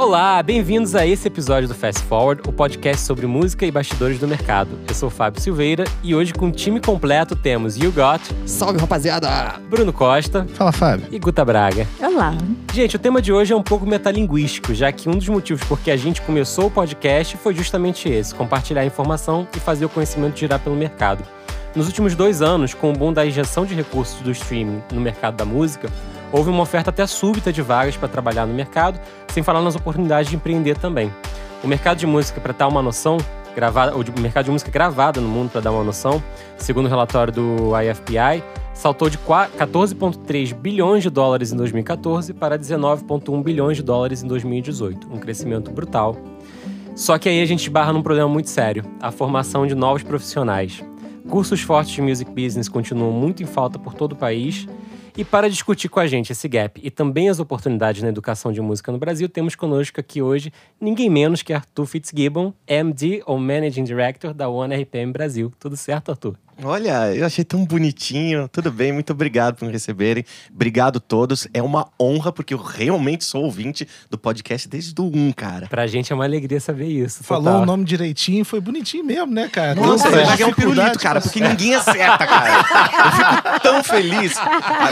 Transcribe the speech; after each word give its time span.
Olá, 0.00 0.42
bem-vindos 0.42 0.94
a 0.94 1.06
esse 1.06 1.28
episódio 1.28 1.68
do 1.68 1.74
Fast 1.74 2.02
Forward, 2.04 2.40
o 2.48 2.52
podcast 2.54 3.04
sobre 3.04 3.26
música 3.26 3.66
e 3.66 3.70
bastidores 3.70 4.18
do 4.18 4.26
mercado. 4.26 4.70
Eu 4.88 4.94
sou 4.94 5.08
o 5.08 5.10
Fábio 5.10 5.42
Silveira 5.42 5.84
e 6.02 6.14
hoje 6.14 6.32
com 6.32 6.48
o 6.48 6.50
time 6.50 6.80
completo 6.80 7.36
temos 7.36 7.76
You 7.76 7.92
Got, 7.92 8.22
Salve 8.46 8.78
rapaziada! 8.78 9.60
Bruno 9.68 9.92
Costa 9.92 10.46
Fala, 10.54 10.72
Fábio. 10.72 11.06
e 11.10 11.18
Guta 11.18 11.44
Braga. 11.44 11.86
Olá. 12.00 12.32
Gente, 12.72 12.96
o 12.96 12.98
tema 12.98 13.20
de 13.20 13.30
hoje 13.30 13.52
é 13.52 13.56
um 13.56 13.62
pouco 13.62 13.84
metalinguístico, 13.84 14.72
já 14.72 14.90
que 14.90 15.06
um 15.06 15.12
dos 15.12 15.28
motivos 15.28 15.62
por 15.64 15.78
que 15.78 15.90
a 15.90 15.98
gente 15.98 16.22
começou 16.22 16.68
o 16.68 16.70
podcast 16.70 17.36
foi 17.36 17.54
justamente 17.54 18.08
esse: 18.08 18.34
compartilhar 18.34 18.86
informação 18.86 19.46
e 19.54 19.60
fazer 19.60 19.84
o 19.84 19.90
conhecimento 19.90 20.38
girar 20.38 20.60
pelo 20.60 20.76
mercado. 20.76 21.22
Nos 21.76 21.86
últimos 21.86 22.14
dois 22.14 22.40
anos, 22.40 22.72
com 22.72 22.88
o 22.88 22.94
boom 22.94 23.12
da 23.12 23.26
injeção 23.26 23.66
de 23.66 23.74
recursos 23.74 24.22
do 24.22 24.30
streaming 24.30 24.82
no 24.92 25.00
mercado 25.00 25.36
da 25.36 25.44
música, 25.44 25.90
houve 26.32 26.50
uma 26.50 26.62
oferta 26.62 26.90
até 26.90 27.06
súbita 27.06 27.52
de 27.52 27.62
vagas 27.62 27.96
para 27.96 28.08
trabalhar 28.08 28.46
no 28.46 28.54
mercado, 28.54 29.00
sem 29.28 29.42
falar 29.42 29.60
nas 29.62 29.76
oportunidades 29.76 30.30
de 30.30 30.36
empreender 30.36 30.76
também. 30.78 31.12
O 31.62 31.68
mercado 31.68 31.98
de 31.98 32.06
música, 32.06 32.40
para 32.40 32.52
dar 32.52 32.68
uma 32.68 32.82
noção, 32.82 33.18
gravada, 33.54 33.92
de 34.02 34.20
mercado 34.20 34.46
de 34.46 34.50
música 34.50 34.70
gravada 34.70 35.20
no 35.20 35.28
mundo, 35.28 35.50
para 35.50 35.60
dar 35.60 35.72
uma 35.72 35.84
noção, 35.84 36.22
segundo 36.56 36.86
o 36.86 36.88
relatório 36.88 37.32
do 37.32 37.72
IFPI, 37.80 38.42
saltou 38.72 39.10
de 39.10 39.18
14,3 39.18 40.54
bilhões 40.54 41.02
de 41.02 41.10
dólares 41.10 41.52
em 41.52 41.56
2014 41.56 42.32
para 42.32 42.58
19,1 42.58 43.42
bilhões 43.42 43.76
de 43.76 43.82
dólares 43.82 44.22
em 44.22 44.26
2018, 44.26 45.08
um 45.12 45.18
crescimento 45.18 45.70
brutal. 45.70 46.16
Só 46.94 47.18
que 47.18 47.28
aí 47.28 47.42
a 47.42 47.46
gente 47.46 47.68
barra 47.70 47.92
num 47.92 48.02
problema 48.02 48.28
muito 48.28 48.48
sério: 48.48 48.84
a 49.00 49.10
formação 49.10 49.66
de 49.66 49.74
novos 49.74 50.02
profissionais. 50.02 50.82
Cursos 51.28 51.60
fortes 51.60 51.92
de 51.92 52.02
music 52.02 52.30
business 52.30 52.68
continuam 52.68 53.12
muito 53.12 53.42
em 53.42 53.46
falta 53.46 53.78
por 53.78 53.94
todo 53.94 54.12
o 54.12 54.16
país. 54.16 54.66
E 55.20 55.24
para 55.24 55.50
discutir 55.50 55.90
com 55.90 56.00
a 56.00 56.06
gente 56.06 56.32
esse 56.32 56.48
gap 56.48 56.80
e 56.82 56.90
também 56.90 57.28
as 57.28 57.38
oportunidades 57.38 58.02
na 58.02 58.08
educação 58.08 58.50
de 58.50 58.60
música 58.62 58.90
no 58.90 58.96
Brasil, 58.96 59.28
temos 59.28 59.54
conosco 59.54 60.00
aqui 60.00 60.22
hoje 60.22 60.50
ninguém 60.80 61.10
menos 61.10 61.42
que 61.42 61.52
Arthur 61.52 61.84
Fitzgibbon, 61.84 62.54
MD 62.66 63.22
ou 63.26 63.38
Managing 63.38 63.84
Director 63.84 64.32
da 64.32 64.48
One 64.48 64.74
RPM 64.74 65.12
Brasil. 65.12 65.52
Tudo 65.60 65.76
certo, 65.76 66.10
Arthur? 66.10 66.38
Olha, 66.62 67.14
eu 67.14 67.24
achei 67.24 67.44
tão 67.44 67.64
bonitinho. 67.64 68.48
Tudo 68.48 68.70
bem, 68.70 68.92
muito 68.92 69.12
obrigado 69.12 69.56
por 69.56 69.64
me 69.66 69.72
receberem. 69.72 70.24
Obrigado 70.52 71.00
todos. 71.00 71.48
É 71.54 71.62
uma 71.62 71.88
honra, 72.00 72.30
porque 72.32 72.52
eu 72.54 72.58
realmente 72.58 73.24
sou 73.24 73.44
ouvinte 73.44 73.86
do 74.10 74.18
podcast 74.18 74.68
desde 74.68 75.00
o 75.00 75.04
1, 75.04 75.32
cara. 75.32 75.66
Pra 75.68 75.86
gente 75.86 76.12
é 76.12 76.14
uma 76.14 76.24
alegria 76.24 76.60
saber 76.60 76.86
isso. 76.88 77.24
Falou 77.24 77.44
total. 77.44 77.62
o 77.62 77.66
nome 77.66 77.84
direitinho, 77.84 78.44
foi 78.44 78.60
bonitinho 78.60 79.04
mesmo, 79.04 79.32
né, 79.32 79.48
cara? 79.48 79.74
Nossa, 79.74 80.08
uma 80.08 80.24
vai 80.24 80.36
ganhar 80.36 80.48
um 80.50 80.52
pirulito, 80.54 80.98
cara, 80.98 81.20
porque 81.20 81.40
ninguém 81.40 81.74
acerta, 81.74 82.26
cara. 82.26 82.50
Eu 82.60 83.12
fico 83.12 83.60
tão 83.62 83.84
feliz. 83.84 84.34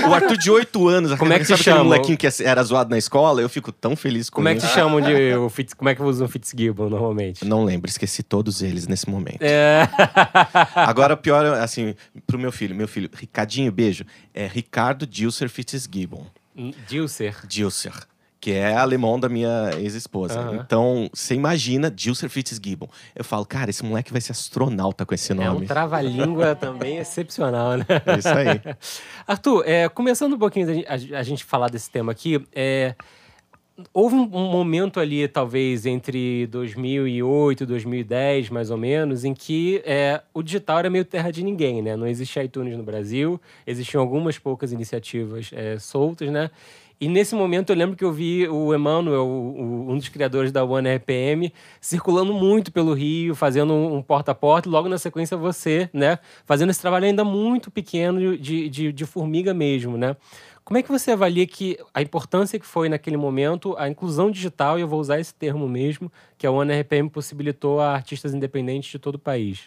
O 0.08 0.14
Arthur 0.14 0.36
de 0.38 0.50
8 0.50 0.88
anos, 0.88 1.14
Como 1.18 1.32
é 1.32 1.38
que 1.38 1.44
sabe 1.44 1.62
chama? 1.62 1.84
molequinho 1.84 2.16
que 2.16 2.26
era 2.42 2.62
zoado 2.62 2.90
na 2.90 2.98
escola? 2.98 3.40
Eu 3.42 3.48
fico 3.48 3.70
tão 3.72 3.94
feliz 3.94 4.30
com 4.30 4.36
Como 4.36 4.48
é 4.48 4.52
que 4.54 4.58
isso. 4.58 4.68
se 4.68 4.74
chamam 4.74 5.00
de. 5.00 5.34
O 5.34 5.48
Fitz, 5.50 5.74
como 5.74 5.88
é 5.88 5.94
que 5.94 6.02
usam 6.02 6.26
o 6.26 6.30
Fitzgibbon 6.30 6.88
normalmente? 6.88 7.44
Não 7.44 7.64
lembro, 7.64 7.90
esqueci 7.90 8.22
todos 8.22 8.62
eles 8.62 8.86
nesse 8.86 9.08
momento. 9.08 9.38
É. 9.42 9.88
Agora, 10.74 11.14
o 11.14 11.16
pior, 11.16 11.57
assim, 11.62 11.94
pro 12.26 12.38
meu 12.38 12.50
filho. 12.52 12.74
Meu 12.74 12.88
filho, 12.88 13.08
Ricardinho, 13.12 13.70
beijo. 13.72 14.04
É 14.34 14.46
Ricardo 14.46 15.06
Dilser 15.06 15.48
Fitzgibbon. 15.48 16.26
Dilser. 16.88 17.36
Dilser, 17.46 17.92
que 18.40 18.50
é 18.52 18.74
alemão 18.74 19.18
da 19.18 19.28
minha 19.28 19.70
ex-esposa. 19.78 20.40
Aham. 20.40 20.56
Então, 20.56 21.08
você 21.12 21.34
imagina 21.34 21.90
Dilser 21.90 22.28
Fitzgibbon. 22.28 22.88
Eu 23.14 23.24
falo, 23.24 23.44
cara, 23.46 23.70
esse 23.70 23.84
moleque 23.84 24.10
vai 24.10 24.20
ser 24.20 24.32
astronauta 24.32 25.06
com 25.06 25.14
esse 25.14 25.30
É 25.32 25.34
um 25.34 25.38
nome. 25.54 25.66
trava-língua 25.66 26.54
também 26.56 26.98
excepcional, 26.98 27.76
né? 27.76 27.86
É 28.06 28.18
isso 28.18 28.28
aí. 28.28 28.60
Arthur, 29.26 29.62
é, 29.66 29.88
começando 29.88 30.32
um 30.34 30.38
pouquinho 30.38 30.84
a 30.88 31.22
gente 31.22 31.44
falar 31.44 31.68
desse 31.70 31.90
tema 31.90 32.10
aqui, 32.12 32.44
é, 32.52 32.94
houve 33.92 34.14
um, 34.14 34.26
momento 34.26 34.98
ali, 34.98 35.26
talvez, 35.28 35.86
entre 35.86 36.46
2008 36.48 37.62
e 37.62 37.66
2010, 37.66 38.50
mais 38.50 38.70
ou 38.70 38.76
menos, 38.76 39.24
em 39.24 39.34
que 39.34 39.82
é, 39.84 40.20
o 40.34 40.42
digital 40.42 40.80
era 40.80 40.90
meio 40.90 41.04
terra 41.04 41.30
de 41.30 41.44
ninguém, 41.44 41.80
né? 41.82 41.96
Não 41.96 42.06
existia 42.06 42.42
iTunes 42.42 42.76
no 42.76 42.82
Brasil, 42.82 43.40
existiam 43.66 44.00
algumas 44.00 44.38
poucas 44.38 44.72
iniciativas 44.72 45.50
é, 45.52 45.78
soltas, 45.78 46.30
né? 46.30 46.50
E 47.00 47.08
nesse 47.08 47.32
momento 47.36 47.70
eu 47.70 47.76
lembro 47.76 47.96
que 47.96 48.04
eu 48.04 48.10
vi 48.10 48.48
o 48.48 48.74
Emmanuel, 48.74 49.24
um 49.24 49.96
dos 49.96 50.08
criadores 50.08 50.50
da 50.50 50.64
One 50.64 50.96
RPM, 50.96 51.52
circulando 51.80 52.34
muito 52.34 52.72
pelo 52.72 52.92
Rio, 52.92 53.36
fazendo 53.36 53.72
um 53.72 54.02
porta 54.02 54.32
a 54.32 54.34
porta, 54.34 54.68
e 54.68 54.72
logo 54.72 54.88
na 54.88 54.98
sequência 54.98 55.36
você, 55.36 55.88
né? 55.92 56.18
Fazendo 56.44 56.70
esse 56.70 56.80
trabalho 56.80 57.04
ainda 57.04 57.22
muito 57.22 57.70
pequeno 57.70 58.36
de, 58.36 58.68
de, 58.68 58.92
de 58.92 59.06
formiga 59.06 59.54
mesmo, 59.54 59.96
né? 59.96 60.16
Como 60.68 60.76
é 60.76 60.82
que 60.82 60.90
você 60.90 61.12
avalia 61.12 61.46
que 61.46 61.78
a 61.94 62.02
importância 62.02 62.60
que 62.60 62.66
foi 62.66 62.90
naquele 62.90 63.16
momento 63.16 63.74
a 63.78 63.88
inclusão 63.88 64.30
digital, 64.30 64.78
e 64.78 64.82
eu 64.82 64.86
vou 64.86 65.00
usar 65.00 65.18
esse 65.18 65.34
termo 65.34 65.66
mesmo, 65.66 66.12
que 66.36 66.46
a 66.46 66.50
One 66.50 66.78
RPM 66.82 67.08
possibilitou 67.08 67.80
a 67.80 67.94
artistas 67.94 68.34
independentes 68.34 68.90
de 68.90 68.98
todo 68.98 69.14
o 69.14 69.18
país? 69.18 69.60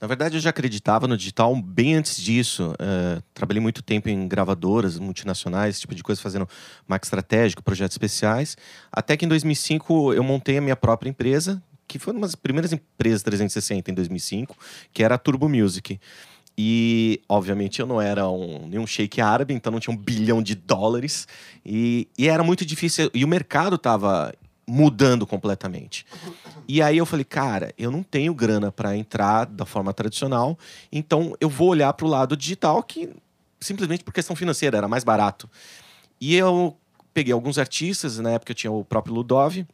Na 0.00 0.08
verdade, 0.08 0.36
eu 0.36 0.40
já 0.40 0.50
acreditava 0.50 1.06
no 1.06 1.16
digital 1.16 1.54
bem 1.54 1.94
antes 1.94 2.20
disso. 2.20 2.74
Eh, 2.80 3.22
trabalhei 3.32 3.62
muito 3.62 3.80
tempo 3.80 4.08
em 4.08 4.26
gravadoras 4.26 4.98
multinacionais, 4.98 5.76
esse 5.76 5.82
tipo 5.82 5.94
de 5.94 6.02
coisa, 6.02 6.20
fazendo 6.20 6.48
marketing 6.84 7.06
estratégico, 7.06 7.62
projetos 7.62 7.94
especiais. 7.94 8.56
Até 8.90 9.16
que 9.16 9.24
em 9.24 9.28
2005 9.28 10.14
eu 10.14 10.24
montei 10.24 10.58
a 10.58 10.60
minha 10.60 10.74
própria 10.74 11.08
empresa, 11.08 11.62
que 11.86 11.96
foi 11.96 12.12
uma 12.12 12.22
das 12.22 12.34
primeiras 12.34 12.72
empresas 12.72 13.22
360 13.22 13.88
em 13.88 13.94
2005, 13.94 14.56
que 14.92 15.04
era 15.04 15.14
a 15.14 15.18
Turbo 15.18 15.48
Music. 15.48 16.00
E, 16.62 17.22
obviamente, 17.26 17.80
eu 17.80 17.86
não 17.86 18.02
era 18.02 18.28
um, 18.28 18.68
nenhum 18.68 18.86
shake 18.86 19.18
árabe, 19.18 19.54
então 19.54 19.72
não 19.72 19.80
tinha 19.80 19.94
um 19.94 19.96
bilhão 19.96 20.42
de 20.42 20.54
dólares. 20.54 21.26
E, 21.64 22.06
e 22.18 22.28
era 22.28 22.44
muito 22.44 22.66
difícil. 22.66 23.10
E 23.14 23.24
o 23.24 23.28
mercado 23.28 23.76
estava 23.76 24.30
mudando 24.68 25.26
completamente. 25.26 26.04
E 26.68 26.82
aí 26.82 26.98
eu 26.98 27.06
falei, 27.06 27.24
cara, 27.24 27.72
eu 27.78 27.90
não 27.90 28.02
tenho 28.02 28.34
grana 28.34 28.70
para 28.70 28.94
entrar 28.94 29.46
da 29.46 29.64
forma 29.64 29.94
tradicional, 29.94 30.58
então 30.92 31.34
eu 31.40 31.48
vou 31.48 31.68
olhar 31.68 31.94
para 31.94 32.06
o 32.06 32.10
lado 32.10 32.36
digital, 32.36 32.82
que 32.82 33.08
simplesmente 33.58 34.04
por 34.04 34.12
questão 34.12 34.36
financeira 34.36 34.76
era 34.76 34.86
mais 34.86 35.02
barato. 35.02 35.48
E 36.20 36.36
eu 36.36 36.76
peguei 37.14 37.32
alguns 37.32 37.56
artistas, 37.56 38.18
na 38.18 38.32
época 38.32 38.52
eu 38.52 38.54
tinha 38.54 38.70
o 38.70 38.84
próprio 38.84 39.14
Ludov, 39.14 39.66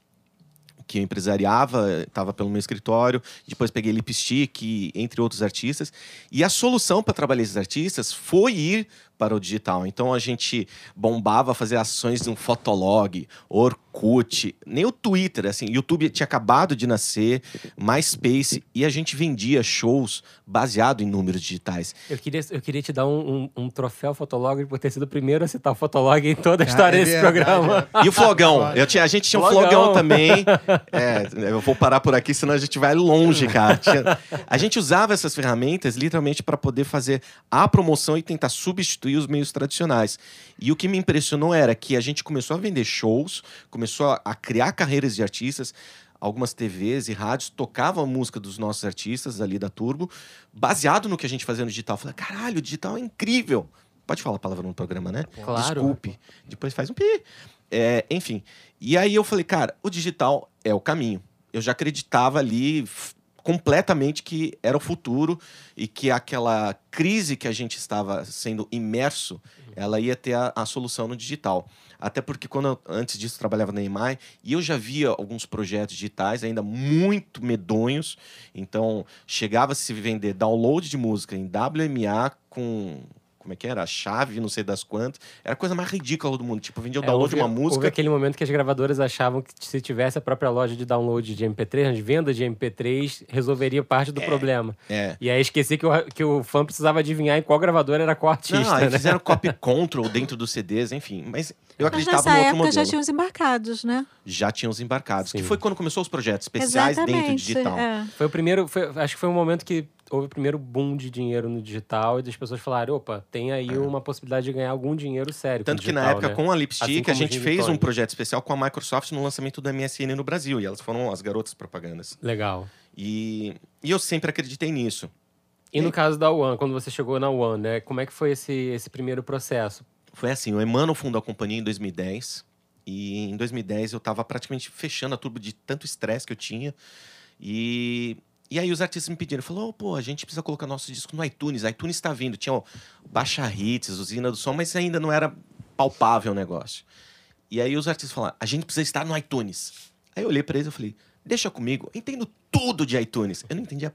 que 0.86 0.98
eu 0.98 1.02
empresariava, 1.02 2.02
estava 2.02 2.32
pelo 2.32 2.48
meu 2.48 2.58
escritório. 2.58 3.22
Depois 3.47 3.70
peguei 3.70 3.92
Lipstick, 3.92 4.91
entre 4.94 5.20
outros 5.20 5.42
artistas. 5.42 5.92
E 6.30 6.44
a 6.44 6.48
solução 6.48 7.02
para 7.02 7.14
trabalhar 7.14 7.42
esses 7.42 7.56
artistas 7.56 8.12
foi 8.12 8.54
ir 8.54 8.88
para 9.19 9.34
o 9.34 9.41
digital. 9.41 9.87
Então 9.87 10.12
a 10.12 10.19
gente 10.19 10.66
bombava 10.94 11.54
fazer 11.54 11.77
ações 11.77 12.27
no 12.27 12.37
Fotolog, 12.37 13.27
Orkut, 13.49 14.54
nem 14.66 14.84
o 14.84 14.92
Twitter, 14.92 15.47
assim, 15.47 15.66
YouTube 15.71 16.09
tinha 16.10 16.24
acabado 16.24 16.77
de 16.77 16.86
nascer, 16.86 17.42
MySpace, 17.78 18.63
e 18.74 18.84
a 18.84 18.89
gente 18.91 19.16
vendia 19.16 19.63
shows 19.63 20.22
baseado 20.47 21.03
em 21.03 21.07
números 21.07 21.41
digitais. 21.41 21.95
Eu 22.10 22.18
queria, 22.18 22.41
eu 22.51 22.60
queria 22.60 22.83
te 22.83 22.92
dar 22.92 23.07
um, 23.07 23.51
um, 23.57 23.65
um 23.65 23.71
troféu 23.71 24.13
Fotolog 24.15 24.65
por 24.66 24.78
ter 24.78 24.91
sido 24.91 25.04
o 25.04 25.07
primeiro 25.07 25.45
a 25.45 25.48
citar 25.48 25.72
o 25.72 25.77
Fotolog 25.77 26.27
em 26.28 26.34
toda 26.34 26.65
a 26.65 26.66
história 26.66 26.97
é 26.97 27.01
desse 27.04 27.13
verdade, 27.21 27.45
programa. 27.45 27.89
E 28.04 28.09
o 28.09 28.13
flogão? 28.13 28.72
Eu 28.74 28.86
tinha, 28.86 29.03
a 29.03 29.07
gente 29.07 29.28
tinha 29.30 29.41
um 29.41 29.47
Flogão. 29.48 29.71
flogão 29.71 29.92
também. 29.95 30.45
É, 30.92 31.27
eu 31.51 31.60
vou 31.60 31.74
parar 31.77 32.01
por 32.01 32.15
aqui, 32.15 32.33
senão 32.33 32.54
a 32.54 32.59
gente 32.59 32.78
vai 32.78 32.95
longe, 32.95 33.47
cara. 33.47 33.77
Tinha- 33.77 34.18
a 34.47 34.57
gente 34.59 34.78
usava 34.78 35.13
essas 35.15 35.34
ferramentas 35.34 35.97
literalmente 35.97 36.42
para 36.42 36.57
poder 36.57 36.84
fazer 36.84 37.21
a 37.51 37.66
promoção 37.68 38.16
e 38.16 38.22
tentar 38.22 38.48
substituir 38.48 39.05
os 39.14 39.26
meios 39.26 39.53
tradicionais. 39.53 40.18
E 40.58 40.72
o 40.72 40.76
que 40.76 40.88
me 40.88 40.97
impressionou 40.97 41.53
era 41.53 41.74
que 41.74 41.94
a 41.97 42.00
gente 42.00 42.24
começou 42.24 42.56
a 42.56 42.58
vender 42.58 42.84
shows, 42.84 43.42
começou 43.70 44.18
a, 44.24 44.34
criar 44.34 44.72
carreiras 44.72 45.14
de 45.14 45.22
artistas. 45.22 45.74
Algumas 46.18 46.54
TVs 46.54 47.08
e 47.08 47.12
rádios 47.12 47.50
tocavam 47.50 48.03
a 48.03 48.06
música 48.06 48.41
dos 48.41 48.56
nossos 48.56 48.84
artistas 48.84 49.41
ali 49.41 49.58
da 49.58 49.68
Turbo, 49.68 50.10
baseado 50.50 51.10
no 51.10 51.16
que 51.18 51.26
a 51.26 51.28
gente 51.28 51.44
fazia 51.44 51.62
no 51.62 51.70
digital. 51.70 51.94
Eu 51.94 51.98
falei, 51.98 52.14
caralho, 52.14 52.58
o 52.58 52.62
digital 52.62 52.97
é 52.97 53.00
incrível. 53.00 53.68
Pode 54.06 54.22
falar 54.22 54.36
a 54.36 54.38
palavra 54.38 54.66
no 54.66 54.72
programa, 54.72 55.12
né? 55.12 55.24
Claro. 55.44 55.74
Desculpe. 55.74 56.18
Depois 56.48 56.72
faz 56.72 56.88
um 56.88 56.94
pi. 56.94 57.22
É, 57.70 58.06
enfim. 58.10 58.42
E 58.80 58.97
aí 58.97 59.14
eu 59.14 59.22
falei, 59.22 59.44
cara, 59.44 59.76
o 59.82 59.91
digital 59.91 60.50
é 60.64 60.72
o 60.72 60.80
caminho. 60.80 61.22
Eu 61.53 61.60
já 61.60 61.72
acreditava 61.72 62.38
ali 62.38 62.84
completamente 63.47 64.25
que 64.25 64.59
era 64.60 64.77
o 64.77 64.81
futuro 64.81 65.39
e 65.77 65.87
que 65.87 66.10
aquela 66.10 66.75
crise 66.91 67.37
que 67.37 67.47
a 67.47 67.53
gente 67.53 67.78
estava 67.78 68.25
sendo 68.25 68.66
imerso, 68.72 69.41
ela 69.77 70.01
ia 70.01 70.16
ter 70.16 70.33
a, 70.33 70.53
a 70.57 70.66
solução 70.66 71.07
no 71.07 71.16
digital. 71.16 71.69
Até 71.97 72.21
porque 72.21 72.48
quando 72.48 72.66
eu, 72.66 72.81
antes 72.89 73.16
disso 73.16 73.39
trabalhava 73.39 73.71
na 73.71 73.81
EMAI 73.81 74.19
e 74.43 74.54
eu 74.54 74.60
já 74.60 74.77
via 74.77 75.10
alguns 75.10 75.47
projetos 75.47 75.95
digitais 75.95 76.43
ainda 76.43 76.60
muito 76.60 77.41
medonhos. 77.41 78.19
Então 78.53 79.07
chegava 79.28 79.71
a 79.71 79.77
se 79.77 79.95
vender 79.95 80.34
download 80.34 80.89
de 80.89 80.97
música 80.97 81.37
em 81.37 81.45
WMA 81.45 82.33
com 82.51 83.04
como 83.47 83.53
é 83.53 83.57
que 83.57 83.66
era? 83.66 83.81
A 83.83 83.87
chave, 83.87 84.41
não 84.41 84.48
sei 84.48 84.65
das 84.65 84.83
quantas. 84.83 85.21
Era 85.45 85.53
a 85.53 85.57
coisa 85.57 85.72
mais 85.72 85.89
ridícula 85.89 86.37
do 86.37 86.43
mundo. 86.43 86.60
Tipo, 86.60 86.81
vendia 86.81 87.01
o 87.01 87.04
É, 87.04 87.07
download 87.07 87.25
houve, 87.33 87.37
de 87.37 87.41
uma 87.41 87.48
música. 87.48 87.77
Houve 87.77 87.87
aquele 87.87 88.09
momento 88.09 88.37
que 88.37 88.43
as 88.43 88.51
gravadoras 88.51 88.98
achavam 88.98 89.41
que 89.41 89.51
se 89.60 89.81
tivesse 89.81 90.19
a 90.19 90.21
própria 90.21 90.51
loja 90.51 90.75
de 90.75 90.84
download 90.84 91.33
de 91.33 91.45
MP3, 91.47 91.93
de 91.95 92.03
venda 92.03 92.34
de 92.34 92.43
MP3, 92.45 93.22
resolveria 93.28 93.84
parte 93.84 94.10
do 94.10 94.21
problema. 94.21 94.77
É. 94.91 95.16
E 95.21 95.31
aí 95.31 95.41
esqueci 95.41 95.78
que 95.78 95.87
o, 95.87 95.91
que 96.13 96.25
o 96.25 96.43
fã 96.43 96.65
precisava 96.65 96.98
adivinhar 96.98 97.39
em 97.39 97.43
qual 97.43 97.59
gravadora 97.60 98.03
era 98.03 98.15
qual 98.16 98.33
artista. 98.33 98.59
Não, 98.59 98.81
né? 98.81 98.91
fizeram 98.91 99.19
copy 99.21 99.53
control 99.53 100.09
dentro 100.09 100.37
dos 100.37 100.51
CDs, 100.51 100.91
enfim. 100.91 101.22
Mas 101.25 101.51
eu 101.78 101.84
Mas 101.84 101.87
acreditava 101.89 102.16
nessa 102.16 102.31
no 102.31 102.34
outro 102.37 102.49
época 102.49 102.57
modelo. 102.66 102.72
já 102.75 102.84
tinham 102.91 103.01
os 103.01 103.09
embarcados, 103.09 103.84
né? 103.84 104.07
Já 104.25 104.51
tinham 104.51 104.71
os 104.71 104.81
embarcados. 104.81 105.31
Sim. 105.31 105.39
Que 105.39 105.45
foi 105.45 105.57
quando 105.57 105.77
começou 105.77 106.01
os 106.03 106.09
projetos 106.09 106.47
especiais 106.47 106.97
dentro 106.97 107.13
do 107.13 107.16
Exatamente. 107.19 107.47
digital. 107.47 107.78
é. 107.78 108.07
Foi 108.19 108.27
o 108.27 108.31
primeiro, 108.31 108.66
foi- 108.66 108.91
acho 108.97 109.15
que 109.15 109.21
foi 109.21 109.28
um 109.28 109.33
momento 109.34 109.65
que 109.65 109.84
houve 110.10 110.26
o 110.26 110.28
primeiro 110.28 110.58
boom 110.58 110.97
de 110.97 111.10
dinheiro 111.10 111.48
no 111.48 111.60
digital 111.60 112.18
e 112.20 112.22
das 112.22 112.36
pessoas 112.36 112.60
falaram, 112.60 112.94
opa, 112.94 113.24
tem 113.30 113.53
aí 113.53 113.76
uma 113.76 114.00
possibilidade 114.00 114.47
de 114.47 114.53
ganhar 114.53 114.70
algum 114.70 114.94
dinheiro 114.94 115.32
sério 115.32 115.62
É. 115.62 115.64
Tanto 115.64 115.82
que 115.82 115.92
na 115.92 116.10
época, 116.10 116.28
né? 116.28 116.34
com 116.34 116.50
a 116.50 116.54
Assim 116.54 116.58
Lipstick, 116.60 117.04
como 117.04 117.10
a 117.10 117.14
gente 117.14 117.41
fez 117.41 117.68
um 117.68 117.76
projeto 117.76 118.10
especial 118.10 118.41
com 118.42 118.53
a 118.53 118.56
Microsoft 118.56 119.12
no 119.12 119.22
lançamento 119.22 119.60
do 119.60 119.72
MSN 119.72 120.14
no 120.14 120.24
Brasil. 120.24 120.60
E 120.60 120.66
elas 120.66 120.80
foram 120.80 121.10
as 121.10 121.20
garotas 121.20 121.54
propagandas. 121.54 122.18
Legal. 122.22 122.68
E, 122.97 123.54
e 123.82 123.91
eu 123.91 123.98
sempre 123.98 124.30
acreditei 124.30 124.70
nisso. 124.70 125.10
E 125.72 125.80
no 125.80 125.92
caso 125.92 126.18
da 126.18 126.30
One, 126.30 126.56
quando 126.56 126.72
você 126.72 126.91
chegou 126.91 127.20
na 127.20 127.28
One, 127.28 127.62
né? 127.62 127.80
Como 127.80 128.00
é 128.00 128.06
que 128.06 128.12
foi 128.12 128.30
esse, 128.30 128.53
esse 128.53 128.88
primeiro 128.88 129.22
processo? 129.22 129.84
Foi 130.12 130.30
assim, 130.30 130.54
o 130.54 130.62
Emmanuel 130.62 130.94
fundou 130.94 131.18
a 131.18 131.22
companhia 131.22 131.58
em 131.58 131.62
2010. 131.62 132.44
E 132.86 133.28
em 133.28 133.36
2010 133.36 133.92
eu 133.92 134.00
tava 134.00 134.24
praticamente 134.24 134.70
fechando 134.70 135.14
a 135.14 135.18
turbo 135.18 135.41
de 135.41 135.53
tanto 135.53 135.84
estresse 135.84 136.24
que 136.24 136.32
eu 136.32 136.36
tinha. 136.36 136.74
E, 137.38 138.16
e 138.51 138.59
aí 138.59 138.71
os 138.71 138.81
artistas 138.81 139.09
me 139.09 139.16
pediram, 139.16 139.43
falou, 139.43 139.72
pô, 139.72 139.97
a 139.97 140.01
gente 140.01 140.25
precisa 140.25 140.43
colocar 140.43 140.66
nosso 140.66 140.93
disco 140.93 141.16
no 141.16 141.25
iTunes. 141.25 141.65
iTunes 141.65 142.01
tá 142.01 142.13
vindo. 142.13 142.37
Tinha 142.37 142.54
o 142.54 142.65
Baixa 143.10 143.51
Hits, 143.53 143.89
Usina 143.91 144.31
do 144.31 144.37
Som, 144.37 144.53
mas 144.53 144.75
ainda 144.77 145.01
não 145.01 145.10
era 145.10 145.34
palpável 145.77 146.33
o 146.33 146.34
negócio. 146.34 146.84
E 147.51 147.60
aí 147.60 147.77
os 147.77 147.89
artistas 147.89 148.13
falaram, 148.13 148.37
a 148.39 148.47
gente 148.47 148.65
precisa 148.65 148.83
estar 148.83 149.04
no 149.04 149.16
iTunes. 149.16 149.91
Aí 150.15 150.22
eu 150.22 150.28
olhei 150.28 150.43
pra 150.43 150.57
eles 150.57 150.69
e 150.69 150.71
falei, 150.71 150.97
deixa 151.25 151.51
comigo, 151.51 151.91
entendo 151.95 152.28
tudo 152.51 152.87
de 152.87 152.97
iTunes. 152.97 153.45
Eu 153.48 153.57
não 153.57 153.63
entendia 153.63 153.95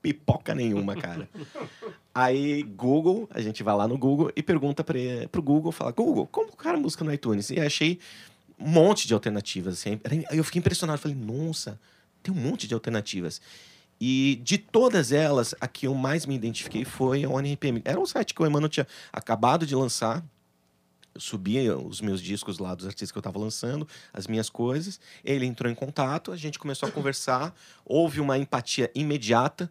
pipoca 0.00 0.54
nenhuma, 0.54 0.96
cara. 0.96 1.28
Aí, 2.14 2.62
Google, 2.62 3.26
a 3.30 3.40
gente 3.40 3.62
vai 3.62 3.74
lá 3.74 3.88
no 3.88 3.96
Google 3.96 4.30
e 4.36 4.42
pergunta 4.42 4.84
para 4.84 4.98
pro 5.30 5.40
Google, 5.40 5.72
fala, 5.72 5.92
Google, 5.92 6.26
como 6.26 6.48
colocar 6.48 6.74
a 6.74 6.76
música 6.76 7.04
no 7.04 7.12
iTunes? 7.12 7.48
E 7.48 7.58
achei 7.58 7.98
um 8.58 8.68
monte 8.68 9.08
de 9.08 9.14
alternativas. 9.14 9.74
Assim. 9.74 9.98
Aí 10.28 10.36
eu 10.36 10.44
fiquei 10.44 10.58
impressionado, 10.58 10.98
falei, 10.98 11.16
nossa, 11.16 11.80
tem 12.22 12.34
um 12.34 12.38
monte 12.38 12.66
de 12.66 12.74
alternativas. 12.74 13.40
E 14.00 14.40
de 14.42 14.58
todas 14.58 15.12
elas, 15.12 15.54
a 15.60 15.68
que 15.68 15.86
eu 15.86 15.94
mais 15.94 16.26
me 16.26 16.34
identifiquei 16.34 16.84
foi 16.84 17.24
a 17.24 17.28
ONRPM. 17.28 17.82
Era 17.84 18.00
um 18.00 18.06
site 18.06 18.34
que 18.34 18.42
o 18.42 18.46
Emmanuel 18.46 18.68
tinha 18.68 18.86
acabado 19.12 19.64
de 19.64 19.74
lançar. 19.76 20.24
Eu 21.14 21.20
subia 21.20 21.76
os 21.76 22.00
meus 22.00 22.20
discos 22.20 22.58
lá 22.58 22.74
dos 22.74 22.86
artistas 22.86 23.12
que 23.12 23.18
eu 23.18 23.20
estava 23.20 23.38
lançando, 23.38 23.86
as 24.12 24.26
minhas 24.26 24.50
coisas. 24.50 24.98
Ele 25.24 25.46
entrou 25.46 25.70
em 25.70 25.74
contato, 25.74 26.32
a 26.32 26.36
gente 26.36 26.58
começou 26.58 26.88
a 26.88 26.90
conversar. 26.92 27.54
Houve 27.84 28.20
uma 28.20 28.36
empatia 28.36 28.90
imediata 28.94 29.70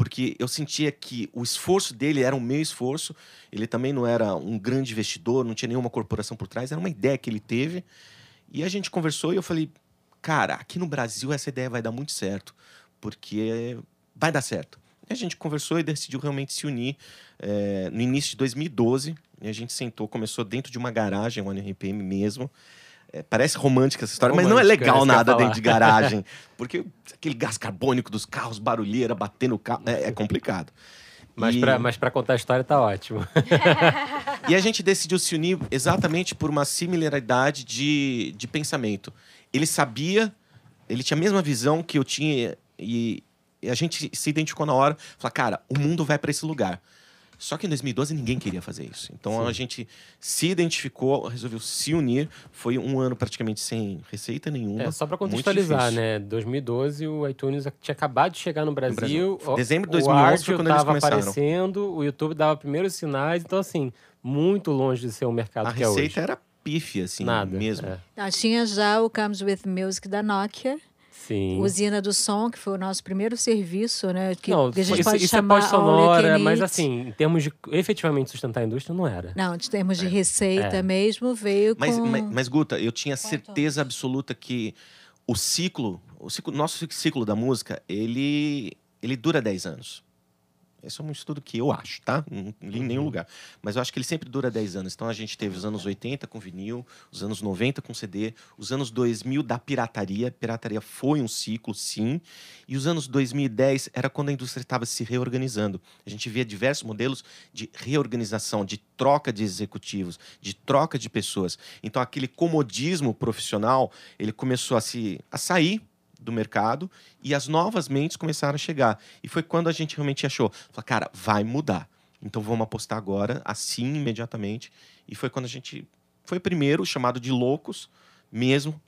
porque 0.00 0.34
eu 0.38 0.48
sentia 0.48 0.90
que 0.90 1.28
o 1.30 1.42
esforço 1.42 1.92
dele 1.92 2.22
era 2.22 2.34
o 2.34 2.40
meu 2.40 2.62
esforço. 2.62 3.14
Ele 3.52 3.66
também 3.66 3.92
não 3.92 4.06
era 4.06 4.34
um 4.34 4.58
grande 4.58 4.92
investidor, 4.92 5.44
não 5.44 5.54
tinha 5.54 5.68
nenhuma 5.68 5.90
corporação 5.90 6.34
por 6.36 6.48
trás, 6.48 6.72
era 6.72 6.78
uma 6.78 6.88
ideia 6.88 7.18
que 7.18 7.28
ele 7.28 7.38
teve. 7.38 7.84
E 8.50 8.64
a 8.64 8.68
gente 8.68 8.90
conversou 8.90 9.34
e 9.34 9.36
eu 9.36 9.42
falei: 9.42 9.70
cara, 10.22 10.54
aqui 10.54 10.78
no 10.78 10.86
Brasil 10.86 11.32
essa 11.32 11.48
ideia 11.48 11.68
vai 11.70 11.82
dar 11.82 11.92
muito 11.92 12.12
certo, 12.12 12.54
porque 13.00 13.78
vai 14.14 14.30
dar 14.30 14.42
certo. 14.42 14.78
E 15.08 15.12
a 15.12 15.16
gente 15.16 15.36
conversou 15.36 15.78
e 15.78 15.82
decidiu 15.82 16.20
realmente 16.20 16.52
se 16.52 16.66
unir 16.66 16.96
eh, 17.38 17.88
no 17.92 18.00
início 18.00 18.30
de 18.30 18.36
2012. 18.36 19.14
E 19.42 19.48
a 19.48 19.52
gente 19.52 19.72
sentou, 19.72 20.06
começou 20.06 20.44
dentro 20.44 20.70
de 20.70 20.78
uma 20.78 20.90
garagem, 20.90 21.42
uma 21.42 21.52
RPM 21.52 22.02
mesmo. 22.02 22.50
É, 23.12 23.22
parece 23.22 23.56
romântica 23.58 24.04
essa 24.04 24.12
história, 24.12 24.34
mas 24.36 24.44
não 24.46 24.56
é 24.58 24.62
Romântica, 24.62 24.84
legal 24.84 24.98
ia 25.00 25.04
nada 25.06 25.34
dentro 25.34 25.54
de 25.54 25.60
garagem. 25.60 26.24
Porque 26.56 26.84
aquele 27.12 27.34
gás 27.34 27.58
carbônico 27.58 28.08
dos 28.10 28.24
carros, 28.24 28.60
barulheira, 28.60 29.14
batendo 29.14 29.56
o 29.56 29.58
carro, 29.58 29.82
é, 29.86 30.04
é 30.04 30.12
complicado. 30.12 30.72
Mas, 31.34 31.56
E- 31.56 31.98
pra 31.98 32.10
contar 32.10 32.34
a 32.34 32.36
história 32.36 32.62
tá 32.62 32.80
ótimo. 32.80 33.26
E 34.48 34.54
a 34.54 34.58
gente 34.58 34.82
decidiu 34.82 35.18
se 35.18 35.34
unir 35.34 35.58
exatamente 35.70 36.34
por 36.34 36.50
uma 36.50 36.64
similaridade 36.64 37.62
de, 37.62 38.34
de 38.36 38.48
pensamento. 38.48 39.12
Ele 39.52 39.66
sabia, 39.66 40.32
ele 40.88 41.02
tinha 41.02 41.16
a 41.16 41.20
mesma 41.20 41.42
visão 41.42 41.82
que 41.82 41.98
eu 41.98 42.04
tinha 42.04 42.56
e, 42.78 43.22
e 43.62 43.68
a 43.70 43.74
gente 43.74 44.10
se 44.12 44.30
identificou 44.30 44.64
na 44.66 44.74
hora. 44.74 44.96
Falou, 45.18 45.32
cara, 45.32 45.60
o 45.68 45.78
mundo 45.78 46.04
vai 46.04 46.18
para 46.18 46.30
esse 46.30 46.44
lugar. 46.46 46.80
Só 47.38 47.56
que 47.56 47.64
em 47.64 47.70
2012 47.70 48.12
ninguém 48.12 48.38
queria 48.38 48.60
fazer 48.60 48.84
isso. 48.84 49.10
Então 49.18 49.46
a 49.46 49.52
gente 49.52 49.88
se 50.20 50.48
identificou, 50.48 51.26
resolveu 51.26 51.58
se 51.58 51.94
unir. 51.94 52.28
Foi 52.52 52.76
um 52.76 53.00
ano 53.00 53.16
praticamente 53.16 53.60
sem 53.60 53.98
receita 54.10 54.50
nenhuma. 54.50 54.82
É, 54.82 54.90
só 54.90 55.06
Muito 55.06 55.18
contextualizar, 55.20 55.90
né? 55.90 56.18
2012, 56.18 57.06
o 57.08 57.26
iTunes 57.26 57.66
tinha 57.80 57.92
acabado 57.94 58.32
de 58.32 58.38
chegar 58.38 58.66
no 58.66 58.72
Brasil. 58.72 58.94
Brasil. 59.38 59.38
o- 59.46 59.54
Dezembro 59.54 59.90
de 59.90 59.96
o 59.96 60.00
2011 60.00 60.44
foi 60.44 60.54
quando 60.56 60.68
eles 60.68 60.84
começaram. 60.84 61.16
aparecendo, 61.18 61.94
o 61.94 62.04
YouTube 62.04 62.34
dava 62.34 62.58
primeiros 62.58 62.94
sinais. 62.94 63.42
Então, 63.42 63.58
assim, 63.58 63.90
muito 64.22 64.70
longe 64.70 65.00
de 65.06 65.10
ser 65.10 65.24
o 65.24 65.32
mercado 65.32 65.68
A 65.68 65.72
que 65.72 65.82
é 65.82 65.88
hoje. 65.88 65.98
receita 66.02 66.20
era 66.20 66.38
pife, 66.72 67.02
assim, 67.02 67.24
Nada. 67.24 67.56
mesmo. 67.58 67.86
é. 67.86 67.98
Ah, 68.16 68.30
tinha 68.30 68.64
já 68.66 69.00
o 69.00 69.10
Comes 69.10 69.40
With 69.42 69.60
Music 69.66 70.08
da 70.08 70.22
Nokia, 70.22 70.78
Sim. 71.10 71.60
Usina 71.60 72.00
do 72.02 72.12
Som, 72.12 72.50
que 72.50 72.58
foi 72.58 72.72
o 72.74 72.78
nosso 72.78 73.04
primeiro 73.04 73.36
serviço, 73.36 74.12
né? 74.12 74.34
Que, 74.34 74.50
não, 74.50 74.70
que 74.70 74.80
a 74.80 74.84
gente 74.84 75.00
isso, 75.00 75.10
pode 75.10 75.24
isso 75.24 75.34
é 75.34 75.38
chamar 75.38 75.60
pós-sonora, 75.60 76.28
You 76.28 76.34
Can 76.34 76.38
mas 76.44 76.60
assim, 76.60 77.00
em 77.08 77.12
termos 77.12 77.42
de 77.44 77.52
efetivamente 77.70 78.30
sustentar 78.30 78.60
a 78.60 78.64
indústria, 78.64 78.94
não 78.94 79.06
era. 79.06 79.32
Não, 79.36 79.54
em 79.54 79.58
termos 79.58 79.98
de 79.98 80.06
receita 80.08 80.76
É. 80.76 80.82
mesmo, 80.82 81.34
veio 81.34 81.76
Mas, 81.78 81.96
com... 81.96 82.06
mas, 82.06 82.24
mas, 82.32 82.48
Guta, 82.48 82.78
eu 82.80 82.90
tinha 82.90 83.16
Quanto? 83.16 83.28
certeza 83.28 83.80
absoluta 83.80 84.34
que 84.34 84.74
o 85.26 85.36
ciclo, 85.36 86.00
o 86.18 86.28
ciclo, 86.30 86.52
nosso 86.52 86.84
ciclo 86.90 87.24
da 87.24 87.36
música, 87.36 87.80
ele, 87.88 88.72
ele 89.00 89.16
dura 89.16 89.40
10 89.40 89.66
anos. 89.66 90.02
Esse 90.82 91.00
é 91.00 91.04
um 91.04 91.10
estudo 91.10 91.40
que 91.40 91.58
eu 91.58 91.70
acho, 91.72 92.00
tá? 92.02 92.24
Não 92.30 92.54
li 92.62 92.78
em 92.78 92.80
Uhum. 92.80 92.86
nenhum 92.86 93.04
lugar. 93.04 93.26
Mas 93.62 93.76
eu 93.76 93.82
acho 93.82 93.92
que 93.92 93.98
ele 93.98 94.04
sempre 94.06 94.28
dura 94.28 94.50
10 94.50 94.76
anos. 94.76 94.94
Então 94.94 95.08
a 95.08 95.12
gente 95.12 95.36
teve 95.36 95.56
os 95.56 95.64
anos 95.64 95.84
80 95.86 96.26
com 96.26 96.38
vinil, 96.38 96.86
os 97.10 97.22
anos 97.22 97.42
90 97.42 97.82
com 97.82 97.92
CD, 97.94 98.34
os 98.56 98.72
anos 98.72 98.90
2000 98.90 99.42
da 99.42 99.58
pirataria. 99.58 100.30
Pirataria 100.30 100.80
foi 100.80 101.20
um 101.20 101.28
ciclo, 101.28 101.74
sim. 101.74 102.20
E 102.66 102.76
os 102.76 102.86
anos 102.86 103.06
2010 103.08 103.90
era 103.92 104.08
quando 104.10 104.28
a 104.28 104.32
indústria 104.32 104.62
estava 104.62 104.86
se 104.86 105.04
reorganizando. 105.04 105.80
A 106.06 106.10
gente 106.10 106.28
via 106.30 106.44
diversos 106.44 106.84
modelos 106.84 107.22
de 107.52 107.68
reorganização, 107.74 108.64
de 108.64 108.78
troca 108.78 109.32
de 109.32 109.42
executivos, 109.42 110.18
de 110.40 110.54
troca 110.54 110.98
de 110.98 111.08
pessoas. 111.08 111.58
Então 111.82 112.00
aquele 112.00 112.28
comodismo 112.28 113.12
profissional, 113.14 113.90
ele 114.18 114.32
começou 114.32 114.76
a 114.76 114.80
se 114.80 115.20
a 115.30 115.38
sair 115.38 115.82
do 116.20 116.30
mercado 116.32 116.90
e 117.22 117.34
as 117.34 117.48
novas 117.48 117.88
mentes 117.88 118.16
começaram 118.16 118.54
a 118.54 118.58
chegar. 118.58 118.98
E 119.22 119.28
foi 119.28 119.42
quando 119.42 119.68
a 119.68 119.72
gente 119.72 119.96
realmente 119.96 120.26
achou, 120.26 120.50
falou, 120.70 120.84
cara, 120.84 121.10
vai 121.12 121.42
mudar. 121.42 121.88
Então 122.22 122.42
vamos 122.42 122.62
apostar 122.64 122.98
agora, 122.98 123.40
assim, 123.44 123.94
imediatamente. 123.96 124.70
E 125.08 125.14
foi 125.14 125.30
quando 125.30 125.46
a 125.46 125.48
gente 125.48 125.86
foi 126.24 126.38
primeiro 126.38 126.84
chamado 126.84 127.18
de 127.18 127.30
loucos 127.32 127.88
mesmo. 128.30 128.80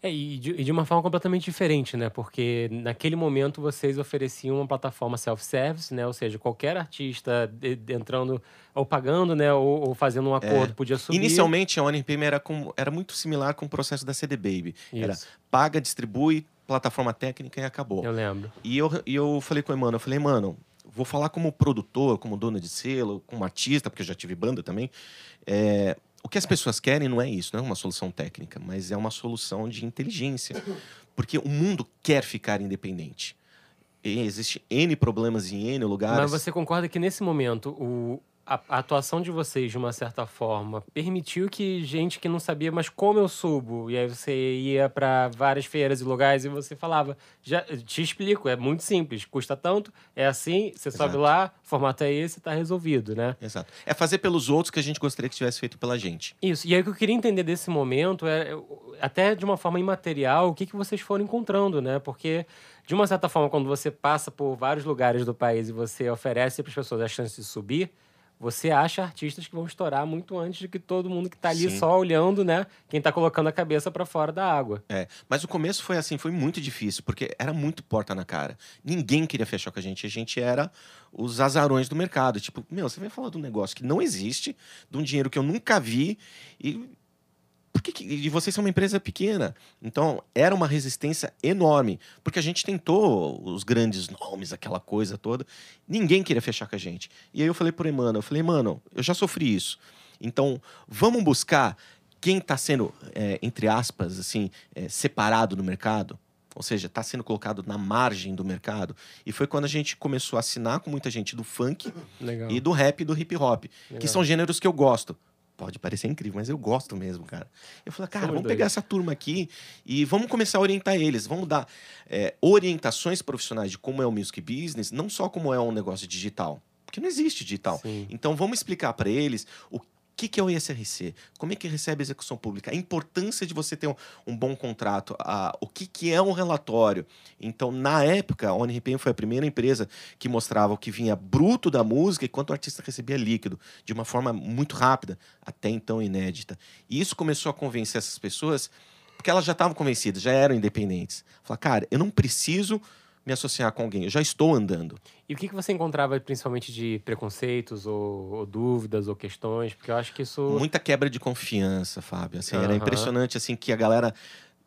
É, 0.00 0.12
e 0.12 0.38
de, 0.38 0.50
e 0.52 0.62
de 0.62 0.70
uma 0.70 0.84
forma 0.84 1.02
completamente 1.02 1.44
diferente, 1.44 1.96
né? 1.96 2.08
Porque 2.08 2.68
naquele 2.70 3.16
momento 3.16 3.60
vocês 3.60 3.98
ofereciam 3.98 4.54
uma 4.56 4.66
plataforma 4.66 5.16
self-service, 5.18 5.92
né? 5.92 6.06
Ou 6.06 6.12
seja, 6.12 6.38
qualquer 6.38 6.76
artista 6.76 7.50
de- 7.52 7.74
de- 7.74 7.94
entrando 7.94 8.40
ou 8.72 8.86
pagando, 8.86 9.34
né? 9.34 9.52
Ou, 9.52 9.88
ou 9.88 9.94
fazendo 9.96 10.28
um 10.28 10.36
acordo 10.36 10.72
podia 10.72 10.96
subir. 10.96 11.16
Inicialmente 11.18 11.80
a 11.80 11.82
ONPM 11.82 12.24
era, 12.24 12.38
com, 12.38 12.72
era 12.76 12.92
muito 12.92 13.12
similar 13.12 13.54
com 13.54 13.66
o 13.66 13.68
processo 13.68 14.06
da 14.06 14.14
CD 14.14 14.36
Baby. 14.36 14.72
Era 14.92 15.14
Isso, 15.14 15.26
paga, 15.50 15.80
distribui, 15.80 16.46
plataforma 16.68 17.14
técnica 17.14 17.60
e 17.60 17.64
acabou. 17.64 18.04
eu 18.04 18.12
lembro. 18.12 18.52
E 18.62 18.76
eu, 18.76 19.02
e 19.06 19.14
eu 19.14 19.40
falei 19.40 19.62
com 19.62 19.72
o 19.72 19.74
Emmanuel, 19.74 19.96
eu 19.96 20.00
falei, 20.00 20.18
mano, 20.18 20.56
vou 20.84 21.04
falar 21.04 21.30
como 21.30 21.50
produtor, 21.50 22.18
como 22.18 22.36
dono 22.36 22.60
de 22.60 22.68
selo, 22.68 23.22
como 23.26 23.42
artista, 23.42 23.88
porque 23.88 24.02
eu 24.02 24.06
já 24.06 24.14
tive 24.14 24.34
banda 24.34 24.62
também. 24.62 24.90
É, 25.46 25.96
o 26.22 26.28
que 26.28 26.36
as 26.36 26.44
pessoas 26.44 26.78
querem 26.78 27.08
não 27.08 27.22
é 27.22 27.28
isso, 27.28 27.50
não 27.54 27.64
é 27.64 27.66
uma 27.66 27.74
solução 27.74 28.10
técnica, 28.10 28.60
mas 28.62 28.92
é 28.92 28.96
uma 28.96 29.10
solução 29.10 29.66
de 29.66 29.86
inteligência. 29.86 30.62
Porque 31.16 31.38
o 31.38 31.48
mundo 31.48 31.88
quer 32.02 32.22
ficar 32.22 32.60
independente. 32.60 33.34
E 34.04 34.20
existe 34.20 34.62
N 34.70 34.94
problemas 34.94 35.50
em 35.50 35.68
N 35.70 35.84
lugares. 35.86 36.30
Mas 36.30 36.42
você 36.42 36.52
concorda 36.52 36.86
que 36.86 36.98
nesse 36.98 37.22
momento 37.22 37.70
o, 37.70 38.22
a, 38.48 38.60
a 38.66 38.78
atuação 38.78 39.20
de 39.20 39.30
vocês, 39.30 39.70
de 39.70 39.76
uma 39.76 39.92
certa 39.92 40.24
forma, 40.24 40.82
permitiu 40.94 41.50
que 41.50 41.84
gente 41.84 42.18
que 42.18 42.28
não 42.28 42.40
sabia, 42.40 42.72
mas 42.72 42.88
como 42.88 43.18
eu 43.18 43.28
subo? 43.28 43.90
E 43.90 43.98
aí 43.98 44.08
você 44.08 44.32
ia 44.32 44.88
para 44.88 45.28
várias 45.28 45.66
feiras 45.66 46.00
e 46.00 46.04
lugares 46.04 46.46
e 46.46 46.48
você 46.48 46.74
falava, 46.74 47.16
já 47.42 47.60
te 47.60 48.00
explico, 48.00 48.48
é 48.48 48.56
muito 48.56 48.82
simples, 48.82 49.26
custa 49.26 49.54
tanto, 49.54 49.92
é 50.16 50.26
assim, 50.26 50.72
você 50.74 50.90
sobe 50.90 51.10
Exato. 51.10 51.18
lá, 51.18 51.52
o 51.62 51.68
formato 51.68 52.02
é 52.04 52.12
esse, 52.12 52.40
tá 52.40 52.54
resolvido, 52.54 53.14
né? 53.14 53.36
Exato. 53.40 53.70
É 53.84 53.92
fazer 53.92 54.16
pelos 54.16 54.48
outros 54.48 54.70
que 54.70 54.78
a 54.78 54.82
gente 54.82 54.98
gostaria 54.98 55.28
que 55.28 55.36
tivesse 55.36 55.60
feito 55.60 55.76
pela 55.76 55.98
gente. 55.98 56.34
Isso. 56.40 56.66
E 56.66 56.74
aí 56.74 56.80
o 56.80 56.84
que 56.84 56.90
eu 56.90 56.94
queria 56.94 57.14
entender 57.14 57.42
desse 57.42 57.68
momento 57.68 58.26
é, 58.26 58.56
até 58.98 59.34
de 59.34 59.44
uma 59.44 59.58
forma 59.58 59.78
imaterial, 59.78 60.48
o 60.48 60.54
que, 60.54 60.64
que 60.64 60.74
vocês 60.74 61.02
foram 61.02 61.22
encontrando, 61.22 61.82
né? 61.82 61.98
Porque, 61.98 62.46
de 62.86 62.94
uma 62.94 63.06
certa 63.06 63.28
forma, 63.28 63.50
quando 63.50 63.68
você 63.68 63.90
passa 63.90 64.30
por 64.30 64.56
vários 64.56 64.86
lugares 64.86 65.26
do 65.26 65.34
país 65.34 65.68
e 65.68 65.72
você 65.72 66.08
oferece 66.08 66.62
para 66.62 66.70
as 66.70 66.74
pessoas 66.74 67.02
a 67.02 67.08
chance 67.08 67.36
de 67.36 67.44
subir, 67.44 67.90
você 68.40 68.70
acha 68.70 69.02
artistas 69.02 69.46
que 69.46 69.54
vão 69.54 69.66
estourar 69.66 70.06
muito 70.06 70.38
antes 70.38 70.60
de 70.60 70.68
que 70.68 70.78
todo 70.78 71.10
mundo 71.10 71.28
que 71.28 71.36
tá 71.36 71.48
ali 71.50 71.70
Sim. 71.70 71.78
só 71.78 71.98
olhando, 71.98 72.44
né? 72.44 72.66
Quem 72.88 73.00
tá 73.00 73.10
colocando 73.10 73.48
a 73.48 73.52
cabeça 73.52 73.90
para 73.90 74.06
fora 74.06 74.30
da 74.30 74.50
água. 74.50 74.84
É, 74.88 75.08
mas 75.28 75.42
o 75.42 75.48
começo 75.48 75.82
foi 75.82 75.96
assim, 75.96 76.16
foi 76.16 76.30
muito 76.30 76.60
difícil, 76.60 77.02
porque 77.02 77.34
era 77.38 77.52
muito 77.52 77.82
porta 77.82 78.14
na 78.14 78.24
cara. 78.24 78.56
Ninguém 78.84 79.26
queria 79.26 79.46
fechar 79.46 79.70
com 79.70 79.78
a 79.78 79.82
gente. 79.82 80.06
A 80.06 80.10
gente 80.10 80.40
era 80.40 80.70
os 81.12 81.40
azarões 81.40 81.88
do 81.88 81.96
mercado. 81.96 82.40
Tipo, 82.40 82.64
meu, 82.70 82.88
você 82.88 83.00
vem 83.00 83.10
falar 83.10 83.30
de 83.30 83.38
um 83.38 83.40
negócio 83.40 83.74
que 83.74 83.84
não 83.84 84.00
existe, 84.00 84.56
de 84.90 84.98
um 84.98 85.02
dinheiro 85.02 85.28
que 85.30 85.38
eu 85.38 85.42
nunca 85.42 85.80
vi, 85.80 86.18
e. 86.60 86.88
Por 87.78 87.82
que, 87.82 87.92
que 87.92 88.04
e 88.04 88.28
vocês 88.28 88.52
são 88.52 88.64
uma 88.64 88.70
empresa 88.70 88.98
pequena? 88.98 89.54
Então, 89.80 90.20
era 90.34 90.52
uma 90.52 90.66
resistência 90.66 91.32
enorme, 91.40 92.00
porque 92.24 92.40
a 92.40 92.42
gente 92.42 92.64
tentou 92.64 93.40
os 93.48 93.62
grandes 93.62 94.08
nomes, 94.08 94.52
aquela 94.52 94.80
coisa 94.80 95.16
toda. 95.16 95.46
Ninguém 95.86 96.24
queria 96.24 96.42
fechar 96.42 96.66
com 96.66 96.74
a 96.74 96.78
gente. 96.78 97.08
E 97.32 97.40
aí 97.40 97.46
eu 97.46 97.54
falei 97.54 97.72
pro 97.72 97.88
Emmanuel, 97.88 98.16
eu 98.16 98.22
falei, 98.22 98.42
mano, 98.42 98.82
eu 98.92 99.00
já 99.00 99.14
sofri 99.14 99.54
isso. 99.54 99.78
Então, 100.20 100.60
vamos 100.88 101.22
buscar 101.22 101.76
quem 102.20 102.38
está 102.38 102.56
sendo, 102.56 102.92
é, 103.14 103.38
entre 103.40 103.68
aspas, 103.68 104.18
assim, 104.18 104.50
é, 104.74 104.88
separado 104.88 105.54
do 105.54 105.62
mercado, 105.62 106.18
ou 106.56 106.64
seja, 106.64 106.88
está 106.88 107.04
sendo 107.04 107.22
colocado 107.22 107.62
na 107.64 107.78
margem 107.78 108.34
do 108.34 108.44
mercado. 108.44 108.96
E 109.24 109.30
foi 109.30 109.46
quando 109.46 109.66
a 109.66 109.68
gente 109.68 109.96
começou 109.96 110.36
a 110.36 110.40
assinar 110.40 110.80
com 110.80 110.90
muita 110.90 111.08
gente 111.08 111.36
do 111.36 111.44
funk 111.44 111.92
Legal. 112.20 112.50
e 112.50 112.58
do 112.58 112.72
rap 112.72 113.02
e 113.02 113.04
do 113.04 113.16
hip 113.16 113.36
hop, 113.36 113.66
Legal. 113.66 114.00
que 114.00 114.08
são 114.08 114.24
gêneros 114.24 114.58
que 114.58 114.66
eu 114.66 114.72
gosto. 114.72 115.16
Pode 115.58 115.76
parecer 115.76 116.06
incrível, 116.06 116.38
mas 116.38 116.48
eu 116.48 116.56
gosto 116.56 116.96
mesmo, 116.96 117.24
cara. 117.24 117.50
Eu 117.84 117.90
falei, 117.90 118.08
cara, 118.08 118.26
Somos 118.26 118.34
vamos 118.36 118.42
dois. 118.44 118.54
pegar 118.54 118.66
essa 118.66 118.80
turma 118.80 119.10
aqui 119.10 119.50
e 119.84 120.04
vamos 120.04 120.28
começar 120.28 120.58
a 120.58 120.60
orientar 120.60 120.94
eles. 120.94 121.26
Vamos 121.26 121.48
dar 121.48 121.66
é, 122.06 122.36
orientações 122.40 123.20
profissionais 123.20 123.72
de 123.72 123.76
como 123.76 124.00
é 124.00 124.06
o 124.06 124.12
music 124.12 124.40
business, 124.40 124.92
não 124.92 125.10
só 125.10 125.28
como 125.28 125.52
é 125.52 125.58
um 125.58 125.72
negócio 125.72 126.06
digital. 126.06 126.62
Porque 126.86 127.00
não 127.00 127.08
existe 127.08 127.42
digital. 127.44 127.80
Sim. 127.82 128.06
Então 128.08 128.36
vamos 128.36 128.60
explicar 128.60 128.92
para 128.92 129.10
eles 129.10 129.48
o 129.68 129.80
que, 130.18 130.26
que 130.26 130.40
é 130.40 130.42
o 130.42 130.50
ISRC, 130.50 131.14
como 131.38 131.52
é 131.52 131.56
que 131.56 131.68
recebe 131.68 132.02
a 132.02 132.04
execução 132.04 132.36
pública, 132.36 132.72
a 132.72 132.74
importância 132.74 133.46
de 133.46 133.54
você 133.54 133.76
ter 133.76 133.86
um, 133.86 133.94
um 134.26 134.36
bom 134.36 134.56
contrato, 134.56 135.14
a, 135.20 135.56
o 135.60 135.66
que, 135.68 135.86
que 135.86 136.12
é 136.12 136.20
um 136.20 136.32
relatório. 136.32 137.06
Então, 137.40 137.70
na 137.70 138.02
época, 138.02 138.48
a 138.48 138.52
ONRPM 138.52 138.98
foi 138.98 139.12
a 139.12 139.14
primeira 139.14 139.46
empresa 139.46 139.88
que 140.18 140.28
mostrava 140.28 140.72
o 140.72 140.76
que 140.76 140.90
vinha 140.90 141.14
bruto 141.14 141.70
da 141.70 141.84
música 141.84 142.24
e 142.24 142.28
quanto 142.28 142.50
o 142.50 142.52
artista 142.52 142.82
recebia 142.84 143.16
líquido, 143.16 143.60
de 143.84 143.92
uma 143.92 144.04
forma 144.04 144.32
muito 144.32 144.74
rápida, 144.74 145.16
até 145.40 145.68
então 145.68 146.02
inédita. 146.02 146.58
E 146.90 147.00
isso 147.00 147.14
começou 147.14 147.50
a 147.50 147.54
convencer 147.54 148.00
essas 148.00 148.18
pessoas, 148.18 148.68
porque 149.16 149.30
elas 149.30 149.44
já 149.44 149.52
estavam 149.52 149.72
convencidas, 149.72 150.20
já 150.20 150.32
eram 150.32 150.56
independentes. 150.56 151.24
Falar, 151.44 151.58
cara, 151.58 151.88
eu 151.92 151.98
não 151.98 152.10
preciso 152.10 152.82
me 153.28 153.32
associar 153.34 153.70
com 153.72 153.82
alguém, 153.82 154.04
eu 154.04 154.10
já 154.10 154.20
estou 154.22 154.54
andando. 154.54 154.98
E 155.28 155.34
o 155.34 155.36
que, 155.36 155.48
que 155.48 155.54
você 155.54 155.70
encontrava 155.72 156.18
principalmente 156.18 156.72
de 156.72 157.00
preconceitos 157.04 157.86
ou, 157.86 158.32
ou 158.32 158.46
dúvidas 158.46 159.06
ou 159.06 159.14
questões? 159.14 159.74
Porque 159.74 159.90
eu 159.90 159.96
acho 159.96 160.14
que 160.14 160.22
isso. 160.22 160.40
Muita 160.58 160.78
quebra 160.78 161.10
de 161.10 161.20
confiança, 161.20 162.00
Fábio. 162.00 162.40
Assim, 162.40 162.56
Era 162.56 162.68
Aham. 162.68 162.76
impressionante 162.76 163.36
assim 163.36 163.54
que 163.54 163.70
a 163.70 163.76
galera 163.76 164.14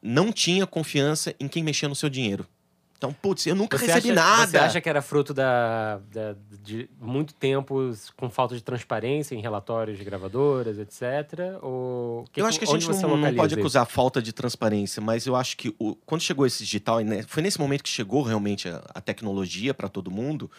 não 0.02 0.32
tinha 0.32 0.68
confiança 0.68 1.34
em 1.40 1.48
quem 1.48 1.64
mexia 1.64 1.90
no 1.90 1.96
seu 1.96 2.10
dinheiro. 2.10 2.46
Então, 3.02 3.12
putz, 3.12 3.48
eu 3.48 3.56
nunca 3.56 3.80
Você 3.80 3.88
recebi 3.88 4.12
acha, 4.12 4.14
nada. 4.14 4.46
Você 4.52 4.58
acha 4.60 4.80
que 4.80 4.88
era 4.88 5.02
fruto 5.02 5.34
da, 5.34 5.98
da- 6.14 6.36
de 6.62 6.88
muito 7.02 7.34
tempo 7.34 7.92
com 8.16 8.30
falta 8.30 8.54
de 8.54 8.62
transparência 8.64 9.34
em 9.34 9.42
relatórios 9.42 9.98
de 9.98 10.04
gravadoras, 10.04 10.78
etc? 10.78 11.58
Ou 11.64 12.26
que- 12.32 12.40
eu 12.40 12.46
acho 12.46 12.60
que 12.60 12.66
a 12.66 12.68
gente 12.68 12.88
não, 12.88 13.18
não 13.18 13.34
pode 13.34 13.54
isso? 13.56 13.60
acusar 13.60 13.82
a 13.82 13.86
falta 13.88 14.22
de 14.22 14.32
transparência, 14.32 15.02
mas 15.02 15.26
eu 15.26 15.36
acho 15.36 15.58
que 15.58 15.74
o- 15.80 15.96
quando 16.06 16.22
chegou 16.22 16.46
esse 16.46 16.64
digital, 16.64 16.98
foi 17.26 17.42
nesse 17.42 17.60
momento 17.60 17.82
que 17.82 17.90
chegou 17.90 18.22
realmente 18.22 18.70
a, 18.70 18.84
a 18.94 19.02
tecnologia 19.02 19.74
para 19.74 19.90
todo 19.90 20.12
mundo, 20.12 20.52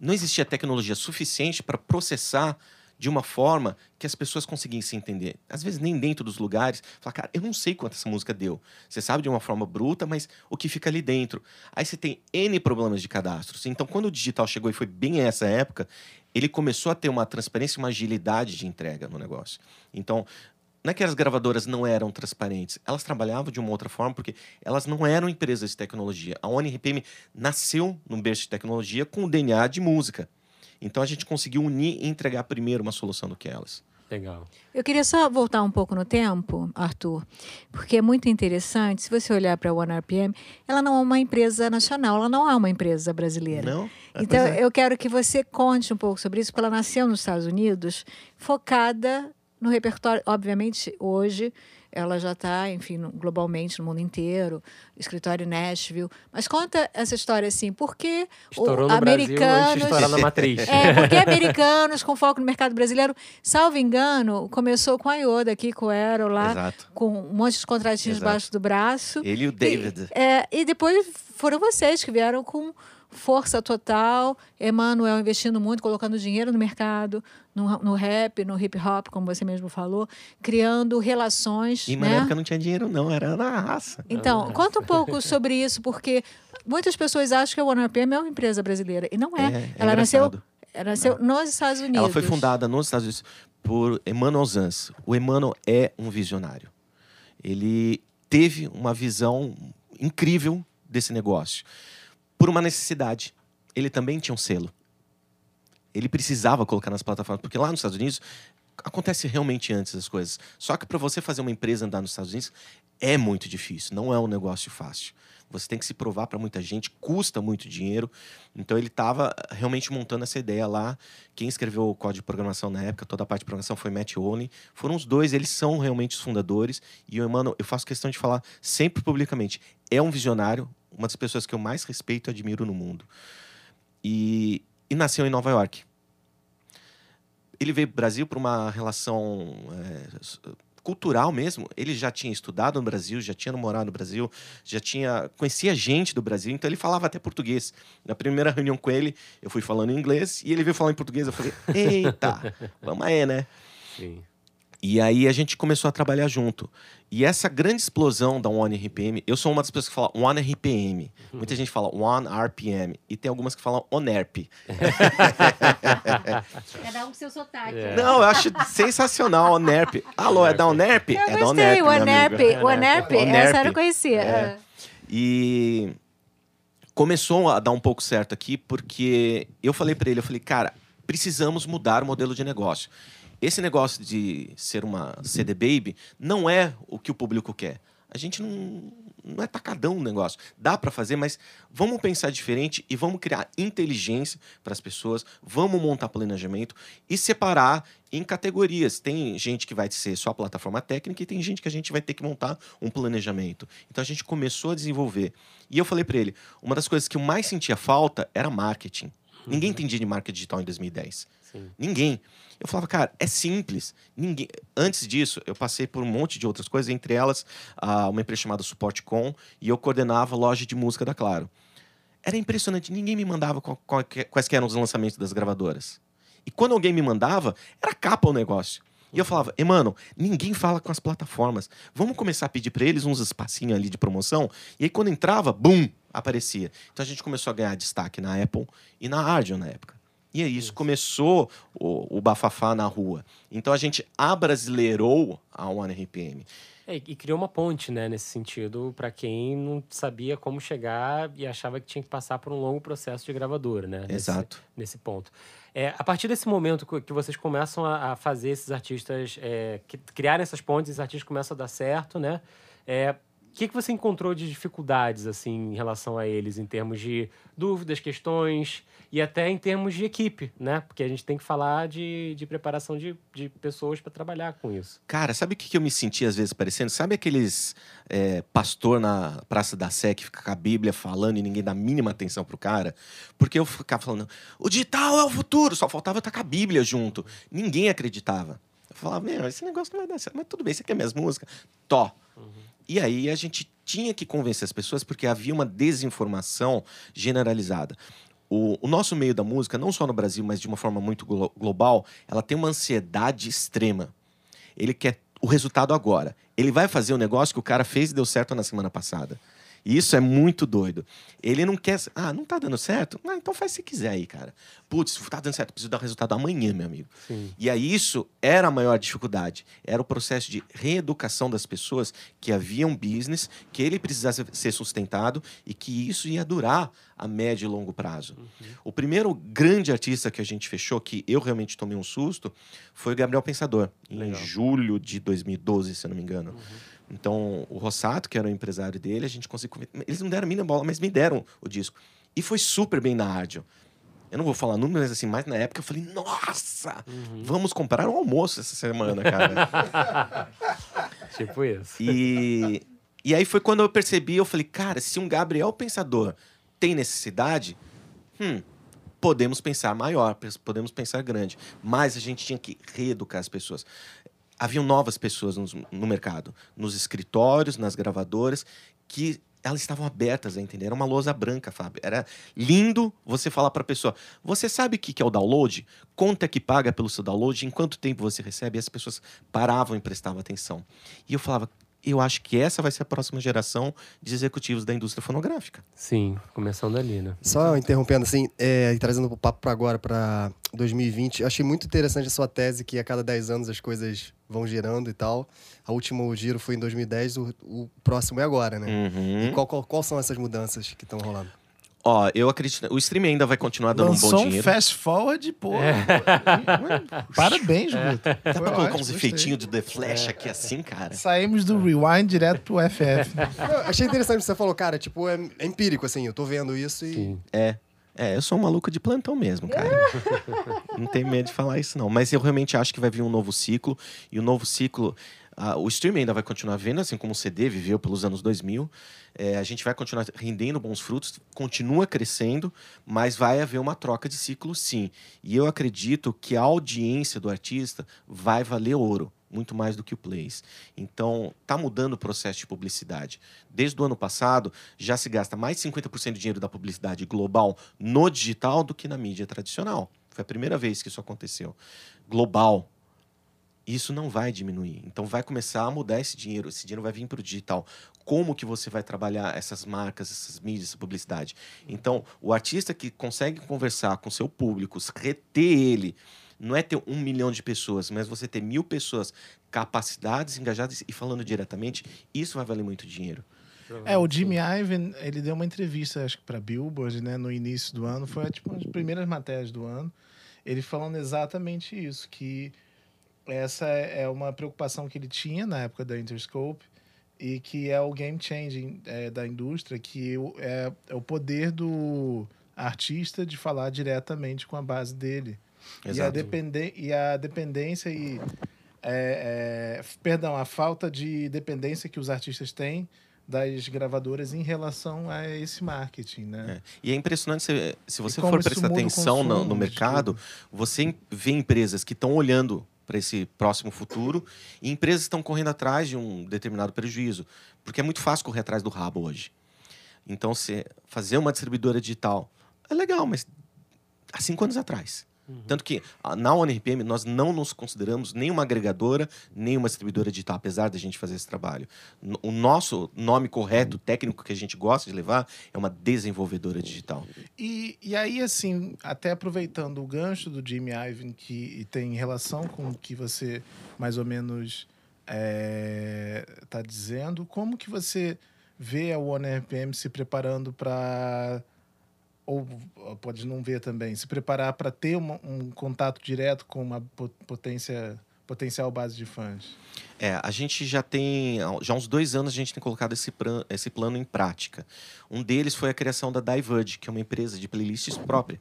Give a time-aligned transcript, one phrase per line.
[0.00, 2.56] não existia tecnologia suficiente para processar
[3.00, 5.36] de uma forma que as pessoas conseguissem entender.
[5.48, 8.60] Às vezes nem dentro dos lugares, falar, cara, eu não sei quanto essa música deu.
[8.90, 11.42] Você sabe de uma forma bruta, mas o que fica ali dentro.
[11.72, 13.64] Aí você tem N problemas de cadastros.
[13.64, 15.88] Então, quando o digital chegou e foi bem essa época,
[16.34, 19.58] ele começou a ter uma transparência e uma agilidade de entrega no negócio.
[19.94, 20.26] Então,
[20.84, 24.34] não é que as gravadoras não eram transparentes, elas trabalhavam de uma outra forma, porque
[24.62, 26.36] elas não eram empresas de tecnologia.
[26.42, 27.02] A ONRPM
[27.34, 30.28] nasceu num berço de tecnologia com o DNA de música.
[30.80, 33.82] Então a gente conseguiu unir e entregar primeiro uma solução do que elas.
[34.10, 34.44] Legal.
[34.74, 37.24] Eu queria só voltar um pouco no tempo, Arthur,
[37.70, 39.02] porque é muito interessante.
[39.02, 40.34] Se você olhar para a OneRPM,
[40.66, 43.72] ela não é uma empresa nacional, ela não é uma empresa brasileira.
[43.72, 43.88] Não?
[44.12, 44.64] É, Então, é.
[44.64, 48.04] eu quero que você conte um pouco sobre isso, porque ela nasceu nos Estados Unidos,
[48.36, 50.22] focada no repertório.
[50.26, 51.52] Obviamente, hoje
[51.92, 54.62] ela já está, enfim, no- globalmente no mundo inteiro,
[54.96, 56.08] escritório Nashville.
[56.32, 60.08] Mas conta essa história assim, por que Estourou o no Brasil antes de americanos estourar
[60.08, 60.68] na matriz.
[60.68, 65.72] é, porque americanos com foco no mercado brasileiro, salvo engano, começou com a Ioda aqui,
[65.72, 66.88] com o Aero lá, Exato.
[66.94, 68.28] com um monte de contratinhos Exato.
[68.30, 69.20] debaixo do braço.
[69.24, 70.08] Ele e o David.
[70.14, 71.06] E, é, e depois
[71.36, 72.72] foram vocês que vieram com
[73.10, 77.22] força total, Emmanuel investindo muito, colocando dinheiro no mercado,
[77.54, 80.08] no, no rap, no hip hop, como você mesmo falou,
[80.40, 81.88] criando relações.
[81.88, 82.08] E né?
[82.08, 84.04] na época não tinha dinheiro, não, era na raça.
[84.08, 86.22] Então, conta um pouco sobre isso, porque
[86.64, 89.08] muitas pessoas acham que a OneRPM é uma empresa brasileira.
[89.10, 89.42] E não é.
[89.42, 90.32] É, é ela nasceu,
[90.72, 91.98] ela nasceu nos Estados Unidos.
[91.98, 93.24] Ela foi fundada nos Estados Unidos
[93.62, 94.92] por Emmanuel Zans.
[95.04, 96.70] O Emmanuel é um visionário.
[97.42, 99.54] Ele teve uma visão
[99.98, 101.64] incrível desse negócio.
[102.40, 103.34] Por uma necessidade.
[103.76, 104.72] Ele também tinha um selo.
[105.92, 108.18] Ele precisava colocar nas plataformas, porque lá nos Estados Unidos
[108.82, 110.40] acontece realmente antes as coisas.
[110.58, 112.50] Só que para você fazer uma empresa andar nos Estados Unidos
[112.98, 115.12] é muito difícil, não é um negócio fácil.
[115.50, 118.10] Você tem que se provar para muita gente, custa muito dinheiro.
[118.56, 120.96] Então ele estava realmente montando essa ideia lá.
[121.34, 124.16] Quem escreveu o código de programação na época, toda a parte de programação foi Matt
[124.16, 124.50] Olney.
[124.72, 126.80] Foram os dois, eles são realmente os fundadores.
[127.06, 131.16] E o Emmanuel, eu faço questão de falar sempre publicamente, é um visionário, uma das
[131.16, 133.04] pessoas que eu mais respeito e admiro no mundo.
[134.02, 135.82] E, e nasceu em Nova York.
[137.58, 140.50] Ele veio para o Brasil por uma relação é,
[140.82, 141.68] cultural mesmo.
[141.76, 144.30] Ele já tinha estudado no Brasil, já tinha morado no Brasil,
[144.64, 147.72] já tinha conhecia gente do Brasil, então ele falava até português.
[148.04, 150.94] Na primeira reunião com ele, eu fui falando em inglês e ele veio falar em
[150.94, 151.26] português.
[151.26, 153.46] Eu falei, eita, vamos aí, né?
[153.96, 154.22] Sim.
[154.82, 156.68] E aí a gente começou a trabalhar junto.
[157.10, 160.40] E essa grande explosão da One RPM, eu sou uma das pessoas que fala One
[160.40, 161.12] RPM.
[161.32, 162.98] Muita gente fala One RPM.
[163.08, 164.48] E tem algumas que falam ONERP.
[166.82, 167.76] Cada um com seu sotaque.
[167.76, 167.96] É.
[167.96, 170.04] Não, eu acho sensacional ONERP.
[170.16, 171.10] Alô, é da ONERP?
[171.10, 172.34] Eu é da gostei, ONERP, o meu Anerp.
[172.34, 172.62] amigo.
[172.62, 173.34] O Anerp, Onerp.
[173.34, 174.22] essa eu não conhecia.
[174.22, 174.58] É.
[175.08, 175.92] E
[176.94, 180.72] começou a dar um pouco certo aqui, porque eu falei para ele, eu falei, cara,
[181.06, 182.90] precisamos mudar o modelo de negócio.
[183.40, 187.80] Esse negócio de ser uma CD Baby não é o que o público quer.
[188.10, 188.92] A gente não,
[189.24, 190.38] não é tacadão no negócio.
[190.58, 191.38] Dá para fazer, mas
[191.70, 196.74] vamos pensar diferente e vamos criar inteligência para as pessoas, vamos montar planejamento
[197.08, 198.98] e separar em categorias.
[198.98, 202.02] Tem gente que vai ser só plataforma técnica e tem gente que a gente vai
[202.02, 203.68] ter que montar um planejamento.
[203.90, 205.32] Então a gente começou a desenvolver.
[205.70, 209.12] E eu falei para ele, uma das coisas que eu mais sentia falta era marketing.
[209.46, 211.26] Ninguém entendia de marketing digital em 2010.
[211.52, 211.70] Sim.
[211.78, 212.20] Ninguém.
[212.58, 213.94] Eu falava, cara, é simples.
[214.16, 214.46] Ninguém.
[214.76, 217.44] Antes disso, eu passei por um monte de outras coisas, entre elas
[217.76, 221.48] ah, uma empresa chamada Suportcom, e eu coordenava a loja de música da Claro.
[222.22, 225.98] Era impressionante, ninguém me mandava qual- qual- quais eram os lançamentos das gravadoras.
[226.44, 228.82] E quando alguém me mandava, era capa o negócio.
[229.12, 231.68] E eu falava, e mano, ninguém fala com as plataformas.
[231.94, 234.48] Vamos começar a pedir para eles uns espacinhos ali de promoção.
[234.78, 236.70] E aí quando entrava, bum, aparecia.
[236.92, 238.66] Então a gente começou a ganhar destaque na Apple
[239.00, 239.94] e na Ardian na época.
[240.32, 243.24] E aí isso começou o, o bafafá na rua.
[243.50, 246.44] Então a gente abrasileirou a One RPM.
[246.86, 251.46] É, e criou uma ponte, né, nesse sentido, para quem não sabia como chegar e
[251.46, 254.00] achava que tinha que passar por um longo processo de gravadora, né?
[254.00, 254.60] nesse- Exato.
[254.76, 255.30] Nesse ponto.
[255.72, 259.96] É, a partir desse momento que- vocês começam a, a fazer esses artistas, é, que,
[259.98, 262.40] criarem essas pontes, esses artistas começam a dar certo, né?
[262.86, 263.14] É,
[263.60, 268.00] que, que você encontrou de dificuldades, assim, em relação a eles, em termos de dúvidas,
[268.00, 270.80] questões e até em termos de equipe, né?
[270.80, 274.72] Porque a gente tem que falar de, de preparação de, de pessoas para trabalhar com
[274.72, 274.98] isso.
[275.06, 276.90] Cara, sabe o que que eu me senti às vezes parecendo?
[276.90, 277.76] Sabe aqueles
[278.08, 281.72] é, pastor na Praça da Sé que fica com a Bíblia falando e ninguém dá
[281.72, 282.94] a mínima atenção pro cara?
[283.36, 284.26] Porque eu ficava falando,
[284.58, 287.26] o digital é o futuro, só faltava eu estar com a Bíblia junto.
[287.50, 288.58] Ninguém acreditava.
[288.88, 291.12] Eu falava, meu, esse negócio não vai dar certo, mas tudo bem, você quer minhas
[291.12, 291.46] músicas?
[291.86, 292.10] Tó.
[292.90, 296.82] E aí a gente tinha que convencer as pessoas porque havia uma desinformação
[297.14, 297.96] generalizada.
[298.48, 301.24] O, o nosso meio da música, não só no Brasil, mas de uma forma muito
[301.24, 304.12] glo- global, ela tem uma ansiedade extrema.
[304.76, 306.34] Ele quer o resultado agora.
[306.56, 309.38] Ele vai fazer o negócio que o cara fez e deu certo na semana passada.
[309.84, 311.04] Isso é muito doido.
[311.42, 311.98] Ele não quer.
[312.14, 313.18] Ah, não tá dando certo?
[313.26, 314.54] Ah, então faz se quiser aí, cara.
[314.88, 317.08] Putz, tá dando certo, preciso dar resultado amanhã, meu amigo.
[317.26, 317.52] Sim.
[317.58, 319.64] E aí isso era a maior dificuldade.
[319.84, 324.72] Era o processo de reeducação das pessoas que havia um business, que ele precisasse ser
[324.72, 328.36] sustentado e que isso ia durar a médio e longo prazo.
[328.84, 332.52] O primeiro grande artista que a gente fechou, que eu realmente tomei um susto,
[332.94, 334.40] foi o Gabriel Pensador, em Legal.
[334.42, 336.54] julho de 2012, se eu não me engano.
[337.10, 339.82] Então, o Rossato, que era o empresário dele, a gente conseguiu.
[340.06, 341.98] Eles não deram a mínima bola, mas me deram o disco.
[342.34, 343.62] E foi super bem na Ardion.
[344.30, 347.04] Eu não vou falar números, mas assim, mas na época eu falei, nossa,
[347.42, 350.48] vamos comprar um almoço essa semana, cara.
[351.36, 351.96] Tipo isso.
[352.00, 352.82] e,
[353.24, 356.34] e aí foi quando eu percebi, eu falei, cara, se um Gabriel Pensador
[356.78, 357.76] tem necessidade,
[358.40, 358.62] hum,
[359.20, 361.58] podemos pensar maior, podemos pensar grande.
[361.82, 363.84] Mas a gente tinha que reeducar as pessoas.
[364.60, 368.66] Haviam novas pessoas nos- no, mercado, nos escritórios, nas gravadoras,
[369.08, 370.86] que elas estavam abertas a entender.
[370.86, 372.00] Era uma lousa branca, Fábio.
[372.04, 375.86] Era lindo você falar para a pessoa: você sabe o que é o download?
[376.40, 377.66] É que paga pelo seu download?
[377.66, 378.76] Em quanto tempo você recebe?
[378.76, 379.20] E as pessoas
[379.50, 380.84] paravam e prestavam atenção.
[381.28, 381.68] E eu falava:
[382.04, 385.82] eu acho que essa vai ser a próxima geração de executivos da indústria fonográfica.
[385.94, 387.36] Sim, começando ali, né?
[387.42, 391.86] Só interrompendo assim, é, e trazendo o papo para agora, para 2020, eu achei muito
[391.86, 395.48] interessante a sua tese que a cada 10 anos as coisas vão girando e tal.
[395.86, 398.86] A último giro foi em 2010, o, o próximo é agora, né?
[398.86, 399.48] Uhum.
[399.48, 401.59] E qual, qual, qual são essas mudanças que estão rolando?
[402.02, 402.92] Ó, eu acredito.
[402.92, 404.64] O streaming ainda vai continuar dando um Lançou bom um dinheiro.
[404.64, 405.74] fast forward, pô.
[407.36, 408.22] Parabéns, Guto.
[408.22, 411.14] Dá pra colocar ótimo, uns efeitinhos de The Flash aqui assim, cara?
[411.14, 413.34] Saímos do rewind direto pro FF.
[413.70, 416.44] Eu achei interessante o que você falou, cara, tipo, é, é empírico, assim, eu tô
[416.44, 417.14] vendo isso e.
[417.14, 417.40] Sim.
[417.52, 417.76] É.
[418.16, 419.88] É, eu sou um maluco de plantão mesmo, cara.
[420.98, 422.10] não tenho medo de falar isso, não.
[422.10, 423.96] Mas eu realmente acho que vai vir um novo ciclo.
[424.30, 425.16] E o novo ciclo.
[425.62, 428.90] Ah, o streaming ainda vai continuar vendo, assim como o CD viveu pelos anos 2000.
[429.34, 432.72] É, a gente vai continuar rendendo bons frutos, continua crescendo,
[433.04, 435.10] mas vai haver uma troca de ciclo, sim.
[435.44, 439.30] E eu acredito que a audiência do artista vai valer ouro.
[439.50, 440.62] muito mais do que o plays.
[440.96, 443.40] Então, está mudando o processo de publicidade.
[443.68, 447.76] Desde o ano passado, já se gasta mais de 50% de dinheiro da publicidade global
[447.98, 450.10] no digital do que na mídia tradicional.
[450.30, 451.76] Foi a primeira vez que isso aconteceu.
[452.28, 452.88] Global.
[453.94, 455.02] Isso não vai diminuir.
[455.04, 456.68] Então vai começar a mudar esse dinheiro.
[456.68, 457.84] Esse dinheiro vai vir para o digital.
[458.24, 461.56] Como que você vai trabalhar essas marcas, essas mídias, essa publicidade?
[461.88, 466.14] Então, o artista que consegue conversar com seu público, reter ele,
[466.58, 469.32] não é ter um milhão de pessoas, mas você ter mil pessoas
[469.70, 473.42] capacitadas, engajadas e falando diretamente, isso vai valer muito dinheiro.
[474.04, 477.92] É, o Jimmy Ivan, ele deu uma entrevista, acho que para Billboard, né, no início
[477.92, 480.12] do ano, foi tipo uma das primeiras matérias do ano,
[480.64, 482.72] ele falando exatamente isso, que
[483.50, 486.84] essa é uma preocupação que ele tinha na época da Interscope
[487.38, 492.46] e que é o game changing é, da indústria, que é, é o poder do
[492.76, 495.58] artista de falar diretamente com a base dele.
[496.04, 498.38] E a, dependen e a dependência e.
[499.02, 503.08] É, é, perdão, a falta de dependência que os artistas têm
[503.48, 506.76] das gravadoras em relação a esse marketing, né?
[506.76, 506.82] É.
[507.02, 510.36] E é impressionante, se, se você for prestar atenção no, no mercado,
[510.70, 514.46] você vê empresas que estão olhando para esse próximo futuro
[514.80, 517.44] e empresas estão correndo atrás de um determinado prejuízo,
[517.82, 519.50] porque é muito fácil correr atrás do rabo hoje.
[520.24, 522.48] Então, se fazer uma distribuidora digital
[522.88, 523.44] é legal, mas
[524.32, 525.62] há cinco anos atrás Uhum.
[525.66, 526.02] Tanto que
[526.38, 530.98] na ONRPM nós não nos consideramos nem uma agregadora, nem uma distribuidora digital, apesar da
[530.98, 531.88] gente fazer esse trabalho.
[532.42, 537.26] O nosso nome correto, técnico que a gente gosta de levar, é uma desenvolvedora digital.
[537.58, 542.88] E, e aí, assim, até aproveitando o gancho do Jimmy Ivan, que tem relação com
[542.88, 543.62] o que você
[543.98, 544.86] mais ou menos
[545.26, 548.38] está é, dizendo, como que você
[548.78, 551.62] vê a ONRPM se preparando para
[552.46, 552.66] ou
[553.20, 557.00] pode não ver também, se preparar para ter uma, um contato direto com uma
[557.46, 559.76] potência, potencial base de fãs?
[560.18, 563.30] É, a gente já tem, já há uns dois anos a gente tem colocado esse,
[563.30, 564.86] plan, esse plano em prática.
[565.30, 568.60] Um deles foi a criação da Diverge, que é uma empresa de playlists própria.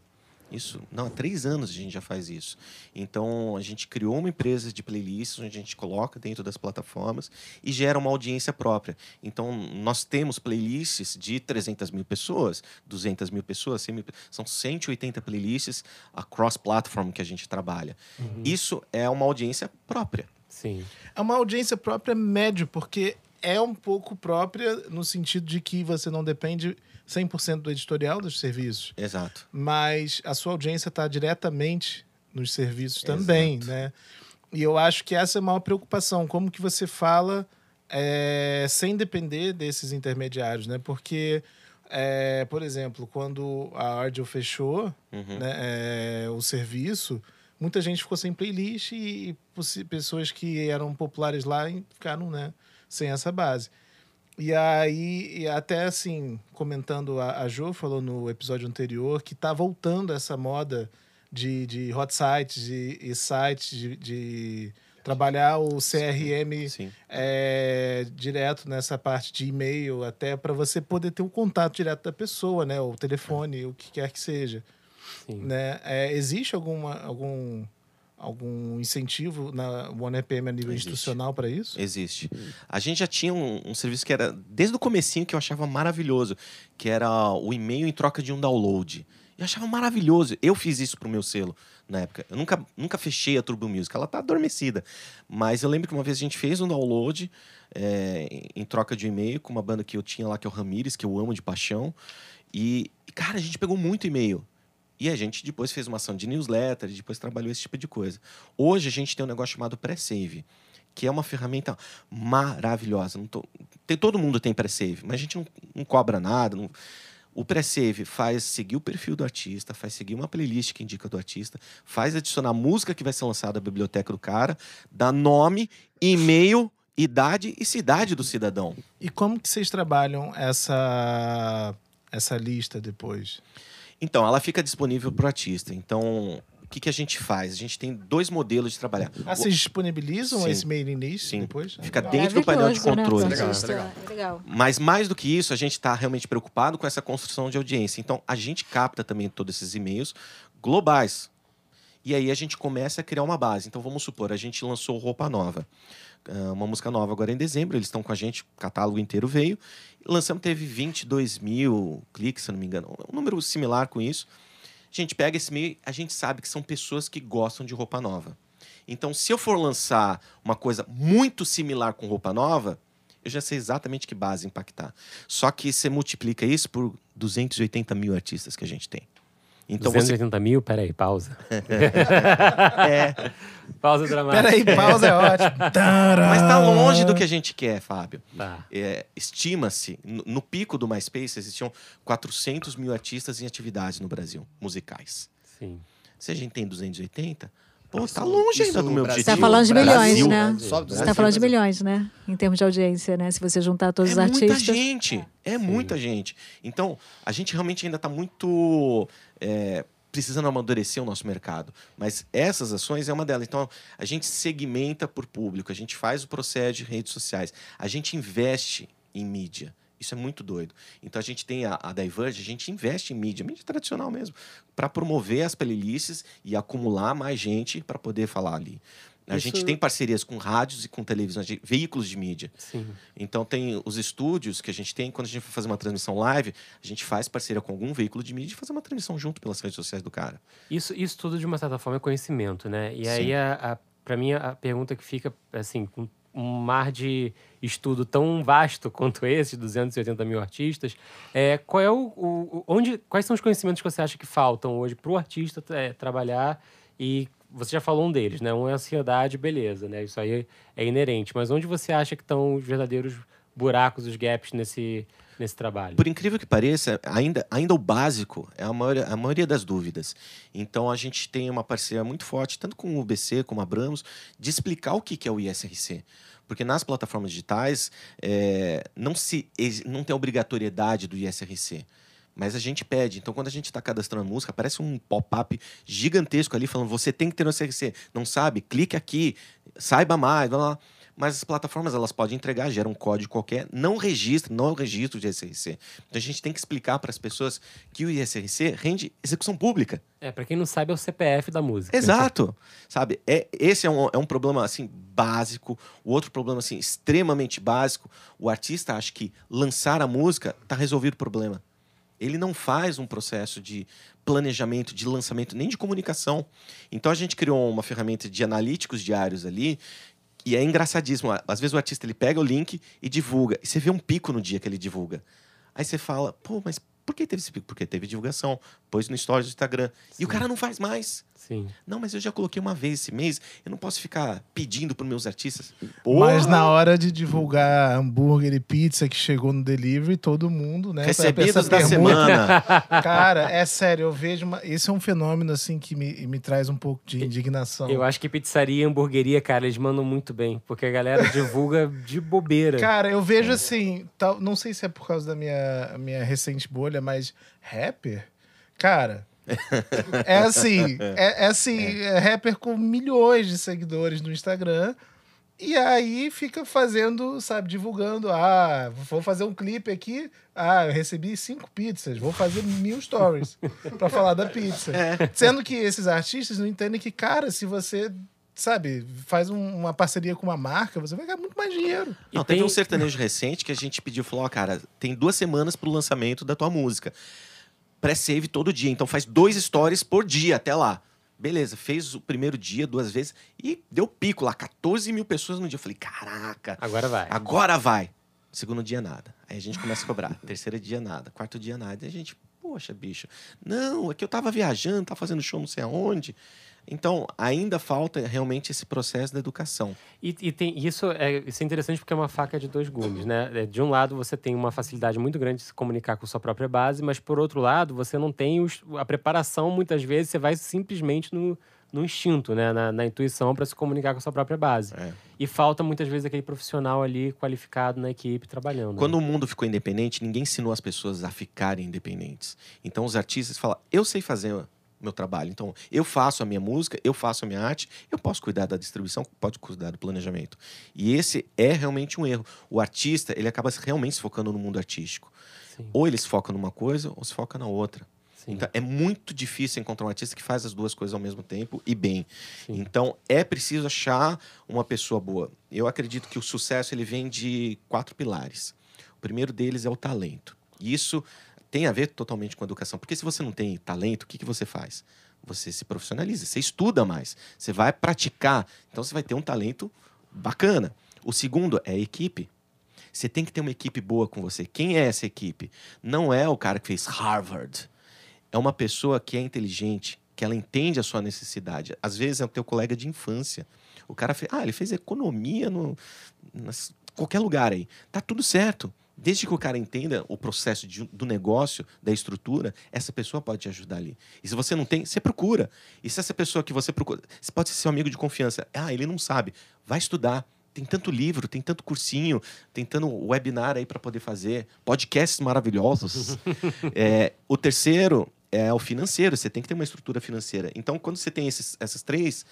[0.52, 2.58] Isso, não, há três anos a gente já faz isso.
[2.94, 7.30] Então, a gente criou uma empresa de playlists, onde a gente coloca dentro das plataformas
[7.64, 8.98] e gera uma audiência própria.
[9.22, 15.22] Então, nós temos playlists de 300 mil pessoas, 200 mil pessoas, 100 mil, são 180
[15.22, 15.84] playlists
[16.14, 17.96] a cross-platform que a gente trabalha.
[18.18, 18.44] Uhum.
[18.44, 20.28] Isso é uma audiência própria.
[20.48, 20.84] Sim.
[21.16, 26.10] É uma audiência própria médio, porque é um pouco própria no sentido de que você
[26.10, 26.76] não depende
[27.08, 28.94] 100% do editorial dos serviços.
[28.96, 29.48] Exato.
[29.52, 33.72] Mas a sua audiência está diretamente nos serviços também, Exato.
[33.72, 33.94] né?
[34.52, 37.48] E eu acho que essa é a maior preocupação, como que você fala
[37.88, 40.80] é, sem depender desses intermediários, né?
[40.80, 41.44] Porque,
[41.90, 45.40] é, por exemplo, quando a Audio fechou uhum.
[45.40, 47.22] né, é, o serviço,
[47.60, 49.36] muita gente ficou sem playlist e,
[49.78, 52.54] e pessoas que eram populares lá ficaram né,
[52.90, 53.70] sem essa base.
[54.38, 59.54] E aí, e até assim, comentando, a, a Jo falou no episódio anterior que tá
[59.54, 60.90] voltando essa moda
[61.32, 64.74] de, de hot sites e, sites de, de,
[65.04, 66.92] trabalhar o CRM Sim.
[67.08, 72.04] É, direto nessa parte de e-mail, até para você poder ter o um contato direto
[72.04, 72.80] da pessoa, né?
[72.80, 74.64] O telefone, o que quer que seja.
[75.26, 75.44] Sim.
[75.44, 75.80] Né?
[75.84, 77.66] É, existe alguma, algum
[78.20, 80.90] algum incentivo na OneRPM a nível Existe.
[80.90, 81.80] institucional para isso?
[81.80, 82.30] Existe.
[82.68, 85.66] A gente já tinha um, um, serviço que era, desde o comecinho, que eu achava
[85.66, 86.36] maravilhoso,
[86.78, 89.08] que era o e-mail em troca de um download.
[89.38, 90.36] Eu achava maravilhoso.
[90.42, 91.56] Eu fiz isso pro meu selo
[91.88, 92.26] na época.
[92.30, 94.84] Eu nunca, nunca fechei a Turbo Music, ela tá adormecida.
[95.28, 97.32] Mas eu lembro que uma vez a gente fez um download
[97.74, 100.54] é, em troca de e-mail com uma banda que eu tinha lá, que é o
[100.54, 101.94] Ramires, que eu amo de paixão.
[102.54, 104.46] E, cara, a gente pegou muito e-mail.
[105.00, 108.20] E a gente depois fez uma ação de newsletter, depois trabalhou esse tipo de coisa.
[108.58, 110.46] Hoje a gente tem um negócio chamado pré-save,
[110.94, 111.78] que é uma ferramenta
[112.10, 113.20] maravilhosa.
[113.32, 113.46] Tô...
[113.88, 116.58] tem, todo mundo tem pré-save, mas a gente não, não cobra nada.
[116.58, 116.70] Não...
[117.34, 121.16] O pré-save faz seguir o perfil do artista, faz seguir uma playlist que indica do
[121.16, 124.58] artista, faz adicionar música que vai ser lançada à biblioteca do cara,
[124.92, 125.70] dá nome,
[126.02, 128.76] e-mail, idade e cidade do cidadão.
[129.00, 131.74] E como que vocês trabalham essa,
[132.12, 133.42] essa lista depois?
[134.02, 135.74] Então, ela fica disponível para o artista.
[135.74, 137.54] Então, o que, que a gente faz?
[137.54, 139.12] A gente tem dois modelos de trabalhar.
[139.26, 140.50] Ah, vocês disponibilizam Sim.
[140.50, 141.42] esse mailing list Sim.
[141.42, 141.78] depois?
[141.82, 143.26] Fica dentro do painel de controle.
[143.26, 143.32] Né?
[143.32, 143.92] Legal, legal.
[144.08, 144.42] legal.
[144.46, 148.00] Mas mais do que isso, a gente está realmente preocupado com essa construção de audiência.
[148.00, 150.14] Então, a gente capta também todos esses e-mails
[150.62, 151.30] globais.
[152.06, 153.68] E aí a gente começa a criar uma base.
[153.68, 155.68] Então, vamos supor, a gente lançou Roupa Nova.
[156.28, 159.28] Ah, uma música nova agora em dezembro, eles estão com a gente, o catálogo inteiro
[159.28, 159.58] veio.
[160.06, 164.28] Lançamos, teve 22 mil cliques, se não me engano, um número similar com isso.
[164.92, 168.02] A gente pega esse meio, a gente sabe que são pessoas que gostam de roupa
[168.02, 168.38] nova.
[168.88, 172.80] Então, se eu for lançar uma coisa muito similar com roupa nova,
[173.24, 174.94] eu já sei exatamente que base impactar.
[175.28, 179.08] Só que você multiplica isso por 280 mil artistas que a gente tem.
[179.70, 180.40] Então 280 você...
[180.42, 180.62] mil?
[180.64, 181.38] Peraí, pausa.
[182.90, 183.14] é.
[183.80, 184.44] Pausa dramática.
[184.44, 185.52] Peraí, pausa é ótimo.
[186.30, 188.22] Mas tá longe do que a gente quer, Fábio.
[188.36, 188.66] Tá.
[188.72, 191.72] É, Estima-se, no, no, pico do MySpace, existiam
[192.04, 195.30] 400 mil artistas em atividades no Brasil, musicais.
[195.60, 195.80] Sim.
[196.18, 197.52] Se a gente tem 280,
[197.92, 199.24] Pô, tá longe ainda do meu Brasil, objetivo.
[199.24, 200.56] Você tá falando de milhões, Brasil, né?
[200.88, 202.12] Você tá falando de milhões, né?
[202.28, 203.32] Em termos de audiência, né?
[203.32, 204.50] Se você juntar todos é os artistas.
[204.50, 205.28] É muita gente.
[205.44, 205.66] É Sim.
[205.66, 206.36] muita gente.
[206.64, 209.08] Então, a gente realmente ainda tá muito...
[209.42, 211.74] É, precisando amadurecer o nosso mercado.
[211.98, 213.48] Mas essas ações é uma delas.
[213.48, 217.88] Então, a gente segmenta por público, a gente faz o processo de redes sociais, a
[217.88, 219.74] gente investe em mídia.
[220.00, 220.74] Isso é muito doido.
[221.04, 224.36] Então a gente tem a, a Diverge, a gente investe em mídia, mídia tradicional mesmo,
[224.76, 228.82] para promover as playlists e acumular mais gente para poder falar ali.
[229.28, 229.46] A Isso...
[229.46, 232.52] gente tem parcerias com rádios e com televisões, veículos de mídia.
[232.58, 232.88] Sim.
[233.16, 236.18] Então tem os estúdios que a gente tem, quando a gente for fazer uma transmissão
[236.18, 236.52] live,
[236.84, 239.62] a gente faz parceria com algum veículo de mídia e fazer uma transmissão junto pelas
[239.62, 240.42] redes sociais do cara.
[240.72, 242.92] Isso, isso tudo, de uma certa forma, é conhecimento, né?
[242.96, 243.12] E Sim.
[243.12, 248.06] aí, a, a para mim, a pergunta que fica, assim, com um mar de estudo
[248.06, 250.96] tão vasto quanto esse, 280 mil artistas,
[251.34, 254.78] é, qual é o, o, onde, quais são os conhecimentos que você acha que faltam
[254.80, 256.64] hoje para o artista é, trabalhar
[257.00, 258.54] e você já falou um deles, né?
[258.54, 260.04] Um é ansiedade, beleza, né?
[260.04, 260.46] Isso aí
[260.78, 261.36] é inerente.
[261.36, 263.16] Mas onde você acha que estão os verdadeiros
[263.56, 265.08] buracos, os gaps nesse,
[265.40, 265.96] nesse trabalho?
[265.96, 270.16] Por incrível que pareça, ainda, ainda o básico é a maioria, a maioria das dúvidas.
[270.54, 274.04] Então a gente tem uma parceria muito forte, tanto com o UBC como a Abramos,
[274.40, 276.04] de explicar o que é o ISRC.
[276.48, 279.48] Porque nas plataformas digitais é, não, se,
[279.86, 281.86] não tem obrigatoriedade do ISRC.
[282.36, 283.20] Mas a gente pede.
[283.20, 287.30] Então, quando a gente está cadastrando música, aparece um pop-up gigantesco ali falando: você tem
[287.30, 287.94] que ter no ISRC.
[288.14, 288.62] Não sabe?
[288.62, 289.36] Clique aqui,
[289.78, 290.80] saiba mais, blá, blá
[291.20, 294.74] mas as plataformas elas podem entregar, gera um código qualquer, não registra, não é o
[294.74, 295.78] registro de ISRC.
[296.08, 297.60] Então a gente tem que explicar para as pessoas
[297.92, 300.02] que o ISRC rende execução pública.
[300.22, 301.96] É, para quem não sabe, é o CPF da música.
[301.98, 302.56] Exato.
[302.88, 303.20] Sabe?
[303.28, 305.78] É, esse é um, é um problema assim básico.
[306.06, 311.16] O outro problema assim extremamente básico, o artista acha que lançar a música está resolvido
[311.16, 311.62] o problema.
[312.18, 313.86] Ele não faz um processo de
[314.26, 316.46] planejamento, de lançamento, nem de comunicação.
[316.92, 319.80] Então a gente criou uma ferramenta de analíticos diários ali
[320.50, 321.32] e é engraçadíssimo.
[321.48, 323.60] Às vezes o artista ele pega o link e divulga.
[323.62, 325.24] E você vê um pico no dia que ele divulga.
[325.76, 327.66] Aí você fala, pô, mas por que teve esse pico?
[327.66, 328.60] Porque teve divulgação,
[328.90, 329.90] pôs no stories do Instagram.
[330.12, 330.24] Sim.
[330.24, 331.24] E o cara não faz mais.
[331.40, 331.68] Sim.
[331.88, 335.06] Não, mas eu já coloquei uma vez esse mês, eu não posso ficar pedindo para
[335.06, 335.74] meus artistas.
[336.04, 336.34] Porra!
[336.34, 341.06] Mas na hora de divulgar hambúrguer e pizza que chegou no delivery, todo mundo, né?
[341.06, 342.62] Recebidos da semana.
[343.02, 346.76] Cara, é sério, eu vejo uma...Esse é um fenômeno, assim, que me, me traz um
[346.76, 347.90] pouco de indignação.
[347.90, 351.88] Eu acho que pizzaria e hamburgueria, cara, eles mandam muito bem, porque a galera divulga
[352.06, 352.78] de bobeira.
[352.90, 356.68] Cara, eu vejo assim, tal, não sei se é por causa da minha, minha recente
[356.68, 358.28] bolha, mas rapper,
[358.78, 359.29] cara
[360.26, 362.16] é assim, é, é assim, é.
[362.16, 364.96] é rapper com milhões de seguidores no Instagram.
[365.60, 368.32] E aí fica fazendo, sabe, divulgando.
[368.32, 370.32] Ah, vou fazer um clipe aqui.
[370.56, 372.18] Ah, eu recebi cinco pizzas.
[372.18, 373.58] Vou fazer mil stories
[373.98, 374.94] para falar da pizza.
[374.96, 375.30] É.
[375.34, 378.10] Sendo que esses artistas não entendem que, cara, se você,
[378.56, 382.16] sabe, faz um, uma parceria com uma marca, você vai ganhar muito mais dinheiro.
[382.32, 382.56] Não, tem...
[382.56, 385.76] teve um sertanejo recente que a gente pediu, falou, ó, oh, cara, tem duas semanas
[385.76, 387.12] pro lançamento da tua música
[388.00, 388.90] pré-save todo dia.
[388.90, 391.02] Então faz dois stories por dia até lá.
[391.38, 393.34] Beleza, fez o primeiro dia duas vezes
[393.64, 395.76] e deu pico lá, 14 mil pessoas no dia.
[395.76, 396.78] Eu falei, caraca.
[396.82, 397.28] Agora vai.
[397.30, 398.12] Agora vai.
[398.52, 399.34] Segundo dia, nada.
[399.48, 400.36] Aí a gente começa a cobrar.
[400.46, 401.32] Terceiro dia, nada.
[401.32, 402.04] Quarto dia, nada.
[402.04, 403.28] E a gente, poxa, bicho.
[403.66, 406.36] Não, é que eu tava viajando, tava fazendo show não sei aonde.
[406.90, 409.96] Então, ainda falta realmente esse processo da educação.
[410.22, 413.26] E, e tem, isso, é, isso é interessante porque é uma faca de dois gumes,
[413.26, 413.52] né?
[413.54, 416.40] É, de um lado, você tem uma facilidade muito grande de se comunicar com sua
[416.40, 420.40] própria base, mas por outro lado, você não tem os, a preparação, muitas vezes, você
[420.40, 421.56] vai simplesmente no,
[421.92, 422.74] no instinto, né?
[422.74, 424.94] na, na intuição para se comunicar com a sua própria base.
[424.96, 425.14] É.
[425.40, 428.98] E falta muitas vezes aquele profissional ali qualificado na equipe trabalhando.
[428.98, 429.24] Quando né?
[429.24, 432.58] o mundo ficou independente, ninguém ensinou as pessoas a ficarem independentes.
[432.84, 434.66] Então os artistas falam: eu sei fazer
[435.00, 435.50] meu trabalho.
[435.50, 438.78] Então, eu faço a minha música, eu faço a minha arte, eu posso cuidar da
[438.78, 440.58] distribuição, posso cuidar do planejamento.
[440.94, 442.46] E esse é realmente um erro.
[442.70, 445.32] O artista, ele acaba realmente se focando no mundo artístico.
[445.76, 445.88] Sim.
[445.94, 448.06] Ou ele se foca numa coisa, ou se foca na outra.
[448.36, 448.54] Sim.
[448.54, 451.82] Então, é muito difícil encontrar um artista que faz as duas coisas ao mesmo tempo
[451.86, 452.26] e bem.
[452.66, 452.80] Sim.
[452.80, 455.52] Então, é preciso achar uma pessoa boa.
[455.72, 458.74] Eu acredito que o sucesso ele vem de quatro pilares.
[459.18, 460.58] O primeiro deles é o talento.
[460.80, 461.22] Isso
[461.72, 462.98] tem a ver totalmente com a educação.
[463.00, 465.04] Porque se você não tem talento, o que, que você faz?
[465.46, 468.68] você se profissionaliza, você estuda mais, você vai praticar.
[468.92, 469.92] Então você vai ter um talento
[470.32, 470.94] bacana.
[471.24, 472.50] O segundo é a equipe.
[473.12, 474.66] Você tem que ter uma equipe boa com você.
[474.66, 475.72] Quem é essa equipe?
[476.02, 477.90] Não é o cara que fez Harvard.
[478.52, 481.98] É uma pessoa que é inteligente, que ela entende a sua necessidade.
[482.02, 483.66] Às vezes é o teu colega de infância.
[484.08, 485.98] O cara fez, ah, ele fez economia no
[486.54, 487.88] nas, qualquer lugar aí.
[488.12, 488.94] Tá tudo certo.
[489.22, 493.64] Desde que o cara entenda o processo de, do negócio, da estrutura, essa pessoa pode
[493.64, 494.18] te ajudar ali.
[494.42, 495.70] E se você não tem, você procura.
[496.02, 498.66] E se essa pessoa que você procura, você pode ser seu amigo de confiança.
[498.74, 499.54] Ah, ele não sabe.
[499.86, 500.48] Vai estudar.
[500.74, 506.38] Tem tanto livro, tem tanto cursinho, tem tanto webinar aí para poder fazer, podcasts maravilhosos.
[506.96, 509.36] é, o terceiro é o financeiro.
[509.36, 510.72] Você tem que ter uma estrutura financeira.
[510.76, 512.46] Então, quando você tem esses, essas três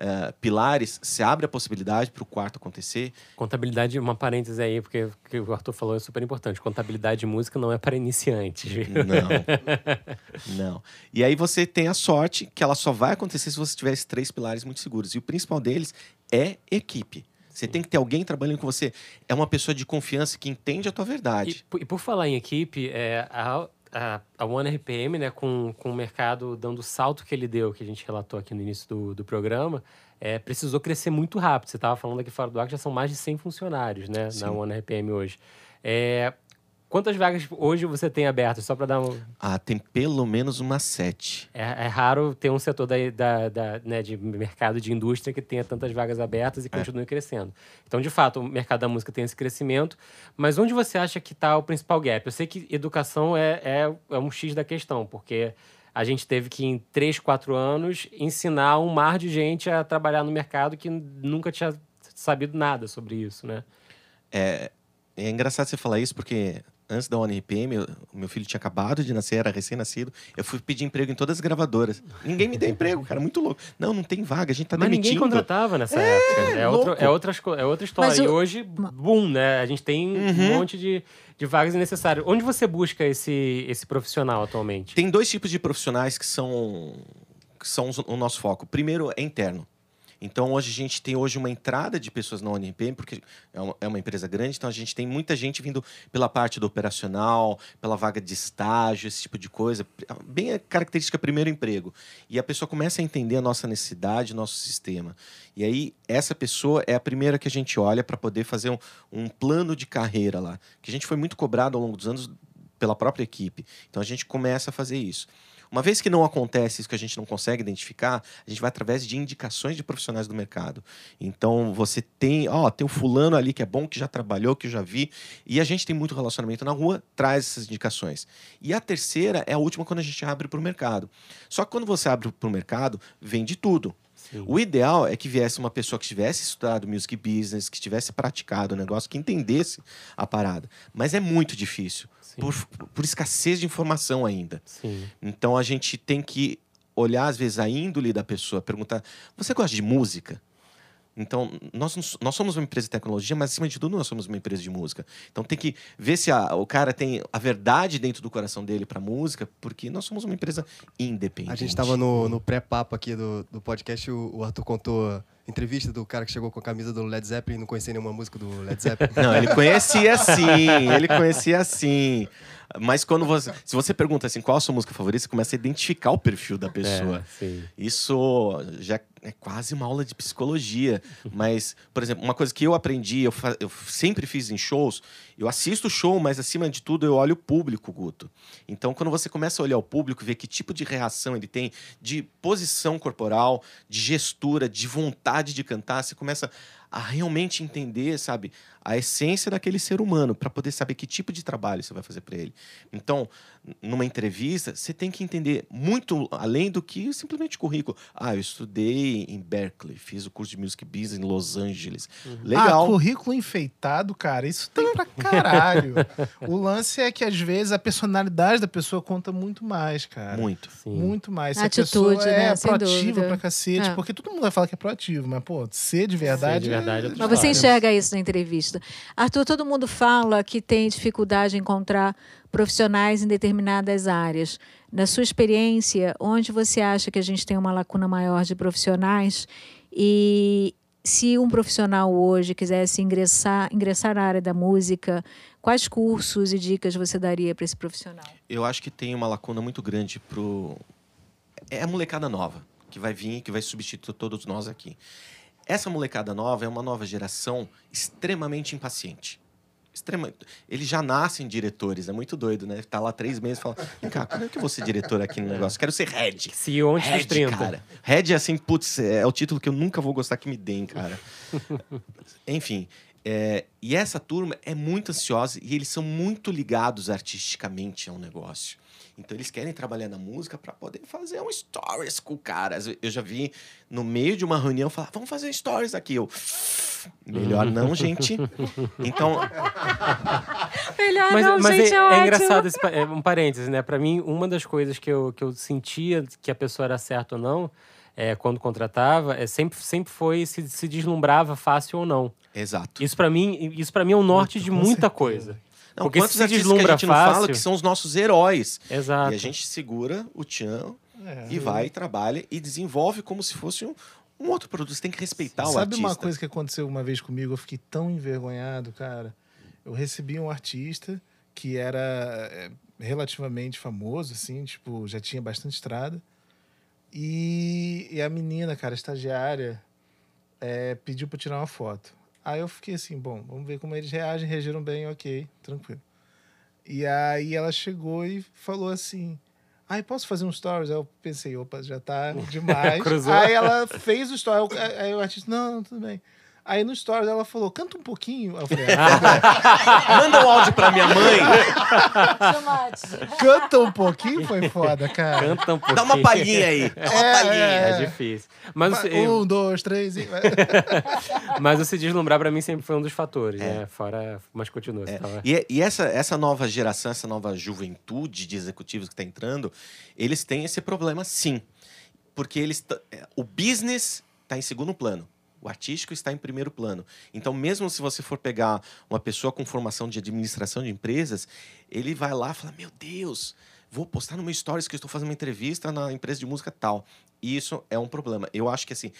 [0.00, 3.12] uh, pilares, se abre a possibilidade para o quarto acontecer.
[3.36, 6.60] Contabilidade, uma parêntese aí, porque o que o Arthur falou é super importante.
[6.60, 8.88] Contabilidade de música não é para iniciantes.
[8.88, 10.54] Não.
[10.56, 10.82] não.
[11.12, 14.04] E aí você tem a sorte que ela só vai acontecer se você tiver esses
[14.04, 15.14] três pilares muito seguros.
[15.14, 15.92] E o principal deles
[16.32, 17.24] é equipe.
[17.58, 18.92] Você tem que ter alguém trabalhando com você.
[19.28, 21.64] É uma pessoa de confiança que entende a tua verdade.
[21.74, 25.90] E, e por falar em equipe, é, a, a, a One RPM, né, com, com
[25.90, 28.88] o mercado dando o salto que ele deu, que a gente relatou aqui no início
[28.88, 29.82] do, do programa,
[30.20, 31.70] é, precisou crescer muito rápido.
[31.70, 34.28] Você estava falando aqui fora do ar que já são mais de 100 funcionários né,
[34.40, 35.38] na One RPM hoje.
[35.82, 36.32] É,
[36.88, 38.64] Quantas vagas hoje você tem abertas?
[38.64, 39.20] Só para dar um.
[39.38, 41.50] Ah, tem pelo menos umas sete.
[41.52, 45.42] É, é raro ter um setor da, da, da, né, de mercado de indústria que
[45.42, 46.70] tenha tantas vagas abertas e é.
[46.70, 47.52] continue crescendo.
[47.86, 49.98] Então, de fato, o mercado da música tem esse crescimento.
[50.34, 52.24] Mas onde você acha que está o principal gap?
[52.24, 55.52] Eu sei que educação é, é, é um X da questão, porque
[55.94, 60.24] a gente teve que, em três, quatro anos, ensinar um mar de gente a trabalhar
[60.24, 61.78] no mercado que nunca tinha
[62.14, 63.62] sabido nada sobre isso, né?
[64.32, 64.70] É,
[65.16, 67.78] é engraçado você falar isso porque antes da ONRPM,
[68.12, 70.12] o meu filho tinha acabado de nascer, era recém-nascido.
[70.36, 72.02] Eu fui pedir emprego em todas as gravadoras.
[72.24, 73.60] Ninguém me deu emprego, cara, muito louco.
[73.78, 75.14] Não, não tem vaga, a gente tá Mas demitindo.
[75.14, 76.40] ninguém contratava nessa é, época.
[76.58, 78.22] É, outro, é, outra, é outra história.
[78.22, 79.60] E hoje, boom, né?
[79.60, 80.30] A gente tem uhum.
[80.30, 81.02] um monte de,
[81.36, 82.24] de vagas necessárias.
[82.26, 84.94] Onde você busca esse, esse profissional atualmente?
[84.94, 86.94] Tem dois tipos de profissionais que são,
[87.58, 88.66] que são o nosso foco.
[88.66, 89.66] Primeiro é interno.
[90.20, 93.76] Então, hoje a gente tem hoje uma entrada de pessoas na ONPM, porque é uma,
[93.80, 97.58] é uma, empresa grande, então a gente tem muita gente vindo pela parte do operacional,
[97.80, 99.86] pela vaga de estágio, esse tipo de coisa.
[100.24, 101.94] Bem a característica primeiro emprego.
[102.28, 105.16] E a pessoa começa a entender a nossa necessidade, nosso sistema.
[105.54, 108.78] E aí, essa pessoa é a primeira que a gente olha para poder fazer um,
[109.12, 110.58] um plano de carreira lá.
[110.82, 112.30] Que a gente foi muito cobrado ao longo dos anos
[112.78, 113.64] pela própria equipe.
[113.88, 115.28] Então, a gente começa a fazer isso.
[115.70, 118.68] Uma vez que não acontece isso que a gente não consegue identificar, a gente vai
[118.68, 120.82] através de indicações de profissionais do mercado.
[121.20, 124.66] Então você tem, ó, tem o fulano ali que é bom, que já trabalhou, que
[124.66, 125.10] eu já vi,
[125.46, 128.26] e a gente tem muito relacionamento na rua, traz essas indicações.
[128.60, 131.10] E a terceira é a última quando a gente abre para o mercado.
[131.48, 133.94] Só que quando você abre para o mercado, vem de tudo.
[134.30, 134.44] Sim.
[134.46, 138.74] O ideal é que viesse uma pessoa que tivesse estudado music business, que tivesse praticado
[138.74, 139.80] o negócio, que entendesse
[140.16, 140.68] a parada.
[140.92, 142.54] Mas é muito difícil por,
[142.94, 144.62] por escassez de informação ainda.
[144.64, 145.04] Sim.
[145.20, 146.58] Então a gente tem que
[146.94, 149.02] olhar, às vezes, a índole da pessoa, perguntar:
[149.36, 150.40] você gosta de música?
[151.20, 154.36] Então, nós, nós somos uma empresa de tecnologia, mas acima de tudo nós somos uma
[154.36, 155.04] empresa de música.
[155.32, 158.86] Então tem que ver se a, o cara tem a verdade dentro do coração dele
[158.86, 160.64] para música, porque nós somos uma empresa
[160.96, 161.52] independente.
[161.52, 165.92] A gente estava no, no pré-papo aqui do, do podcast, o, o Arthur contou entrevista
[165.92, 168.38] do cara que chegou com a camisa do Led Zeppelin e não conhecia nenhuma música
[168.38, 169.12] do Led Zeppelin.
[169.16, 172.28] Não, ele conhecia sim, ele conhecia sim.
[172.78, 173.52] Mas quando você.
[173.64, 176.58] Se você pergunta assim, qual a sua música favorita, você começa a identificar o perfil
[176.58, 177.24] da pessoa.
[177.40, 181.02] É, Isso já é quase uma aula de psicologia.
[181.32, 185.02] Mas, por exemplo, uma coisa que eu aprendi, eu, eu sempre fiz em shows,
[185.36, 188.30] eu assisto o show, mas acima de tudo eu olho o público, Guto.
[188.66, 191.72] Então, quando você começa a olhar o público, ver que tipo de reação ele tem,
[192.00, 196.50] de posição corporal, de gestura, de vontade de cantar, você começa
[196.90, 198.52] a realmente entender, sabe,
[198.88, 202.22] a essência daquele ser humano, para poder saber que tipo de trabalho você vai fazer
[202.22, 202.54] para ele.
[202.90, 203.28] Então,
[203.82, 207.94] numa entrevista, você tem que entender muito além do que simplesmente currículo.
[208.14, 212.08] Ah, eu estudei em Berkeley, fiz o curso de Music Business em Los Angeles.
[212.24, 212.38] Uhum.
[212.44, 212.84] Legal.
[212.84, 215.94] Ah, currículo enfeitado, cara, isso tem pra caralho.
[216.40, 220.40] o lance é que às vezes a personalidade da pessoa conta muito mais, cara.
[220.40, 220.70] Muito.
[220.70, 220.94] Sim.
[220.94, 221.58] Muito mais.
[221.58, 222.44] Se a atitude, a né?
[222.52, 223.94] é proativa pra cacete, é.
[223.94, 226.54] porque todo mundo vai falar que é proativo, mas, pô, ser de verdade.
[226.54, 228.80] Ser de verdade é mas você enxerga isso na entrevista.
[229.16, 232.14] Arthur, todo mundo fala que tem dificuldade em encontrar
[232.50, 234.58] profissionais em determinadas áreas.
[234.90, 239.46] Na sua experiência, onde você acha que a gente tem uma lacuna maior de profissionais?
[239.92, 240.74] E
[241.04, 245.24] se um profissional hoje quisesse ingressar, ingressar na área da música,
[245.60, 248.24] quais cursos e dicas você daria para esse profissional?
[248.48, 250.76] Eu acho que tem uma lacuna muito grande pro
[251.70, 254.96] é a molecada nova que vai vir, que vai substituir todos nós aqui.
[255.68, 259.38] Essa molecada nova é uma nova geração extremamente impaciente.
[259.92, 260.32] Extrema...
[260.66, 262.82] Eles já nascem diretores, é muito doido, né?
[262.88, 265.20] Tá lá três meses e fala: Vem cá, como é que eu vou ser diretor
[265.20, 265.78] aqui no negócio?
[265.78, 266.50] Quero ser head.
[266.54, 267.56] CEO antes dos Head, 30.
[267.56, 267.84] cara.
[268.02, 270.86] Head é assim, putz, é o título que eu nunca vou gostar que me deem,
[270.86, 271.20] cara.
[272.46, 272.88] Enfim,
[273.24, 278.78] é, e essa turma é muito ansiosa e eles são muito ligados artisticamente ao negócio.
[279.18, 282.78] Então eles querem trabalhar na música para poder fazer um stories com o cara.
[283.02, 283.52] Eu já vi
[283.90, 286.14] no meio de uma reunião falar: vamos fazer stories aqui.
[286.14, 286.28] Eu,
[287.26, 288.38] melhor não, gente.
[289.00, 289.38] Então,
[290.98, 293.82] Melhor Mas, não, mas gente, é, é, é engraçado esse, pa- é, um parênteses, né?
[293.82, 297.36] Pra mim, uma das coisas que eu, que eu sentia que a pessoa era certa
[297.36, 297.70] ou não,
[298.16, 302.32] é, quando contratava, é, sempre, sempre foi se, se deslumbrava fácil ou não.
[302.54, 303.02] exato.
[303.02, 305.10] Isso pra mim, isso para mim é o norte de com muita certeza.
[305.10, 305.58] coisa.
[305.98, 308.14] Não, Porque quantos se artistas que a gente não fala fácil- que são os nossos
[308.16, 308.80] heróis.
[308.90, 309.32] Exato.
[309.32, 310.94] E a gente segura o tchan
[311.26, 311.48] É.
[311.50, 313.94] e vai, trabalha e desenvolve como se fosse um,
[314.38, 314.94] um outro produto.
[314.94, 316.06] Você tem que respeitar o Sabe artista.
[316.06, 317.52] uma coisa que aconteceu uma vez comigo?
[317.52, 319.34] Eu fiquei tão envergonhado, cara.
[319.84, 321.20] Eu recebi um artista
[321.54, 321.98] que era
[322.52, 322.70] é,
[323.00, 326.22] relativamente famoso, assim, tipo, já tinha bastante estrada.
[327.12, 329.82] E, e a menina, cara, estagiária,
[330.60, 332.14] é, pediu pra eu tirar uma foto.
[332.44, 336.00] Aí eu fiquei assim, bom, vamos ver como eles reagem, reagiram bem, ok, tranquilo.
[336.86, 339.38] E aí ela chegou e falou assim:
[339.88, 340.90] Ai, posso fazer um stories?
[340.90, 343.02] Aí eu pensei, opa, já tá demais.
[343.26, 344.50] Aí ela fez o.
[344.50, 344.60] Aí
[344.98, 346.20] aí o artista, não, não, tudo bem.
[346.70, 348.58] Aí no stories ela falou, canta um pouquinho.
[348.60, 351.40] Eu falei, ah, Manda um áudio pra minha mãe.
[353.38, 355.46] canta um pouquinho foi foda, cara.
[355.56, 355.96] Canta um pouquinho.
[355.96, 356.90] Dá uma palhinha aí.
[356.90, 357.64] Dá uma É, palhinha.
[357.64, 358.04] É, É.
[358.04, 358.48] difícil.
[358.74, 360.28] Mas, o se- Um, dois, três e.
[361.60, 363.64] mas o se deslumbrar pra mim sempre foi um dos fatores, É.
[363.80, 363.86] né?
[363.86, 364.40] Fora.
[364.52, 365.06] Mas continua.
[365.06, 369.22] você tava- E, e essa, essa nova geração, essa nova juventude de executivos que está
[369.22, 369.72] entrando,
[370.16, 371.60] eles têm esse problema sim.
[372.34, 375.26] Porque eles t- é, o business está em segundo plano.
[375.60, 377.04] O artístico está em primeiro plano.
[377.34, 381.48] Então, mesmo se você for pegar uma pessoa com formação de administração de empresas,
[381.90, 383.54] ele vai lá e fala: Meu Deus,
[383.90, 386.70] vou postar no meu stories que eu estou fazendo uma entrevista na empresa de música
[386.70, 387.04] tal.
[387.42, 388.48] E isso é um problema.
[388.52, 389.10] Eu acho que assim,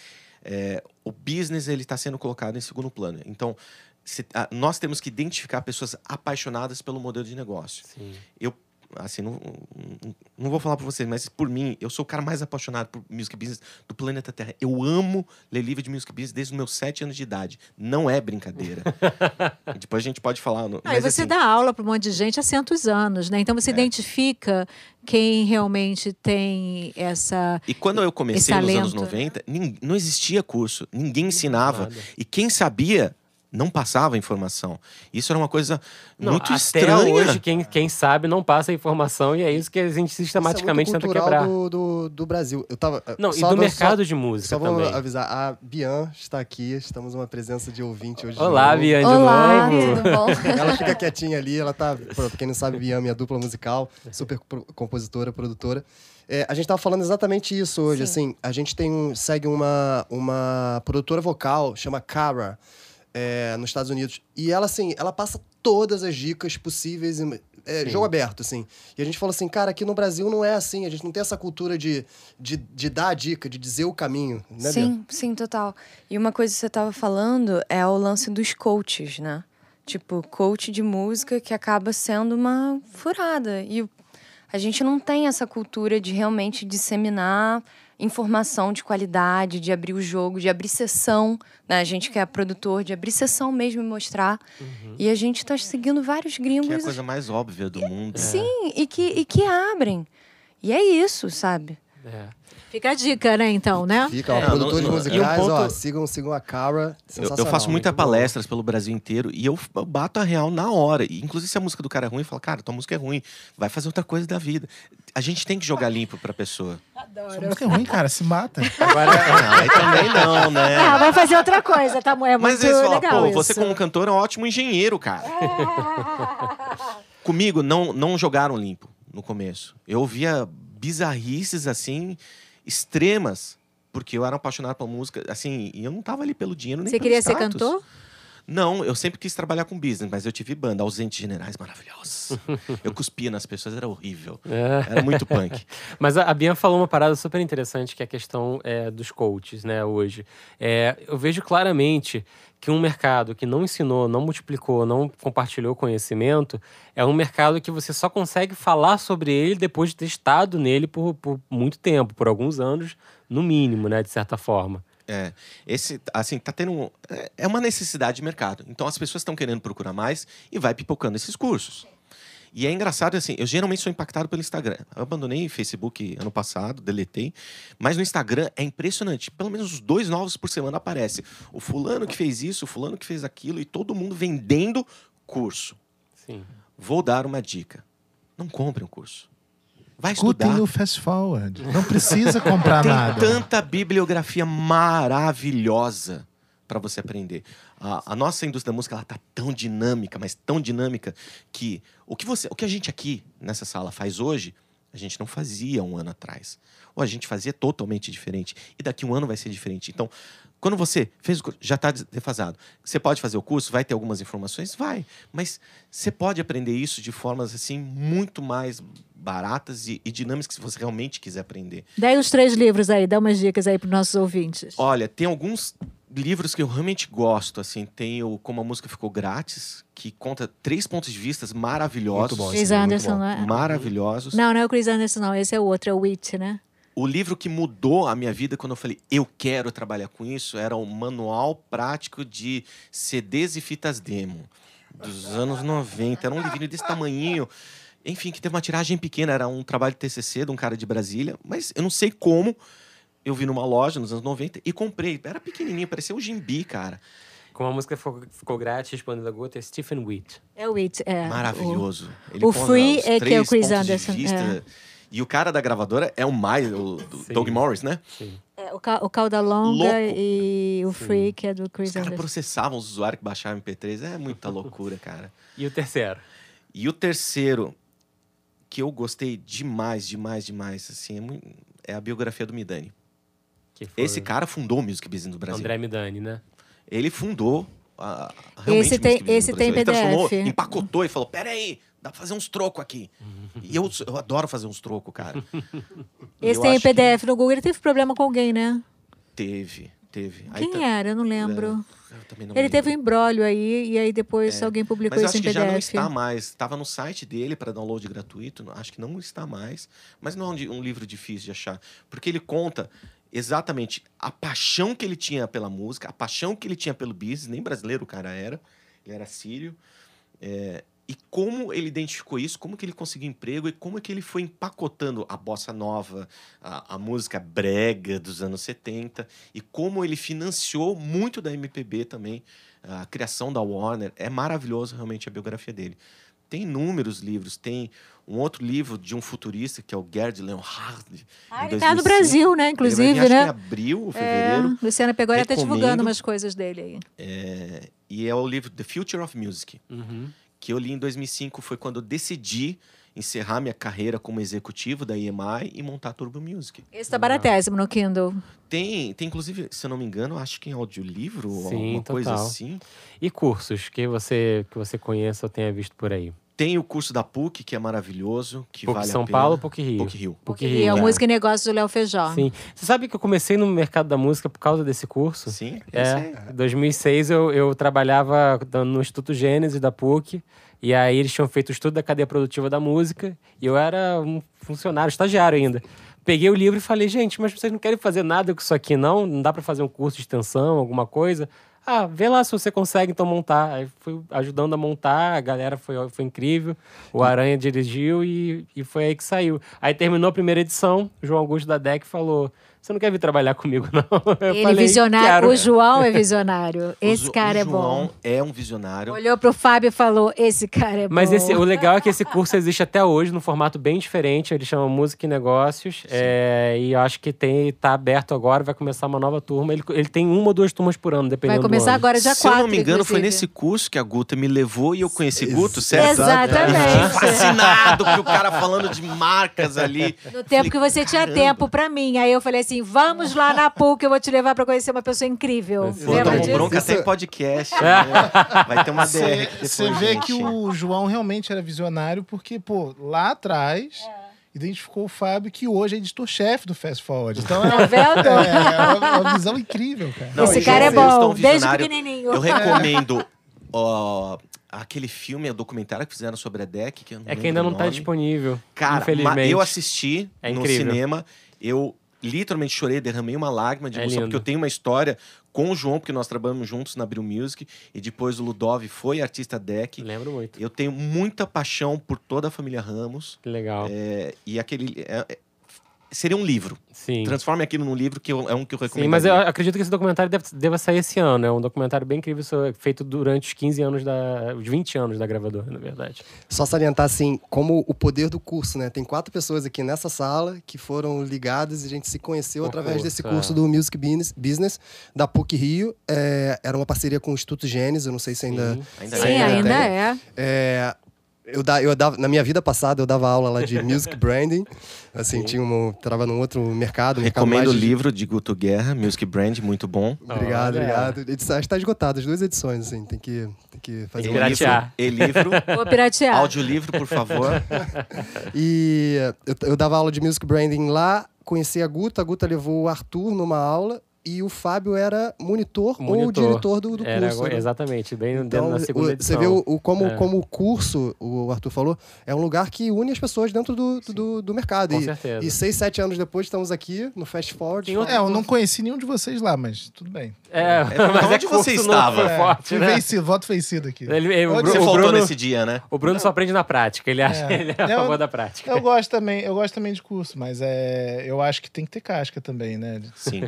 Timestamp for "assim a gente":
58.29-58.75, 70.55-71.03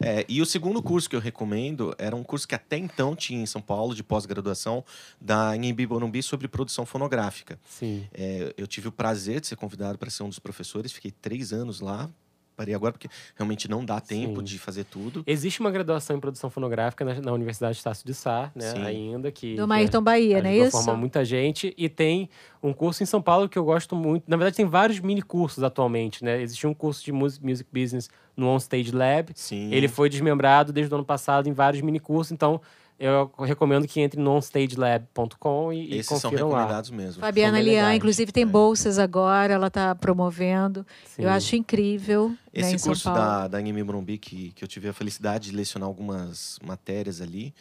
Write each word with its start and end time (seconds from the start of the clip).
É, 0.00 0.13
e 0.28 0.40
o 0.42 0.46
segundo 0.46 0.82
curso 0.82 1.08
que 1.08 1.16
eu 1.16 1.20
recomendo 1.20 1.94
era 1.98 2.14
um 2.14 2.22
curso 2.22 2.46
que 2.46 2.54
até 2.54 2.76
então 2.76 3.16
tinha 3.16 3.42
em 3.42 3.46
São 3.46 3.60
Paulo, 3.60 3.94
de 3.94 4.02
pós-graduação, 4.02 4.84
da 5.20 5.50
Anhembi 5.50 5.86
Morumbi, 5.86 6.22
sobre 6.22 6.46
produção 6.46 6.84
fonográfica. 6.84 7.58
Sim. 7.68 8.06
É, 8.12 8.54
eu 8.56 8.66
tive 8.66 8.88
o 8.88 8.92
prazer 8.92 9.40
de 9.40 9.46
ser 9.46 9.56
convidado 9.56 9.98
para 9.98 10.10
ser 10.10 10.22
um 10.22 10.28
dos 10.28 10.38
professores, 10.38 10.92
fiquei 10.92 11.10
três 11.10 11.52
anos 11.52 11.80
lá. 11.80 12.10
Parei 12.56 12.74
agora 12.74 12.92
porque 12.92 13.08
realmente 13.34 13.68
não 13.68 13.84
dá 13.84 14.00
tempo 14.00 14.40
Sim. 14.40 14.44
de 14.44 14.58
fazer 14.58 14.84
tudo. 14.84 15.22
Existe 15.26 15.60
uma 15.60 15.70
graduação 15.70 16.16
em 16.16 16.20
produção 16.20 16.48
fonográfica 16.48 17.04
na, 17.04 17.14
na 17.20 17.32
Universidade 17.32 17.76
Estácio 17.76 18.06
de 18.06 18.14
Sá, 18.14 18.50
né? 18.54 18.70
Sim. 18.70 18.84
Ainda 18.84 19.30
que. 19.30 19.56
Do 19.56 19.66
Maírton 19.66 20.02
Bahia, 20.02 20.42
não 20.42 20.50
é 20.50 20.56
isso? 20.56 20.70
formar 20.70 20.96
muita 20.96 21.24
gente. 21.24 21.74
E 21.76 21.88
tem 21.88 22.28
um 22.62 22.72
curso 22.72 23.02
em 23.02 23.06
São 23.06 23.20
Paulo 23.20 23.48
que 23.48 23.58
eu 23.58 23.64
gosto 23.64 23.96
muito. 23.96 24.24
Na 24.28 24.36
verdade, 24.36 24.56
tem 24.56 24.66
vários 24.66 25.00
mini 25.00 25.22
cursos 25.22 25.62
atualmente, 25.62 26.24
né? 26.24 26.40
Existe 26.40 26.66
um 26.66 26.74
curso 26.74 27.04
de 27.04 27.12
Music, 27.12 27.44
music 27.44 27.68
Business 27.72 28.08
no 28.36 28.48
On 28.48 28.56
Stage 28.56 28.92
Lab. 28.92 29.32
Sim. 29.34 29.72
Ele 29.72 29.88
foi 29.88 30.08
desmembrado 30.08 30.72
desde 30.72 30.92
o 30.92 30.96
ano 30.96 31.04
passado 31.04 31.48
em 31.48 31.52
vários 31.52 31.82
mini 31.82 32.00
cursos, 32.00 32.32
então 32.32 32.60
eu 32.98 33.30
recomendo 33.40 33.86
que 33.86 34.00
entre 34.00 34.20
no 34.20 34.32
onstagelab.com 34.36 35.72
e, 35.72 35.86
e 35.94 35.98
Esses 35.98 36.06
são 36.06 36.30
confiram 36.30 36.48
lá. 36.48 36.58
recomendados 36.58 36.90
mesmo. 36.90 37.20
Fabiana 37.20 37.58
São 37.58 37.66
Lian, 37.66 37.94
inclusive, 37.94 38.32
tem 38.32 38.46
bolsas 38.46 38.98
agora, 38.98 39.52
ela 39.54 39.66
está 39.68 39.94
promovendo. 39.94 40.86
Sim. 41.06 41.22
Eu 41.22 41.30
acho 41.30 41.56
incrível. 41.56 42.28
né, 42.30 42.36
Esse 42.52 42.78
São 42.78 42.88
curso 42.88 43.12
da, 43.12 43.48
da 43.48 43.58
Anhembi 43.58 43.82
Morumbi, 43.82 44.18
que, 44.18 44.52
que 44.52 44.62
eu 44.64 44.68
tive 44.68 44.88
a 44.88 44.92
felicidade 44.92 45.50
de 45.50 45.56
lecionar 45.56 45.88
algumas 45.88 46.58
matérias 46.64 47.20
ali, 47.20 47.54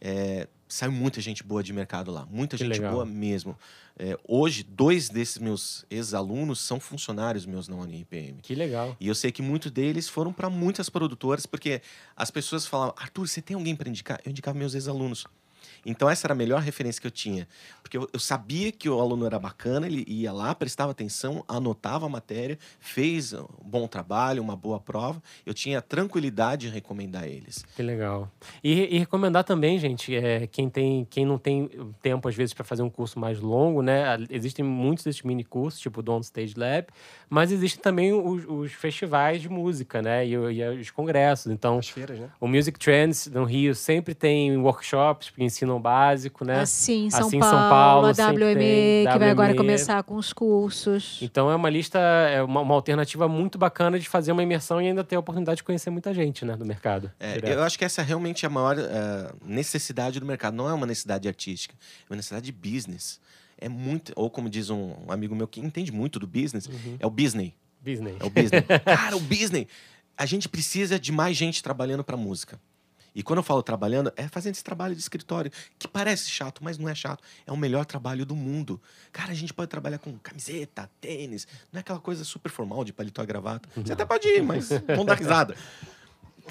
é, 0.00 0.48
saiu 0.66 0.92
muita 0.92 1.20
gente 1.20 1.42
boa 1.44 1.62
de 1.62 1.72
mercado 1.72 2.10
lá. 2.10 2.26
Muita 2.30 2.56
Que 2.56 2.64
gente 2.64 2.74
legal. 2.78 2.92
boa 2.92 3.04
mesmo. 3.06 3.56
É, 4.02 4.18
hoje, 4.26 4.62
dois 4.62 5.10
desses 5.10 5.36
meus 5.36 5.84
ex-alunos 5.90 6.58
são 6.58 6.80
funcionários 6.80 7.44
meus 7.44 7.68
na 7.68 7.76
UniPM. 7.76 8.38
Que 8.40 8.54
legal. 8.54 8.96
E 8.98 9.06
eu 9.06 9.14
sei 9.14 9.30
que 9.30 9.42
muitos 9.42 9.70
deles 9.70 10.08
foram 10.08 10.32
para 10.32 10.48
muitas 10.48 10.88
produtoras, 10.88 11.44
porque 11.44 11.82
as 12.16 12.30
pessoas 12.30 12.64
falavam, 12.64 12.94
Arthur, 12.96 13.28
você 13.28 13.42
tem 13.42 13.54
alguém 13.54 13.76
para 13.76 13.90
indicar? 13.90 14.18
Eu 14.24 14.30
indicava 14.30 14.58
meus 14.58 14.74
ex-alunos. 14.74 15.26
Então 15.84 16.08
essa 16.08 16.26
era 16.26 16.34
a 16.34 16.36
melhor 16.36 16.60
referência 16.60 17.00
que 17.00 17.06
eu 17.06 17.10
tinha. 17.10 17.46
Porque 17.82 17.96
eu, 17.96 18.08
eu 18.12 18.20
sabia 18.20 18.70
que 18.70 18.88
o 18.88 19.00
aluno 19.00 19.26
era 19.26 19.38
bacana, 19.38 19.86
ele 19.86 20.04
ia 20.06 20.32
lá, 20.32 20.54
prestava 20.54 20.92
atenção, 20.92 21.44
anotava 21.48 22.06
a 22.06 22.08
matéria, 22.08 22.58
fez 22.78 23.32
um 23.32 23.46
bom 23.64 23.86
trabalho, 23.88 24.42
uma 24.42 24.54
boa 24.56 24.78
prova. 24.78 25.20
Eu 25.44 25.52
tinha 25.54 25.80
tranquilidade 25.82 26.66
em 26.68 26.70
recomendar 26.70 27.24
eles. 27.26 27.64
Que 27.74 27.82
legal. 27.82 28.30
E, 28.62 28.94
e 28.96 28.98
recomendar 28.98 29.42
também, 29.44 29.78
gente, 29.78 30.14
é, 30.14 30.46
quem, 30.46 30.68
tem, 30.68 31.06
quem 31.10 31.24
não 31.24 31.38
tem 31.38 31.68
tempo, 32.02 32.28
às 32.28 32.34
vezes, 32.34 32.52
para 32.54 32.64
fazer 32.64 32.82
um 32.82 32.90
curso 32.90 33.18
mais 33.18 33.40
longo, 33.40 33.82
né? 33.82 34.04
a- 34.04 34.18
Existem 34.30 34.64
muitos 34.64 35.04
desses 35.04 35.22
mini 35.22 35.42
cursos, 35.44 35.80
tipo 35.80 36.00
o 36.00 36.02
Don't 36.02 36.24
Stage 36.24 36.54
Lab, 36.56 36.86
mas 37.28 37.50
existem 37.50 37.82
também 37.82 38.12
os, 38.12 38.44
os 38.48 38.72
festivais 38.72 39.40
de 39.42 39.48
música, 39.48 40.00
né? 40.02 40.26
E, 40.26 40.32
e 40.32 40.80
os 40.80 40.90
congressos. 40.90 41.50
Então, 41.52 41.78
As 41.78 41.88
feiras, 41.88 42.18
né? 42.18 42.28
o 42.40 42.46
Music 42.46 42.78
Trends 42.78 43.26
no 43.26 43.44
Rio 43.44 43.74
sempre 43.74 44.14
tem 44.14 44.56
workshops 44.58 45.30
que 45.30 45.42
ensinam 45.42 45.69
o 45.76 45.80
básico, 45.80 46.44
né? 46.44 46.60
Assim, 46.60 47.08
São, 47.10 47.26
Assim, 47.28 47.38
Paulo, 47.38 47.56
São 47.58 47.68
Paulo 47.70 48.06
a 48.08 48.14
sempre 48.14 48.44
WME, 48.44 48.54
tem, 48.54 49.08
que 49.12 49.18
vai 49.18 49.30
agora 49.30 49.48
WME. 49.48 49.56
começar 49.56 50.02
com 50.02 50.16
os 50.16 50.32
cursos. 50.32 51.18
Então 51.22 51.50
é 51.50 51.54
uma 51.56 51.68
lista, 51.70 51.98
é 51.98 52.42
uma, 52.42 52.60
uma 52.60 52.74
alternativa 52.74 53.28
muito 53.28 53.58
bacana 53.58 53.98
de 53.98 54.08
fazer 54.08 54.32
uma 54.32 54.42
imersão 54.42 54.80
e 54.80 54.88
ainda 54.88 55.02
ter 55.04 55.16
a 55.16 55.20
oportunidade 55.20 55.58
de 55.58 55.64
conhecer 55.64 55.90
muita 55.90 56.12
gente, 56.14 56.44
né, 56.44 56.56
do 56.56 56.64
mercado. 56.66 57.10
É, 57.18 57.40
eu 57.54 57.62
acho 57.62 57.78
que 57.78 57.84
essa 57.84 58.00
é 58.00 58.04
realmente 58.04 58.44
a 58.44 58.50
maior 58.50 58.76
eh, 58.78 59.32
necessidade 59.44 60.18
do 60.20 60.26
mercado. 60.26 60.54
Não 60.54 60.68
é 60.68 60.72
uma 60.72 60.86
necessidade 60.86 61.26
artística, 61.28 61.74
é 62.08 62.12
uma 62.12 62.16
necessidade 62.16 62.46
de 62.46 62.52
business. 62.52 63.20
É 63.58 63.68
muito, 63.68 64.12
ou 64.16 64.30
como 64.30 64.48
diz 64.48 64.70
um 64.70 64.94
amigo 65.08 65.34
meu 65.34 65.46
que 65.46 65.60
entende 65.60 65.92
muito 65.92 66.18
do 66.18 66.26
business, 66.26 66.66
Uhum. 66.66 66.96
é 66.98 67.06
o 67.06 67.10
business. 67.10 67.52
Business. 67.82 68.16
É 68.20 68.24
o 68.24 68.30
business. 68.30 68.64
Cara, 68.84 69.16
o 69.16 69.20
business. 69.20 69.66
A 70.16 70.26
gente 70.26 70.48
precisa 70.48 70.98
de 70.98 71.10
mais 71.12 71.36
gente 71.36 71.62
trabalhando 71.62 72.04
para 72.04 72.16
música. 72.16 72.58
E 73.14 73.22
quando 73.22 73.38
eu 73.38 73.42
falo 73.42 73.62
trabalhando, 73.62 74.12
é 74.16 74.28
fazendo 74.28 74.54
esse 74.54 74.64
trabalho 74.64 74.94
de 74.94 75.00
escritório, 75.00 75.50
que 75.78 75.88
parece 75.88 76.30
chato, 76.30 76.62
mas 76.62 76.78
não 76.78 76.88
é 76.88 76.94
chato. 76.94 77.22
É 77.46 77.52
o 77.52 77.56
melhor 77.56 77.84
trabalho 77.84 78.24
do 78.24 78.36
mundo. 78.36 78.80
Cara, 79.12 79.32
a 79.32 79.34
gente 79.34 79.52
pode 79.52 79.68
trabalhar 79.68 79.98
com 79.98 80.16
camiseta, 80.18 80.90
tênis, 81.00 81.46
não 81.72 81.78
é 81.78 81.80
aquela 81.80 82.00
coisa 82.00 82.24
super 82.24 82.50
formal 82.50 82.84
de 82.84 82.92
paletó 82.92 83.22
e 83.22 83.26
gravata. 83.26 83.68
Você 83.76 83.92
até 83.92 84.04
pode 84.04 84.28
ir, 84.28 84.42
mas 84.42 84.68
vamos 84.86 85.06
dar 85.06 85.14
risada. 85.14 85.56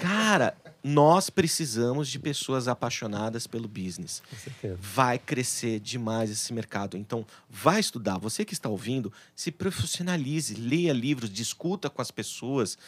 Cara, 0.00 0.56
nós 0.82 1.28
precisamos 1.28 2.08
de 2.08 2.18
pessoas 2.18 2.68
apaixonadas 2.68 3.46
pelo 3.46 3.68
business 3.68 4.22
Com 4.30 4.36
certeza. 4.36 4.78
vai 4.80 5.18
crescer 5.18 5.78
demais 5.78 6.30
esse 6.30 6.52
mercado. 6.54 6.96
Então, 6.96 7.26
vai 7.50 7.80
estudar. 7.80 8.16
Você 8.18 8.44
que 8.44 8.54
está 8.54 8.68
ouvindo, 8.68 9.12
se 9.36 9.50
profissionalize, 9.50 10.54
leia 10.54 10.92
livros, 10.92 11.30
discuta 11.30 11.90
com 11.90 12.00
as 12.00 12.10
pessoas, 12.10 12.78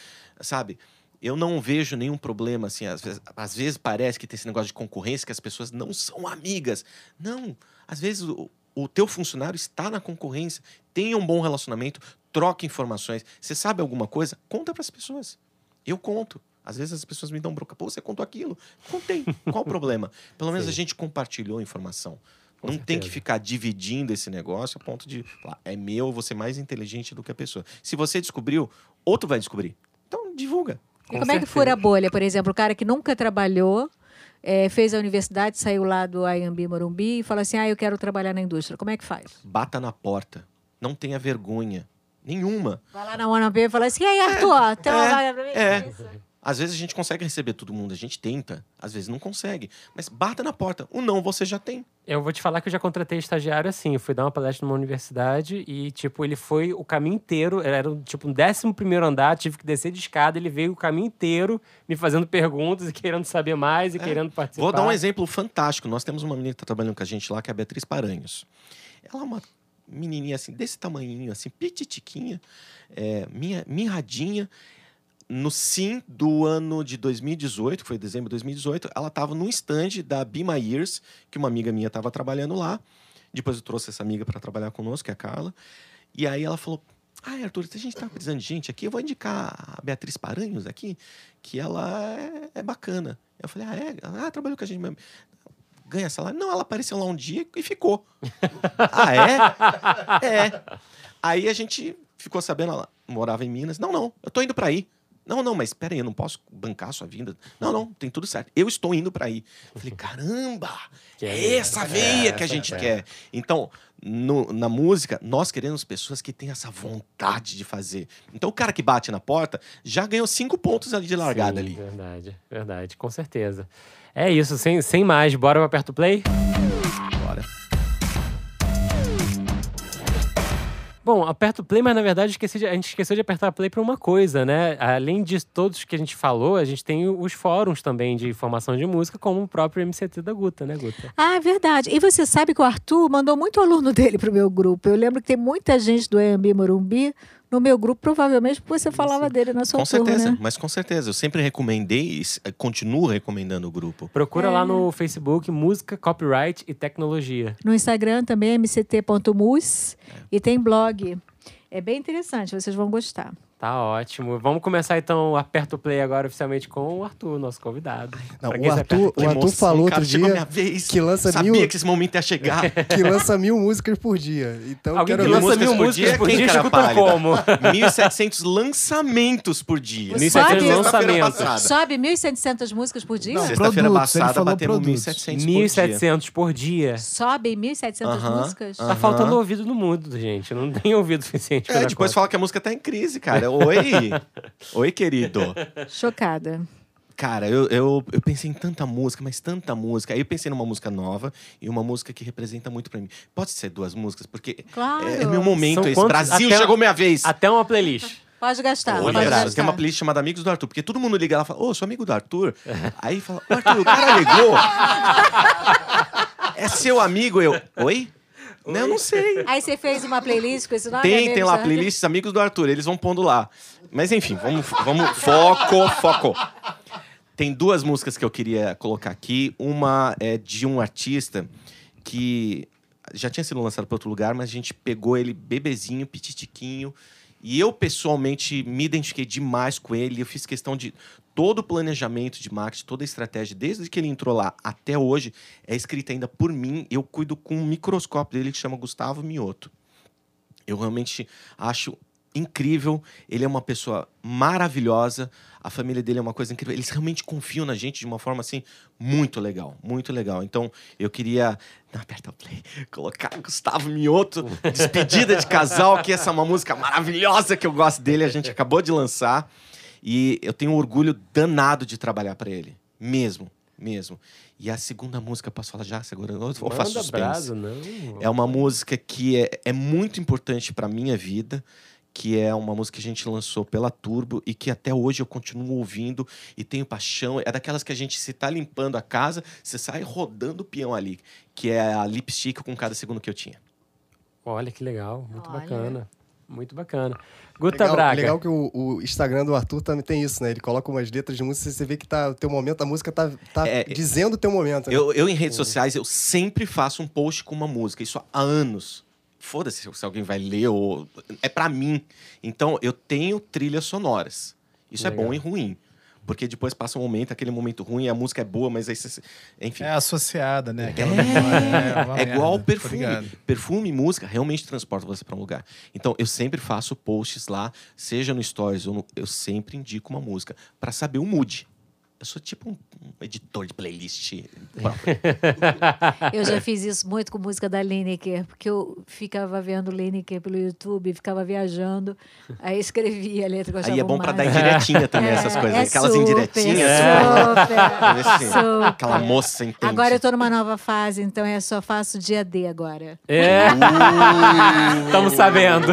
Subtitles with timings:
[0.41, 0.79] sabe?
[1.23, 4.67] Eu não vejo nenhum problema, assim, às vezes, às vezes parece que tem esse negócio
[4.67, 6.85] de concorrência, que as pessoas não são amigas.
[7.17, 7.57] Não,
[7.87, 10.63] às vezes o, o teu funcionário está na concorrência,
[10.93, 12.01] tenha um bom relacionamento,
[12.33, 13.25] troque informações.
[13.41, 14.37] Você sabe alguma coisa?
[14.49, 15.39] Conta para as pessoas.
[15.87, 16.41] Eu conto.
[16.65, 17.75] Às vezes as pessoas me dão bronca.
[17.75, 18.57] Pô, você contou aquilo?
[18.91, 19.25] Contei.
[19.51, 20.11] Qual o problema?
[20.39, 20.71] Pelo menos Sim.
[20.71, 22.19] a gente compartilhou a informação.
[22.61, 23.13] Com não tem que certeza.
[23.13, 27.15] ficar dividindo esse negócio a ponto de falar, é meu, eu vou ser mais inteligente
[27.15, 27.65] do que a pessoa.
[27.83, 28.71] Se você descobriu,
[29.05, 29.77] outro vai descobrir.
[30.07, 30.81] Então, divulga.
[31.13, 31.53] E Com como é que certeza.
[31.53, 32.53] fura a bolha, por exemplo?
[32.53, 33.91] O cara que nunca trabalhou,
[34.43, 37.99] eh, fez a universidade, saiu lá do Ayambi Morumbi e fala assim: ah, eu quero
[37.99, 38.77] trabalhar na indústria.
[38.79, 39.27] Como é que faz?
[39.45, 40.45] Bata na porta.
[40.81, 41.87] Não tenha vergonha.
[42.25, 42.81] Nenhuma.
[42.93, 45.45] Vai lá na OneUp e fala assim: e aí, Arthur, tem uma é, vaga pra
[45.45, 45.51] mim?
[45.51, 45.93] é.
[46.45, 48.65] Às vezes a gente consegue receber todo mundo, a gente tenta.
[48.77, 49.71] Às vezes não consegue.
[49.95, 50.89] Mas bata na porta.
[50.91, 51.87] O não você já tem.
[52.05, 53.95] Eu vou te falar que eu já contratei estagiário assim.
[53.95, 57.63] Eu fui dar uma palestra numa universidade e, tipo, ele foi o caminho inteiro.
[57.63, 60.37] Era tipo um décimo primeiro andar, tive que descer de escada.
[60.37, 64.65] Ele veio o caminho inteiro me fazendo perguntas e querendo saber mais e querendo participar.
[64.65, 65.87] Vou dar um exemplo fantástico.
[65.87, 67.85] Nós temos uma menina que está trabalhando com a gente lá, que é a Beatriz
[67.85, 68.45] Paranhos.
[69.05, 69.41] Ela é uma
[69.87, 72.41] menininha assim, desse tamanhinho, assim, pititiquinha,
[72.97, 74.51] é, minha, mirradinha.
[75.35, 80.03] No sim do ano de 2018, que foi dezembro de 2018, ela estava num stand
[80.05, 82.79] da Be My Years, que uma amiga minha estava trabalhando lá.
[83.33, 85.55] Depois eu trouxe essa amiga para trabalhar conosco, que é a Carla.
[86.15, 86.85] E aí ela falou:
[87.23, 90.19] Ah, Arthur, se a gente tá precisando de gente aqui, eu vou indicar a Beatriz
[90.19, 90.99] Paranhos aqui,
[91.41, 93.19] que ela é, é bacana.
[93.43, 93.97] Eu falei: Ah, é?
[94.03, 94.99] Ah, trabalhou com a gente mesmo.
[95.87, 96.39] Ganha salário?
[96.39, 98.05] Não, ela apareceu lá um dia e ficou.
[98.77, 100.27] ah, é?
[100.27, 100.63] É.
[101.23, 103.79] Aí a gente ficou sabendo, ela morava em Minas.
[103.79, 104.87] Não, não, eu tô indo para aí.
[105.25, 107.37] Não, não, mas espera aí, eu não posso bancar a sua vinda.
[107.61, 108.51] Não, não, tem tudo certo.
[108.57, 109.45] Eu estou indo para aí.
[109.75, 110.71] Falei, caramba,
[111.21, 112.79] é é essa veia que a gente é.
[112.79, 113.05] quer.
[113.33, 113.71] Então,
[114.05, 118.09] no- na música, nós queremos pessoas que têm essa vontade de fazer.
[118.35, 121.67] Então, o cara que bate na porta já ganhou cinco pontos ali de largada Sim,
[121.67, 121.75] ali.
[121.75, 123.69] Verdade, verdade, com certeza.
[124.15, 126.23] É isso, sem, sem mais, bora pro Aperto Play?
[126.23, 127.12] Bora.
[131.05, 133.81] Bom, aperta o play, mas na verdade de- a gente esqueceu de apertar play para
[133.81, 134.77] uma coisa, né?
[134.79, 138.77] Além de todos que a gente falou, a gente tem os fóruns também de informação
[138.77, 141.13] de música, como o próprio MCT da Guta, né, Guta?
[141.17, 141.91] Ah, é verdade.
[141.93, 144.89] E você sabe que o Arthur mandou muito aluno dele pro meu grupo.
[144.89, 147.13] Eu lembro que tem muita gente do EMB Morumbi
[147.53, 150.39] no meu grupo, provavelmente porque você falava dele na sua Com turma, certeza, né?
[150.41, 151.11] mas com certeza.
[151.11, 154.09] Eu sempre recomendei e s- continuo recomendando o grupo.
[154.13, 154.51] Procura É.
[154.51, 157.55] lá no Facebook Música, Copyright e Tecnologia.
[157.63, 159.97] No Instagram também, mct.mus.
[160.31, 161.19] E tem blog.
[161.71, 163.33] É bem interessante, vocês vão gostar.
[163.63, 164.41] Tá ótimo.
[164.41, 168.19] Vamos começar então o Aperto Play agora oficialmente com o Arthur, nosso convidado.
[168.43, 169.29] Não, o Arthur, aperta o?
[169.29, 170.89] Arthur falou cara, outro dia vez.
[170.89, 172.69] que lança Sabia mil- que esse momento ia chegar.
[172.91, 174.61] que lança mil músicas por dia.
[174.69, 177.35] Então, Alguém quero que lança mil músicas por músicas dia, dia, escuta como?
[177.73, 180.19] 1.700 lançamentos por dia.
[180.19, 180.49] Você 1.700 sabe?
[180.65, 181.63] Sexta-feira lançamentos.
[181.63, 183.39] Sobe 1.700 músicas por dia?
[183.39, 185.05] Sexta-feira passada batemos produtos.
[185.05, 185.69] 1.700 por dia.
[185.69, 186.99] 1.700 por dia.
[186.99, 188.81] Sobe 1.700 Aham, músicas?
[188.81, 188.89] aham.
[188.89, 190.53] Tá faltando ouvido no mundo, gente.
[190.53, 192.13] Não tem ouvido suficiente É, depois conta.
[192.13, 193.52] fala que a música tá em crise, cara.
[193.53, 194.11] Oi!
[194.75, 195.55] Oi, querido.
[195.89, 196.61] Chocada.
[197.15, 200.15] Cara, eu, eu, eu pensei em tanta música, mas tanta música.
[200.15, 203.09] Aí eu pensei numa música nova e uma música que representa muito pra mim.
[203.35, 205.07] Pode ser duas músicas, porque Claro.
[205.07, 205.95] é, é meu momento São esse.
[205.95, 206.09] quantos?
[206.09, 207.25] Brasil, Até- chegou minha vez.
[207.25, 208.17] Até uma playlist.
[208.41, 209.01] Pode gastar.
[209.03, 209.55] Olha, pode gastar.
[209.55, 211.73] tem uma playlist chamada Amigos do Arthur, porque todo mundo liga lá e fala, ô,
[211.75, 212.55] sou amigo do Arthur.
[213.01, 214.57] Aí fala, ô, Arthur, o cara ligou.
[216.57, 217.41] é seu amigo?
[217.41, 218.09] Eu, oi?
[218.67, 219.45] Não, eu não sei.
[219.47, 221.03] Aí você fez uma playlist com esse nome?
[221.03, 223.51] Tem, tem lá playlists Amigos do Arthur, eles vão pondo lá.
[223.91, 226.35] Mas enfim, vamos, vamos foco, foco.
[227.37, 229.55] Tem duas músicas que eu queria colocar aqui.
[229.59, 231.49] Uma é de um artista
[232.05, 232.69] que
[233.15, 236.95] já tinha sido lançado para outro lugar, mas a gente pegou ele bebezinho, pititiquinho.
[237.43, 240.23] E eu, pessoalmente, me identifiquei demais com ele.
[240.23, 240.95] Eu fiz questão de
[241.35, 245.33] todo o planejamento de marketing, toda a estratégia, desde que ele entrou lá até hoje,
[245.67, 246.87] é escrita ainda por mim.
[246.91, 249.71] Eu cuido com um microscópio dele que chama Gustavo Mioto.
[250.67, 251.27] Eu realmente
[251.59, 251.97] acho
[252.35, 253.03] incrível.
[253.29, 255.31] Ele é uma pessoa maravilhosa.
[255.63, 256.75] A família dele é uma coisa incrível.
[256.75, 258.63] Eles realmente confiam na gente de uma forma assim
[258.99, 260.43] muito legal, muito legal.
[260.43, 261.59] Então eu queria,
[261.93, 266.75] não aperta o play, colocar Gustavo Mioto, despedida de casal, que essa é uma música
[266.75, 268.25] maravilhosa que eu gosto dele.
[268.25, 269.51] A gente acabou de lançar
[270.03, 274.19] e eu tenho um orgulho danado de trabalhar para ele, mesmo, mesmo.
[274.59, 276.03] E a segunda música, posso falar já?
[276.03, 277.11] Segura, ou faço Manda suspense?
[277.11, 277.81] brasa, não.
[278.21, 281.65] É uma música que é, é muito importante para minha vida,
[282.15, 285.27] que é uma música que a gente lançou pela Turbo e que até hoje eu
[285.27, 286.27] continuo ouvindo
[286.57, 287.41] e tenho paixão.
[287.41, 290.95] É daquelas que a gente, se tá limpando a casa, você sai rodando o peão
[290.95, 291.19] ali,
[291.55, 293.61] que é a lipstick com cada segundo que eu tinha.
[294.45, 295.61] Olha que legal, muito Olha.
[295.61, 296.11] bacana.
[296.53, 297.19] Muito bacana.
[297.59, 298.21] Guta Legal, Braga.
[298.21, 300.51] legal que o, o Instagram do Arthur também tem isso, né?
[300.51, 302.87] Ele coloca umas letras de música e você vê que tá, o teu momento, a
[302.87, 304.91] música tá, tá É, dizendo o teu momento.
[304.91, 304.97] Né?
[304.97, 308.41] Eu, eu, em redes sociais, eu sempre faço um post com uma música, isso há
[308.41, 309.03] anos.
[309.39, 311.09] Foda-se se alguém vai ler ou.
[311.41, 312.05] É pra mim.
[312.43, 314.55] Então, eu tenho trilhas sonoras.
[314.91, 315.25] Isso Legal.
[315.25, 315.77] é bom e ruim.
[316.27, 319.21] Porque depois passa um momento, aquele momento ruim, a música é boa, mas aí você.
[319.61, 319.85] Enfim.
[319.85, 320.95] É associada, né?
[320.97, 321.05] É.
[321.05, 323.29] memória, uma É igual perfume.
[323.47, 325.65] Perfume e música realmente transportam você para um lugar.
[325.95, 329.07] Então, eu sempre faço posts lá, seja no Stories ou no.
[329.17, 331.67] Eu sempre indico uma música para saber o mood.
[332.23, 334.33] Eu sou tipo um, um editor de playlist
[334.81, 335.19] próprio.
[336.33, 340.57] Eu já fiz isso muito com música da Lineker, porque eu ficava vendo Lineker pelo
[340.57, 342.17] YouTube, ficava viajando,
[342.61, 344.57] aí escrevia a letra que eu Aí achava é bom para dar massa.
[344.61, 345.75] indiretinha também, É, essas coisas.
[345.77, 346.91] é Aquelas super, indiretinhas.
[347.59, 348.87] super, Ver se super.
[348.87, 349.91] Aquela moça entende.
[349.93, 353.19] Agora eu tô numa nova fase, então eu só faço dia D agora.
[353.27, 355.07] É, Uh!
[355.07, 355.89] estamos sabendo.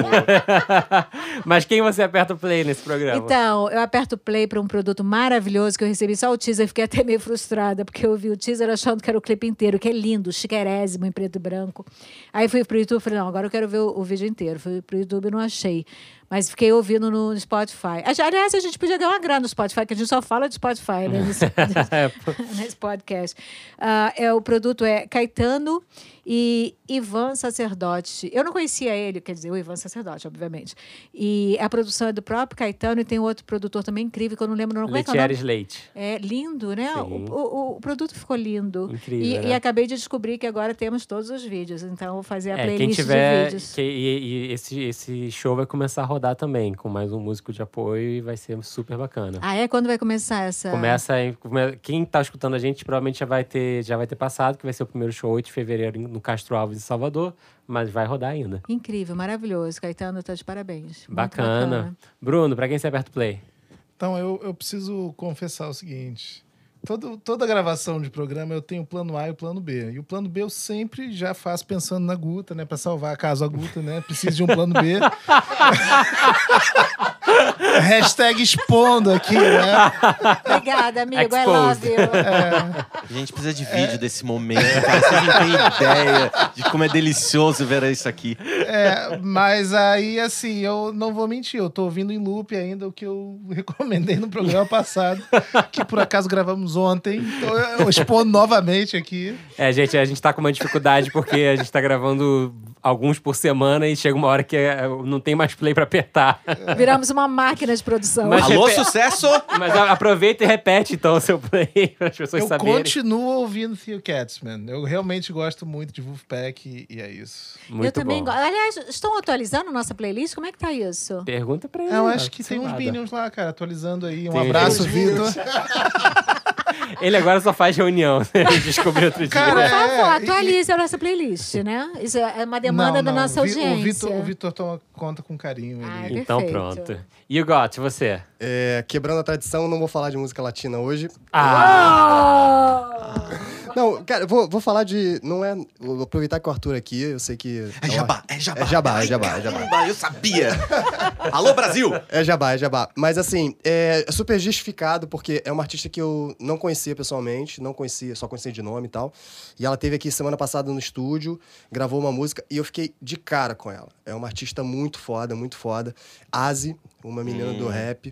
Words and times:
Mas 1.44 1.66
quem 1.66 1.82
você 1.82 2.04
aperta 2.04 2.36
o 2.36 2.38
play 2.38 2.64
nesse 2.64 2.84
programa? 2.84 3.18
Então, 3.18 3.68
eu 3.72 3.80
aperto 3.82 4.16
play 4.16 4.46
para 4.46 4.62
um 4.62 4.68
produto 4.68 5.04
maravilhoso 5.04 5.76
que 5.76 5.84
eu 5.84 5.88
recebi 5.88 6.16
só 6.20 6.32
o 6.34 6.38
teaser, 6.38 6.68
fiquei 6.68 6.84
até 6.84 7.02
meio 7.02 7.20
frustrada, 7.20 7.86
porque 7.86 8.06
eu 8.06 8.16
vi 8.18 8.30
o 8.30 8.36
teaser 8.36 8.70
achando 8.70 9.02
que 9.02 9.10
era 9.10 9.18
o 9.18 9.22
clipe 9.22 9.48
inteiro, 9.48 9.80
que 9.80 9.88
é 9.88 9.92
lindo, 9.94 10.34
chiquerésimo, 10.34 11.06
em 11.06 11.12
preto 11.12 11.38
e 11.38 11.40
branco. 11.40 11.86
Aí 12.34 12.50
fui 12.50 12.64
pro 12.66 12.78
YouTube 12.78 13.00
e 13.00 13.04
falei, 13.04 13.20
não, 13.20 13.28
agora 13.28 13.48
eu 13.48 13.52
quero 13.52 13.68
ver 13.70 13.80
o, 13.80 13.98
o 13.98 14.04
vídeo 14.04 14.28
inteiro. 14.28 14.60
Fui 14.60 14.82
pro 14.82 14.98
YouTube 14.98 15.28
e 15.28 15.32
não 15.32 15.40
achei. 15.40 15.86
Mas 16.30 16.50
fiquei 16.50 16.72
ouvindo 16.72 17.10
no 17.10 17.38
Spotify. 17.40 18.04
Aliás, 18.06 18.54
a 18.54 18.60
gente 18.60 18.78
podia 18.78 18.98
ganhar 18.98 19.10
uma 19.10 19.20
grana 19.20 19.40
no 19.42 19.50
Spotify, 19.50 19.86
que 19.86 19.94
a 19.94 19.98
gente 19.98 20.08
só 20.08 20.22
fala 20.22 20.48
de 20.48 20.56
Spotify, 20.56 21.08
né? 21.10 21.24
Nesse, 21.26 21.46
nesse 22.56 22.76
podcast. 22.76 23.36
Ah, 23.78 24.14
é, 24.16 24.32
o 24.34 24.42
produto 24.42 24.86
é 24.86 25.08
Caetano 25.08 25.82
e 26.32 26.76
Ivan 26.88 27.34
Sacerdote. 27.36 28.30
Eu 28.32 28.44
não 28.44 28.52
conhecia 28.52 28.96
ele, 28.96 29.20
quer 29.20 29.34
dizer, 29.34 29.50
o 29.50 29.58
Ivan 29.58 29.76
Sacerdote, 29.76 30.28
obviamente. 30.28 30.76
E 31.14 31.58
a 31.60 31.68
produção 31.68 32.08
é 32.10 32.14
do 32.14 32.22
próprio 32.22 32.56
Caetano 32.58 33.02
e 33.02 33.06
tem 33.06 33.18
outro 33.18 33.44
produtor 33.46 33.84
também 33.84 34.06
incrível, 34.06 34.38
que 34.38 34.44
eu 34.44 34.48
não 34.48 34.56
lembro 34.56 34.78
o 34.78 34.82
nome. 34.82 34.88
Como 34.92 34.98
é 34.98 35.04
que 35.04 35.10
é? 35.10 35.14
Letieres 35.14 35.42
Leite. 35.42 35.84
É 35.96 36.18
lindo, 36.20 36.76
né? 36.76 36.94
O, 36.98 37.26
o- 37.32 37.78
o 37.78 37.80
produto 37.82 38.14
ficou 38.14 38.36
lindo. 38.36 38.90
Incrível, 38.94 39.26
E, 39.26 39.40
né? 39.40 39.48
e 39.50 39.54
acabei 39.54 39.88
de 39.88 39.96
descobrir 39.96 40.38
que 40.38 40.46
agora 40.46 40.76
temos 40.76 41.06
todos 41.08 41.32
os 41.32 41.44
vídeos. 41.44 41.82
Então, 41.82 42.14
vou 42.16 42.24
fazer 42.24 42.52
a 42.52 42.60
É, 42.60 42.68
quem 42.68 42.76
playlist 42.78 42.98
de 42.98 43.04
tiver. 43.04 43.44
vídeos. 43.46 43.74
que- 43.74 43.82
e 43.82 44.20
e 44.50 44.54
esse, 44.54 44.80
esse 44.82 45.32
show 45.32 45.56
vai 45.56 45.66
começar 45.66 46.04
a 46.04 46.06
rodar 46.20 46.36
também, 46.36 46.74
com 46.74 46.90
mais 46.90 47.14
um 47.14 47.20
músico 47.20 47.54
de 47.54 47.62
apoio 47.62 48.02
e 48.10 48.20
vai 48.22 48.36
ser 48.36 48.62
super 48.62 48.98
bacana. 48.98 49.40
Ah, 49.42 49.56
é? 49.56 49.68
Quando 49.70 49.88
vai 49.88 49.98
começar 49.98 50.44
essa? 50.44 50.70
Começa 50.70 51.18
em, 51.20 51.32
come- 51.34 51.78
quem 51.82 52.04
tá 52.04 52.22
escutando 52.22 52.56
a 52.56 52.60
gente 52.60 52.84
provavelmente 52.84 53.20
já 53.20 53.26
vai 53.26 53.46
ter 53.46 53.82
já 53.84 53.96
vai 53.96 54.06
ter 54.06 54.16
passado, 54.18 54.58
que 54.58 54.66
vai 54.66 54.74
ser 54.74 54.84
o 54.84 54.86
primeiro 54.86 55.14
show 55.14 55.32
8 55.32 55.46
de 55.46 55.52
fevereiro 55.54 55.98
no 56.02 56.20
Castro 56.20 56.58
Alves 56.58 56.78
em 56.78 56.82
Salvador, 56.82 57.34
mas 57.66 57.90
vai 57.90 58.06
rodar 58.06 58.32
ainda. 58.32 58.62
Incrível, 58.68 59.16
maravilhoso. 59.16 59.80
Caetano, 59.82 60.22
tá 60.22 60.34
de 60.34 60.44
parabéns. 60.44 61.08
Muito 61.08 61.16
Bacana. 61.16 61.96
Bruno, 62.22 62.54
pra 62.54 62.68
quem 62.68 62.78
você 62.78 62.88
aperta 62.88 63.10
o 63.10 63.14
play? 63.14 63.40
Então, 63.96 64.18
eu, 64.18 64.40
eu 64.44 64.54
preciso 64.54 65.14
confessar 65.16 65.70
o 65.70 65.74
seguinte. 65.74 66.44
Todo, 66.86 67.18
toda 67.18 67.46
gravação 67.46 68.02
de 68.02 68.10
programa 68.10 68.54
eu 68.54 68.62
tenho 68.62 68.84
o 68.84 68.86
plano 68.86 69.18
A 69.18 69.28
e 69.28 69.32
o 69.32 69.36
plano 69.36 69.60
B. 69.60 69.92
E 69.92 70.00
o 70.00 70.04
plano 70.04 70.30
B 70.30 70.44
eu 70.44 70.50
sempre 70.50 71.12
já 71.12 71.34
faço 71.34 71.66
pensando 71.66 72.06
na 72.06 72.16
Guta, 72.16 72.56
né? 72.56 72.64
Pra 72.66 72.78
salvar 72.78 73.18
caso 73.18 73.44
a 73.44 73.48
Guta, 73.48 73.82
né? 73.82 74.02
Precisa 74.02 74.36
de 74.36 74.44
um 74.44 74.48
plano 74.48 74.74
B. 74.74 75.00
Hashtag 77.82 78.42
expondo 78.42 79.12
aqui, 79.12 79.36
né? 79.36 79.92
Obrigada, 80.46 81.04
amigo. 81.04 81.22
I 81.22 81.26
Exposed. 81.26 81.48
love 81.48 81.88
you. 81.88 81.98
A 83.10 83.14
gente 83.14 83.34
precisa 83.34 83.54
de 83.54 83.66
vídeo 83.66 83.98
desse 83.98 84.26
momento, 84.26 84.82
cara. 84.82 85.02
Vocês 85.02 85.24
não 85.24 85.34
têm 85.34 85.50
ideia 85.78 86.32
de 86.56 86.64
como 86.64 86.84
é 86.84 86.90
delicioso 86.90 87.66
ver 87.66 87.84
isso 87.84 88.08
aqui. 88.08 88.38
É, 88.68 89.20
mas 89.22 89.74
aí, 89.74 90.20
assim, 90.20 90.60
eu 90.60 90.92
não 90.94 91.14
vou 91.14 91.28
mentir, 91.28 91.60
eu 91.60 91.70
tô 91.70 91.84
ouvindo 91.84 92.12
em 92.12 92.18
loop 92.18 92.56
ainda 92.56 92.88
o 92.88 92.92
que 92.92 93.06
eu 93.06 93.40
recomendei 93.52 94.16
no 94.16 94.30
programa 94.30 94.66
passado, 94.66 95.22
que 95.72 95.84
por 95.86 96.00
acaso 96.00 96.28
gravamos 96.28 96.69
ontem. 96.76 97.20
Então 97.20 97.58
eu 97.80 97.90
expondo 97.90 98.30
novamente 98.32 98.96
aqui. 98.98 99.38
É, 99.58 99.72
gente, 99.72 99.98
a 99.98 100.06
gente 100.06 100.22
tá 100.22 100.32
com 100.34 100.42
uma 100.42 100.52
dificuldade 100.52 101.12
porque 101.12 101.36
a 101.36 101.56
gente 101.56 101.72
tá 101.72 101.80
gravando 101.82 102.54
alguns 102.82 103.20
por 103.20 103.36
semana 103.36 103.88
e 103.88 103.96
chega 103.96 104.16
uma 104.16 104.28
hora 104.28 104.42
que 104.42 104.56
é, 104.56 104.88
não 105.04 105.20
tem 105.20 105.36
mais 105.36 105.54
play 105.54 105.74
pra 105.74 105.84
apertar. 105.84 106.42
Viramos 106.78 107.10
uma 107.10 107.28
máquina 107.28 107.76
de 107.76 107.84
produção. 107.84 108.30
Mas- 108.30 108.44
Alô, 108.46 108.70
sucesso! 108.70 109.28
Mas 109.60 109.76
a- 109.76 109.92
aproveita 109.92 110.46
e 110.46 110.48
repete 110.48 110.94
então 110.94 111.16
o 111.16 111.20
seu 111.20 111.38
play 111.38 111.96
para 111.98 112.08
as 112.10 112.16
pessoas 112.18 112.44
Eu 112.44 112.48
saberem. 112.48 112.78
continuo 112.78 113.40
ouvindo 113.40 113.76
Theo 113.76 114.02
Catsman. 114.02 114.64
Eu 114.70 114.84
realmente 114.86 115.34
gosto 115.34 115.66
muito 115.66 115.94
de 115.94 116.02
Wolfpack 116.02 116.88
e, 116.90 116.96
e 116.96 117.02
é 117.02 117.12
isso. 117.12 117.60
Muito 117.70 117.86
eu 117.86 117.92
também 117.92 118.20
bom. 118.20 118.32
gosto. 118.32 118.38
Aliás, 118.40 118.78
estão 118.88 119.18
atualizando 119.18 119.72
nossa 119.72 119.94
playlist? 119.94 120.34
Como 120.34 120.48
é 120.48 120.52
que 120.52 120.58
tá 120.58 120.72
isso? 120.72 121.22
Pergunta 121.26 121.68
pra 121.68 121.84
ele. 121.84 121.94
Eu 121.94 122.08
acho 122.08 122.32
que 122.32 122.44
tem 122.44 122.60
uns. 122.60 122.70
Minions 122.80 123.12
lá, 123.12 123.30
cara, 123.30 123.50
atualizando 123.50 124.06
aí. 124.06 124.30
Um 124.30 124.32
Tem. 124.32 124.42
abraço, 124.42 124.84
Vitor. 124.84 125.26
Ele 127.02 127.18
agora 127.18 127.40
só 127.42 127.54
faz 127.54 127.76
reunião. 127.76 128.22
Ele 128.34 128.60
descobriu 128.60 129.06
outro 129.08 129.22
dia. 129.22 129.30
Cara, 129.30 129.52
Por 129.54 129.60
É, 129.62 129.70
favor, 129.70 129.96
e- 130.22 130.24
atualize 130.24 130.72
a 130.72 130.78
nossa 130.78 130.98
playlist, 130.98 131.56
né? 131.56 131.92
Isso 132.02 132.18
é 132.18 132.44
uma 132.46 132.60
demanda 132.60 133.02
da 133.04 133.12
nossa 133.12 133.42
o 133.42 133.44
Vi- 133.44 133.50
audiência. 133.52 133.80
O 133.80 133.84
Vitor, 133.84 134.12
o 134.12 134.24
Vitor 134.24 134.52
toma 134.52 134.82
conta 134.94 135.22
com 135.22 135.38
carinho. 135.38 135.80
Ah, 135.84 136.06
Ele... 136.06 136.20
então 136.20 136.42
pronto. 136.46 136.98
E 137.32 137.40
o 137.40 137.46
Got, 137.46 137.80
você? 137.80 138.24
É, 138.40 138.84
quebrando 138.88 139.20
a 139.20 139.24
tradição, 139.24 139.68
não 139.68 139.78
vou 139.78 139.88
falar 139.88 140.10
de 140.10 140.18
música 140.18 140.42
latina 140.42 140.80
hoje. 140.80 141.10
Ah! 141.32 142.90
Não, 143.76 144.04
cara, 144.04 144.24
eu 144.24 144.28
vou, 144.28 144.50
vou 144.50 144.60
falar 144.60 144.84
de. 144.84 145.20
Não 145.24 145.46
é. 145.46 145.56
Vou 145.80 146.02
aproveitar 146.02 146.40
que 146.40 146.50
o 146.50 146.52
Arthur 146.52 146.76
aqui, 146.76 147.02
eu 147.02 147.20
sei 147.20 147.38
que. 147.38 147.72
É 147.82 147.90
jabá, 147.90 148.24
é 148.28 148.40
jabá. 148.40 148.62
É 148.62 148.66
jabá, 148.66 149.04
é 149.04 149.06
jabá, 149.06 149.38
é 149.38 149.42
jabá. 149.42 149.88
Eu 149.88 149.94
sabia. 149.94 150.50
Alô, 151.32 151.54
Brasil! 151.54 151.92
É 152.10 152.24
jabá, 152.24 152.54
é 152.54 152.58
jabá. 152.58 152.90
Mas 152.96 153.18
assim, 153.18 153.56
é 153.64 154.06
super 154.10 154.40
justificado, 154.40 155.08
porque 155.08 155.42
é 155.46 155.52
uma 155.52 155.62
artista 155.62 155.88
que 155.88 156.02
eu 156.02 156.36
não 156.40 156.58
conhecia 156.58 156.96
pessoalmente, 156.96 157.62
não 157.62 157.74
conhecia, 157.74 158.16
só 158.16 158.28
conhecia 158.28 158.52
de 158.52 158.62
nome 158.62 158.88
e 158.88 158.90
tal. 158.90 159.14
E 159.60 159.66
ela 159.66 159.78
teve 159.78 159.96
aqui 159.96 160.12
semana 160.12 160.36
passada 160.36 160.72
no 160.72 160.80
estúdio, 160.80 161.40
gravou 161.72 162.00
uma 162.00 162.12
música 162.12 162.44
e 162.50 162.58
eu 162.58 162.64
fiquei 162.64 162.96
de 163.02 163.18
cara 163.18 163.54
com 163.54 163.70
ela. 163.72 163.90
É 164.06 164.16
uma 164.16 164.28
artista 164.28 164.64
muito 164.64 164.98
foda, 164.98 165.36
muito 165.36 165.56
foda. 165.56 165.94
Asi, 166.32 166.76
uma 167.04 167.24
menina 167.24 167.54
do 167.54 167.68
rap. 167.68 168.12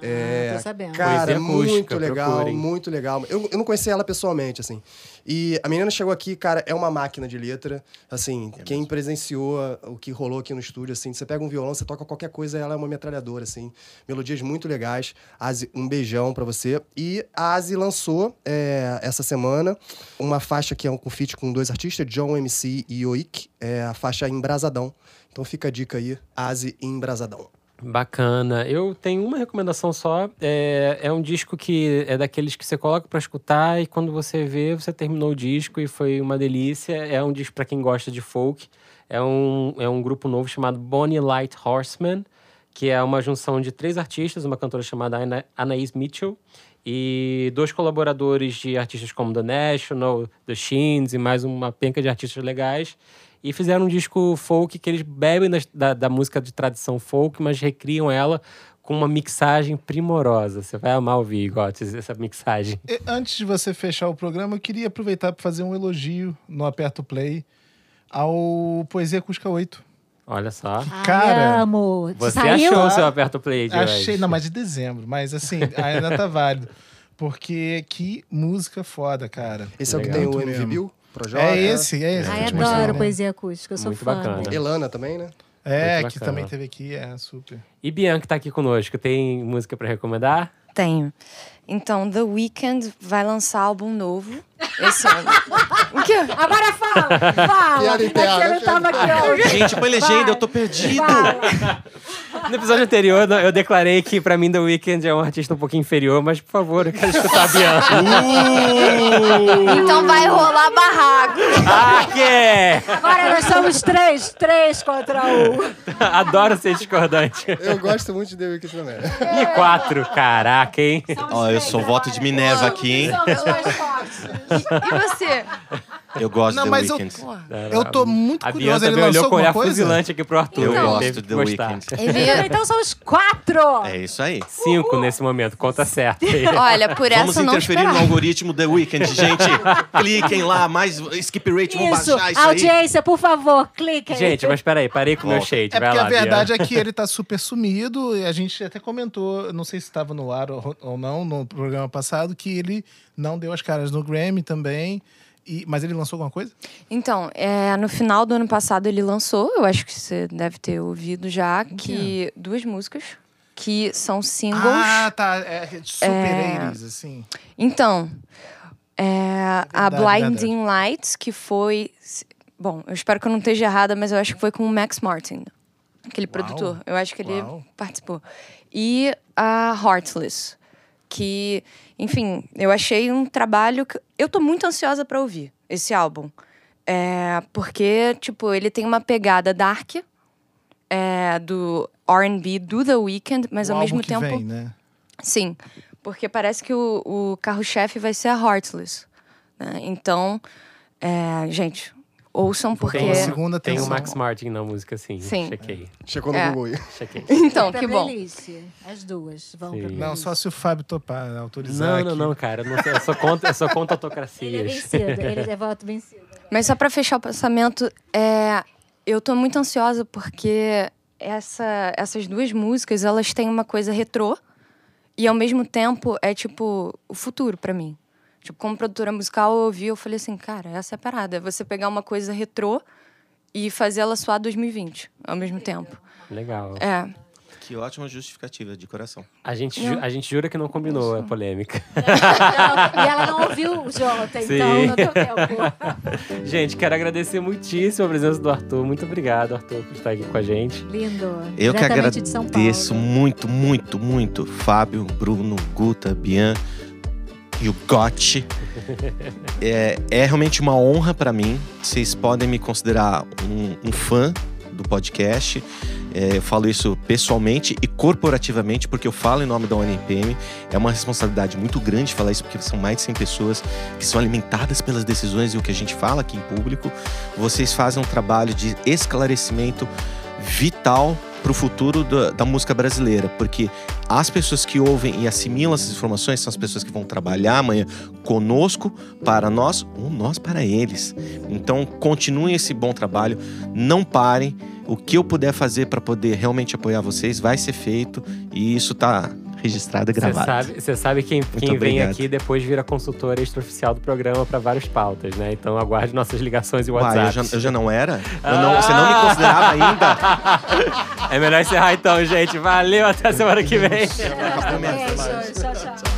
É, 0.00 0.52
tô 0.56 0.62
sabendo. 0.62 0.92
Cara, 0.96 1.32
acústica, 1.36 1.40
muito 1.40 1.98
legal, 1.98 2.30
procurem. 2.36 2.56
muito 2.56 2.88
legal. 2.90 3.24
Eu, 3.28 3.48
eu 3.50 3.58
não 3.58 3.64
conhecia 3.64 3.92
ela 3.92 4.04
pessoalmente, 4.04 4.60
assim. 4.60 4.80
E 5.26 5.58
a 5.60 5.68
menina 5.68 5.90
chegou 5.90 6.12
aqui, 6.12 6.36
cara, 6.36 6.62
é 6.66 6.72
uma 6.72 6.88
máquina 6.88 7.26
de 7.26 7.36
letra. 7.36 7.82
Assim, 8.08 8.52
quem 8.64 8.84
presenciou 8.84 9.60
a- 9.60 9.78
o 9.88 9.96
que 9.98 10.12
rolou 10.12 10.38
aqui 10.38 10.54
no 10.54 10.60
estúdio, 10.60 10.92
assim, 10.92 11.12
você 11.12 11.26
pega 11.26 11.42
um 11.42 11.48
violão, 11.48 11.74
você 11.74 11.84
toca 11.84 12.04
qualquer 12.04 12.30
coisa, 12.30 12.56
ela 12.58 12.74
é 12.74 12.76
uma 12.76 12.86
metralhadora, 12.86 13.42
assim. 13.42 13.72
Melodias 14.06 14.40
muito 14.40 14.68
legais. 14.68 15.16
Asi, 15.38 15.68
um 15.74 15.88
beijão 15.88 16.32
pra 16.32 16.44
você. 16.44 16.80
E 16.96 17.26
a 17.34 17.54
Asi 17.54 17.74
lançou 17.74 18.38
é, 18.44 19.00
essa 19.02 19.24
semana 19.24 19.76
uma 20.16 20.38
faixa 20.38 20.76
que 20.76 20.86
é 20.86 20.90
um 20.92 21.10
feat 21.10 21.36
com 21.36 21.52
dois 21.52 21.72
artistas, 21.72 22.06
John 22.06 22.36
MC 22.36 22.84
e 22.88 23.04
Oik, 23.04 23.50
é 23.60 23.82
a 23.82 23.94
faixa 23.94 24.28
Embrasadão. 24.28 24.94
Então 25.32 25.44
fica 25.44 25.66
a 25.66 25.70
dica 25.72 25.98
aí, 25.98 26.16
Asi 26.36 26.76
Embrasadão. 26.80 27.48
Bacana. 27.80 28.66
Eu 28.66 28.94
tenho 28.94 29.24
uma 29.24 29.38
recomendação 29.38 29.92
só. 29.92 30.28
É, 30.40 30.98
é 31.00 31.12
um 31.12 31.22
disco 31.22 31.56
que 31.56 32.04
é 32.08 32.18
daqueles 32.18 32.56
que 32.56 32.66
você 32.66 32.76
coloca 32.76 33.06
pra 33.06 33.18
escutar 33.18 33.80
e 33.80 33.86
quando 33.86 34.10
você 34.10 34.44
vê, 34.44 34.74
você 34.74 34.92
terminou 34.92 35.30
o 35.30 35.34
disco 35.34 35.80
e 35.80 35.86
foi 35.86 36.20
uma 36.20 36.36
delícia. 36.36 36.96
É 36.96 37.22
um 37.22 37.32
disco 37.32 37.54
pra 37.54 37.64
quem 37.64 37.80
gosta 37.80 38.10
de 38.10 38.20
folk. 38.20 38.68
É 39.08 39.22
um, 39.22 39.74
é 39.78 39.88
um 39.88 40.02
grupo 40.02 40.28
novo 40.28 40.48
chamado 40.48 40.78
Bonnie 40.78 41.20
Light 41.20 41.56
Horseman, 41.64 42.24
que 42.74 42.90
é 42.90 43.00
uma 43.02 43.22
junção 43.22 43.60
de 43.60 43.70
três 43.70 43.96
artistas, 43.96 44.44
uma 44.44 44.56
cantora 44.56 44.82
chamada 44.82 45.16
Ana, 45.16 45.44
Anaïs 45.56 45.92
Mitchell 45.92 46.36
e 46.84 47.52
dois 47.54 47.70
colaboradores 47.70 48.54
de 48.54 48.76
artistas 48.76 49.12
como 49.12 49.32
The 49.32 49.42
National, 49.42 50.26
The 50.46 50.54
Sheens 50.54 51.12
e 51.12 51.18
mais 51.18 51.44
uma 51.44 51.70
penca 51.70 52.02
de 52.02 52.08
artistas 52.08 52.42
legais. 52.42 52.96
E 53.42 53.52
fizeram 53.52 53.84
um 53.86 53.88
disco 53.88 54.34
folk 54.36 54.78
que 54.78 54.90
eles 54.90 55.02
bebem 55.02 55.48
das- 55.48 55.66
da, 55.72 55.94
da 55.94 56.08
música 56.08 56.40
de 56.40 56.52
tradição 56.52 56.98
folk, 56.98 57.40
mas 57.42 57.60
recriam 57.60 58.10
ela 58.10 58.40
com 58.82 58.96
uma 58.96 59.06
mixagem 59.06 59.76
primorosa. 59.76 60.62
Você 60.62 60.76
vai 60.78 60.92
amar 60.92 61.18
ouvir, 61.18 61.48
Gottes, 61.50 61.94
essa 61.94 62.14
mixagem. 62.14 62.80
E, 62.88 63.00
Antes 63.06 63.36
de 63.36 63.44
você 63.44 63.72
fechar 63.74 64.08
o 64.08 64.14
programa, 64.14 64.56
eu 64.56 64.60
queria 64.60 64.88
aproveitar 64.88 65.32
para 65.32 65.42
fazer 65.42 65.62
um 65.62 65.74
elogio 65.74 66.36
no 66.48 66.64
Aperto 66.64 67.02
Play 67.04 67.44
ao 68.10 68.86
Poesia 68.88 69.18
Acústica 69.18 69.48
8. 69.48 69.82
Olha 70.26 70.50
só. 70.50 70.84
Ai, 70.90 71.04
Cara, 71.04 71.60
amo. 71.62 72.12
Você 72.18 72.32
Saiu? 72.40 72.70
achou 72.70 72.86
o 72.86 72.90
seu 72.90 73.06
aperto 73.06 73.40
play 73.40 73.68
de 73.68 73.74
Achei, 73.76 74.14
hoje. 74.14 74.18
não, 74.20 74.28
mas 74.28 74.42
de 74.42 74.50
dezembro. 74.50 75.06
Mas 75.06 75.32
assim, 75.32 75.60
ainda 75.76 76.16
tá 76.16 76.26
válido. 76.26 76.68
Porque 77.16 77.84
que 77.88 78.24
música 78.30 78.84
foda, 78.84 79.28
cara. 79.28 79.68
Esse 79.78 79.94
é 79.94 79.98
o 79.98 80.02
que 80.02 80.08
Legal. 80.08 80.30
tem 80.30 80.38
o 80.38 80.42
MV. 80.42 80.66
Bill? 80.66 80.92
Projota. 81.12 81.42
É 81.42 81.56
esse, 81.58 82.02
é 82.02 82.20
esse. 82.20 82.30
Ai, 82.30 82.44
adoro 82.46 82.92
né? 82.92 82.98
poesia 82.98 83.30
acústica, 83.30 83.74
eu 83.74 83.78
sou 83.78 83.90
Muito 83.90 84.04
fã. 84.04 84.14
bacana. 84.16 84.54
Elana 84.54 84.88
também, 84.88 85.18
né? 85.18 85.30
É, 85.64 86.00
Muito 86.00 86.12
que 86.12 86.18
bacana. 86.18 86.32
também 86.32 86.46
teve 86.46 86.64
aqui, 86.64 86.94
é 86.94 87.16
super. 87.18 87.58
E 87.82 87.90
Bianca 87.90 88.26
tá 88.26 88.34
aqui 88.36 88.50
conosco. 88.50 88.96
Tem 88.96 89.42
música 89.42 89.76
pra 89.76 89.88
recomendar? 89.88 90.52
Tenho. 90.74 91.12
Então, 91.68 92.10
The 92.10 92.22
Weeknd 92.22 92.94
vai 92.98 93.22
lançar 93.22 93.60
álbum 93.60 93.90
novo 93.90 94.32
esse 94.80 95.06
ano. 95.06 95.28
O 95.90 96.02
quê? 96.02 96.12
Agora 96.12 96.72
fala! 96.74 97.08
Fala! 97.46 97.98
Piada 97.98 98.44
É 98.44 98.48
não 98.50 98.60
tava 98.60 98.88
aqui 98.90 99.30
hoje. 99.30 99.48
Gente, 99.58 99.74
põe 99.76 99.88
legenda, 99.88 100.30
eu 100.30 100.36
tô 100.36 100.46
perdido. 100.46 100.96
Fala. 100.96 101.82
No 102.50 102.54
episódio 102.56 102.84
anterior, 102.84 103.26
eu 103.42 103.50
declarei 103.50 104.02
que 104.02 104.20
pra 104.20 104.36
mim 104.36 104.52
The 104.52 104.58
Weeknd 104.58 105.08
é 105.08 105.14
um 105.14 105.20
artista 105.20 105.54
um 105.54 105.56
pouquinho 105.56 105.80
inferior, 105.80 106.22
mas 106.22 106.40
por 106.42 106.50
favor, 106.50 106.86
eu 106.86 106.92
quero 106.92 107.10
escutar 107.10 107.44
a 107.44 107.48
Bianca. 107.48 107.88
Então 109.78 110.06
vai 110.06 110.26
rolar 110.28 110.70
barraco. 110.70 111.40
ah, 111.66 112.06
que? 112.12 112.90
Agora 112.92 113.30
nós 113.30 113.44
somos 113.44 113.80
três, 113.80 114.34
três 114.38 114.82
contra 114.82 115.24
um. 115.24 115.58
Adoro 116.12 116.56
ser 116.58 116.74
discordante. 116.74 117.46
Eu 117.60 117.78
gosto 117.78 118.12
muito 118.12 118.28
de 118.30 118.36
The 118.36 118.46
Weeknd 118.46 118.76
também. 118.76 118.96
E 119.42 119.46
quatro, 119.54 120.04
caraca, 120.14 120.80
hein? 120.82 121.02
Ó, 121.30 121.48
eu 121.58 121.70
sou 121.70 121.82
voto 121.82 122.10
de 122.10 122.20
Minerva 122.20 122.66
aqui, 122.66 122.92
hein? 122.92 123.10
E 124.50 125.00
você? 125.00 125.44
Eu 126.16 126.30
gosto 126.30 126.56
Não, 126.56 126.64
do 126.64 126.70
mas 126.70 126.88
eu- 126.88 126.96
Weeknd. 126.96 127.22
Eu 127.70 127.84
tô 127.84 128.06
muito 128.06 128.46
A 128.46 128.52
curioso. 128.52 128.80
Bianca 128.80 128.86
Ele 128.86 128.90
também 128.94 129.04
olhou 129.10 129.14
lançou 129.22 129.30
com 129.30 129.36
olhar 129.36 129.46
alguma 129.48 129.64
coisa? 129.64 129.76
fuzilante 129.82 130.10
aqui 130.12 130.24
pro 130.24 130.38
Arthur. 130.38 130.62
Eu 130.64 130.72
ele 130.74 130.80
gosto 130.82 131.12
do 131.22 131.28
que 131.28 131.34
gostar. 131.34 131.68
Weeknd. 131.72 132.46
Então 132.46 132.64
somos 132.64 132.94
quatro. 132.94 133.84
É 133.84 133.96
isso 133.98 134.22
aí. 134.22 134.40
Cinco 134.48 134.98
nesse 135.00 135.22
momento, 135.22 135.56
conta 135.56 135.84
certa 135.84 136.24
aí. 136.24 136.46
Olha, 136.48 136.88
por 136.94 137.08
Vamos 137.10 137.30
essa 137.30 137.40
eu 137.40 137.44
não 137.44 137.52
interferir 137.52 137.78
no 137.78 137.84
esperava. 137.84 137.98
algoritmo 138.00 138.54
The 138.54 138.66
Weeknd, 138.66 139.06
gente. 139.06 139.44
Cliquem 139.98 140.42
lá, 140.42 140.68
mais 140.68 140.98
skip 140.98 141.50
rate, 141.50 141.76
vamos 141.76 142.00
Isso, 142.00 142.12
baixar 142.16 142.30
isso 142.32 142.40
aí. 142.40 142.46
audiência, 142.46 143.02
por 143.02 143.18
favor, 143.18 143.68
cliquem. 143.76 144.16
Gente, 144.16 144.46
mas 144.46 144.62
peraí, 144.62 144.88
parei 144.88 145.16
com 145.16 145.26
o 145.26 145.30
meu 145.30 145.40
shade. 145.42 145.70
É 145.76 145.80
Vai 145.80 145.88
porque 145.90 145.98
lá, 146.00 146.06
a 146.06 146.08
verdade 146.08 146.52
Bia. 146.52 146.62
é 146.62 146.66
que 146.66 146.74
ele 146.74 146.92
tá 146.92 147.06
super 147.06 147.38
sumido 147.38 148.16
e 148.16 148.24
a 148.24 148.32
gente 148.32 148.62
até 148.64 148.78
comentou, 148.80 149.52
não 149.52 149.64
sei 149.64 149.80
se 149.80 149.86
estava 149.86 150.14
no 150.14 150.32
ar 150.32 150.50
ou, 150.50 150.76
ou 150.80 150.96
não, 150.98 151.24
no 151.24 151.44
programa 151.46 151.88
passado, 151.88 152.34
que 152.34 152.58
ele 152.58 152.84
não 153.16 153.38
deu 153.38 153.52
as 153.52 153.60
caras 153.62 153.90
no 153.90 154.02
Grammy 154.02 154.42
também. 154.42 155.02
E, 155.48 155.64
mas 155.66 155.82
ele 155.82 155.94
lançou 155.94 156.16
alguma 156.16 156.30
coisa? 156.30 156.52
Então, 156.90 157.30
é, 157.34 157.74
no 157.78 157.88
final 157.88 158.26
do 158.26 158.34
ano 158.34 158.46
passado 158.46 158.86
ele 158.86 159.00
lançou, 159.02 159.50
eu 159.56 159.64
acho 159.64 159.86
que 159.86 159.92
você 159.92 160.28
deve 160.28 160.58
ter 160.58 160.78
ouvido 160.78 161.30
já, 161.30 161.64
que 161.64 162.30
duas 162.36 162.64
músicas 162.66 163.02
que 163.54 163.90
são 163.94 164.22
singles. 164.22 164.62
Ah, 164.62 165.10
tá. 165.10 165.36
É 165.38 165.66
super 165.82 166.70
80s, 166.70 166.86
assim. 166.86 167.24
Então, 167.56 168.10
é, 168.96 169.66
a 169.72 169.88
Blinding 169.88 170.64
Lights, 170.64 171.16
que 171.16 171.32
foi. 171.32 171.90
Bom, 172.58 172.82
eu 172.86 172.92
espero 172.92 173.18
que 173.18 173.26
eu 173.26 173.30
não 173.32 173.38
esteja 173.38 173.64
errada, 173.64 173.96
mas 173.96 174.12
eu 174.12 174.18
acho 174.18 174.34
que 174.34 174.40
foi 174.40 174.52
com 174.52 174.64
o 174.64 174.68
Max 174.68 175.00
Martin, 175.00 175.44
aquele 176.04 176.26
Uau. 176.26 176.32
produtor. 176.32 176.80
Eu 176.84 176.94
acho 176.94 177.14
que 177.14 177.22
ele 177.22 177.40
Uau. 177.40 177.64
participou. 177.76 178.20
E 178.72 179.14
a 179.34 179.74
Heartless, 179.82 180.57
que, 181.08 181.62
enfim, 181.98 182.44
eu 182.54 182.70
achei 182.70 183.10
um 183.10 183.24
trabalho 183.24 183.86
que. 183.86 184.00
Eu 184.18 184.28
tô 184.28 184.40
muito 184.40 184.66
ansiosa 184.66 185.04
pra 185.04 185.20
ouvir 185.20 185.52
esse 185.68 185.94
álbum. 185.94 186.30
É, 186.86 187.42
porque, 187.52 188.16
tipo, 188.20 188.52
ele 188.52 188.70
tem 188.70 188.84
uma 188.84 189.00
pegada 189.00 189.52
dark 189.52 189.96
é, 190.88 191.38
do 191.38 191.88
RB 192.08 192.58
do 192.58 192.84
The 192.84 192.96
Weeknd, 192.96 193.48
mas 193.50 193.68
O 193.68 193.74
ao 193.74 193.80
mesmo 193.80 194.02
tempo. 194.02 194.20
Vem, 194.20 194.44
né? 194.44 194.72
Sim, 195.22 195.56
porque 196.02 196.28
parece 196.28 196.62
que 196.62 196.72
o, 196.72 197.02
o 197.04 197.36
carro-chefe 197.42 197.98
vai 197.98 198.14
ser 198.14 198.28
a 198.28 198.34
Heartless. 198.34 199.06
né? 199.58 199.80
Então, 199.82 200.40
é, 201.00 201.46
gente, 201.50 201.92
ouçam 202.38 202.76
porque. 202.76 202.98
Tem 202.98 203.06
uma 203.08 203.14
segunda 203.14 203.60
Tem 203.60 203.74
o 203.74 203.76
atenção. 203.78 203.90
Max 203.96 204.14
Martin 204.14 204.48
na 204.50 204.62
música, 204.62 204.96
sim. 204.96 205.20
Sim. 205.20 205.48
Chequei, 205.48 205.88
Chegou 206.06 206.32
no 206.32 206.38
É. 206.38 206.48
Google 206.48 206.64
aí. 206.66 206.78
chequei. 206.96 207.24
Então, 207.28 207.72
que 207.72 207.86
bom. 207.86 208.08
As 208.86 209.04
duas 209.04 209.54
vão 209.58 209.72
Sim. 209.72 209.80
pra 209.82 209.90
Não, 209.90 210.16
só 210.16 210.34
se 210.34 210.46
o 210.46 210.50
Fábio 210.50 210.84
topar, 210.84 211.36
autorizar. 211.36 211.88
Não, 211.88 212.04
não, 212.04 212.10
aqui. 212.10 212.18
não, 212.18 212.34
cara. 212.34 212.64
Não 212.64 212.82
sei, 212.82 212.92
eu 212.92 213.00
sou 213.00 213.14
contra, 213.16 213.50
eu 213.50 213.54
sou 213.54 213.68
contra 213.68 213.94
Ele 213.94 214.02
é 214.02 214.06
autocracias. 214.06 214.72
vencido, 214.72 215.20
ele 215.20 215.50
é 215.50 215.56
voto 215.56 215.84
vencido. 215.84 216.22
Mas 216.50 216.66
só 216.66 216.74
pra 216.74 216.88
fechar 216.88 217.16
o 217.16 217.20
pensamento, 217.20 217.90
é, 218.12 218.62
eu 219.06 219.20
tô 219.20 219.34
muito 219.34 219.58
ansiosa 219.58 220.04
porque 220.04 220.90
essa, 221.18 221.92
essas 221.96 222.26
duas 222.26 222.52
músicas, 222.52 223.04
elas 223.04 223.34
têm 223.34 223.48
uma 223.48 223.64
coisa 223.64 223.92
retrô 223.92 224.36
e 225.16 225.26
ao 225.26 225.34
mesmo 225.34 225.66
tempo 225.66 226.16
é 226.22 226.32
tipo 226.32 226.96
o 227.08 227.14
futuro 227.14 227.56
pra 227.58 227.74
mim. 227.74 227.96
Tipo, 228.42 228.58
como 228.58 228.76
produtora 228.76 229.12
musical, 229.12 229.52
eu 229.52 229.58
ouvi, 229.64 229.86
eu 229.86 229.96
falei 229.96 230.16
assim, 230.16 230.36
cara, 230.36 230.70
essa 230.70 230.94
é 230.94 230.96
a 230.96 230.98
parada. 230.98 231.36
É 231.36 231.40
você 231.40 231.64
pegar 231.64 231.88
uma 231.88 232.02
coisa 232.02 232.32
retrô 232.32 232.80
e 233.54 233.70
fazer 233.70 234.00
ela 234.00 234.16
soar 234.16 234.38
2020 234.40 235.10
ao 235.26 235.36
mesmo 235.36 235.60
tempo. 235.60 235.96
Legal. 236.30 236.74
É. 236.80 237.08
Que 237.60 237.76
ótima 237.76 238.08
justificativa, 238.08 238.74
de 238.74 238.86
coração. 238.86 239.22
A 239.44 239.54
gente, 239.54 239.84
ju- 239.84 239.98
a 240.00 240.08
gente 240.08 240.30
jura 240.30 240.48
que 240.48 240.56
não 240.56 240.68
combinou 240.68 241.18
a 241.18 241.22
polêmica. 241.22 241.82
Não, 241.94 243.04
e 243.04 243.06
ela 243.08 243.26
não 243.26 243.42
ouviu 243.42 243.82
o 243.84 243.90
Jonathan, 243.90 244.40
Sim. 244.40 244.54
então 244.54 244.86
não 244.86 244.94
deu 244.94 245.08
tempo. 245.12 245.36
Gente, 246.46 246.76
quero 246.78 246.94
agradecer 246.94 247.40
muitíssimo 247.40 248.06
a 248.06 248.08
presença 248.08 248.40
do 248.40 248.48
Arthur. 248.48 248.86
Muito 248.86 249.04
obrigado, 249.04 249.54
Arthur, 249.54 249.82
por 249.82 249.92
estar 249.92 250.10
aqui 250.12 250.24
com 250.24 250.38
a 250.38 250.42
gente. 250.42 250.82
Lindo. 250.84 251.26
Eu 251.58 251.74
que 251.74 251.84
agradeço 251.84 252.94
muito, 252.94 253.46
muito, 253.46 253.98
muito. 253.98 254.46
Fábio, 254.46 255.04
Bruno, 255.04 255.56
Guta, 255.74 256.14
Bian 256.14 256.54
o 257.66 257.74
Gotti. 257.86 258.44
É, 259.60 259.98
é 260.10 260.24
realmente 260.24 260.60
uma 260.60 260.76
honra 260.76 261.12
para 261.12 261.32
mim. 261.32 261.60
Vocês 261.82 262.14
podem 262.14 262.48
me 262.48 262.60
considerar 262.60 263.24
um, 263.42 263.88
um 263.88 263.90
fã 263.90 264.32
do 264.78 264.84
podcast. 264.84 265.62
É, 266.14 266.36
eu 266.36 266.42
falo 266.42 266.68
isso 266.68 266.96
pessoalmente 267.06 267.76
e 267.82 267.86
corporativamente, 267.86 268.86
porque 268.88 269.06
eu 269.06 269.12
falo 269.12 269.42
em 269.42 269.46
nome 269.46 269.66
da 269.66 269.76
ONPM. 269.76 270.36
É 270.72 270.78
uma 270.78 270.90
responsabilidade 270.90 271.56
muito 271.56 271.80
grande 271.80 272.14
falar 272.14 272.30
isso, 272.30 272.44
porque 272.44 272.58
são 272.62 272.78
mais 272.78 272.98
de 272.98 273.02
100 273.02 273.14
pessoas 273.14 273.64
que 273.98 274.06
são 274.06 274.20
alimentadas 274.20 274.80
pelas 274.80 275.04
decisões 275.04 275.54
e 275.54 275.58
o 275.58 275.62
que 275.62 275.72
a 275.72 275.74
gente 275.74 275.94
fala 275.94 276.20
aqui 276.20 276.36
em 276.36 276.56
público. 276.56 276.90
Vocês 277.36 277.72
fazem 277.72 278.02
um 278.02 278.06
trabalho 278.06 278.54
de 278.54 278.76
esclarecimento 278.86 279.86
vital 280.40 281.16
para 281.42 281.50
o 281.50 281.54
futuro 281.54 282.04
da, 282.04 282.30
da 282.30 282.44
música 282.44 282.74
brasileira, 282.74 283.28
porque 283.38 283.70
as 284.08 284.30
pessoas 284.30 284.64
que 284.64 284.80
ouvem 284.80 285.22
e 285.22 285.28
assimilam 285.28 285.74
essas 285.74 285.90
informações 285.90 286.40
são 286.40 286.50
as 286.50 286.56
pessoas 286.56 286.84
que 286.84 286.90
vão 286.90 287.04
trabalhar 287.04 287.58
amanhã 287.58 287.86
conosco, 288.24 288.92
para 289.24 289.50
nós, 289.50 289.86
ou 289.96 290.10
nós 290.10 290.38
para 290.38 290.64
eles. 290.64 291.14
Então, 291.48 291.84
continuem 291.84 292.54
esse 292.54 292.72
bom 292.74 292.92
trabalho, 292.92 293.38
não 293.74 294.04
parem. 294.04 294.56
O 294.86 294.96
que 294.96 295.18
eu 295.18 295.24
puder 295.24 295.52
fazer 295.52 295.86
para 295.86 296.00
poder 296.00 296.36
realmente 296.36 296.74
apoiar 296.74 297.02
vocês 297.02 297.38
vai 297.38 297.58
ser 297.58 297.74
feito 297.74 298.22
e 298.52 298.74
isso 298.74 298.94
tá 298.94 299.30
registrado 299.62 300.10
e 300.10 300.14
Você 300.14 300.20
gravado. 300.20 300.46
sabe, 300.46 300.80
você 300.80 300.96
sabe 300.96 301.22
quem, 301.22 301.42
quem 301.58 301.76
vem 301.78 302.02
aqui 302.02 302.28
depois 302.28 302.62
vira 302.62 302.82
consultora 302.84 303.40
extraoficial 303.42 303.94
do 303.94 304.00
programa 304.00 304.46
para 304.46 304.58
várias 304.58 304.86
pautas, 304.86 305.34
né? 305.36 305.52
Então 305.52 305.76
aguarde 305.78 306.14
nossas 306.14 306.40
ligações 306.40 306.88
e 306.88 306.90
Uai, 306.90 307.02
WhatsApp. 307.02 307.26
eu 307.38 307.44
já, 307.44 307.56
eu 307.56 307.60
já 307.60 307.70
não 307.70 307.90
era? 307.90 308.20
Eu 308.44 308.54
não- 308.58 308.76
você 308.80 308.92
não 308.92 309.08
me 309.08 309.14
considerava 309.28 309.72
ainda? 309.72 310.18
É 311.30 311.38
melhor 311.38 311.60
encerrar 311.60 311.92
então, 311.92 312.24
gente. 312.24 312.56
Valeu, 312.58 313.06
até 313.06 313.28
a 313.28 313.32
semana 313.34 313.62
que 313.62 313.76
vem. 313.76 314.06
Tchau, 314.06 315.72
tchau. 315.74 316.17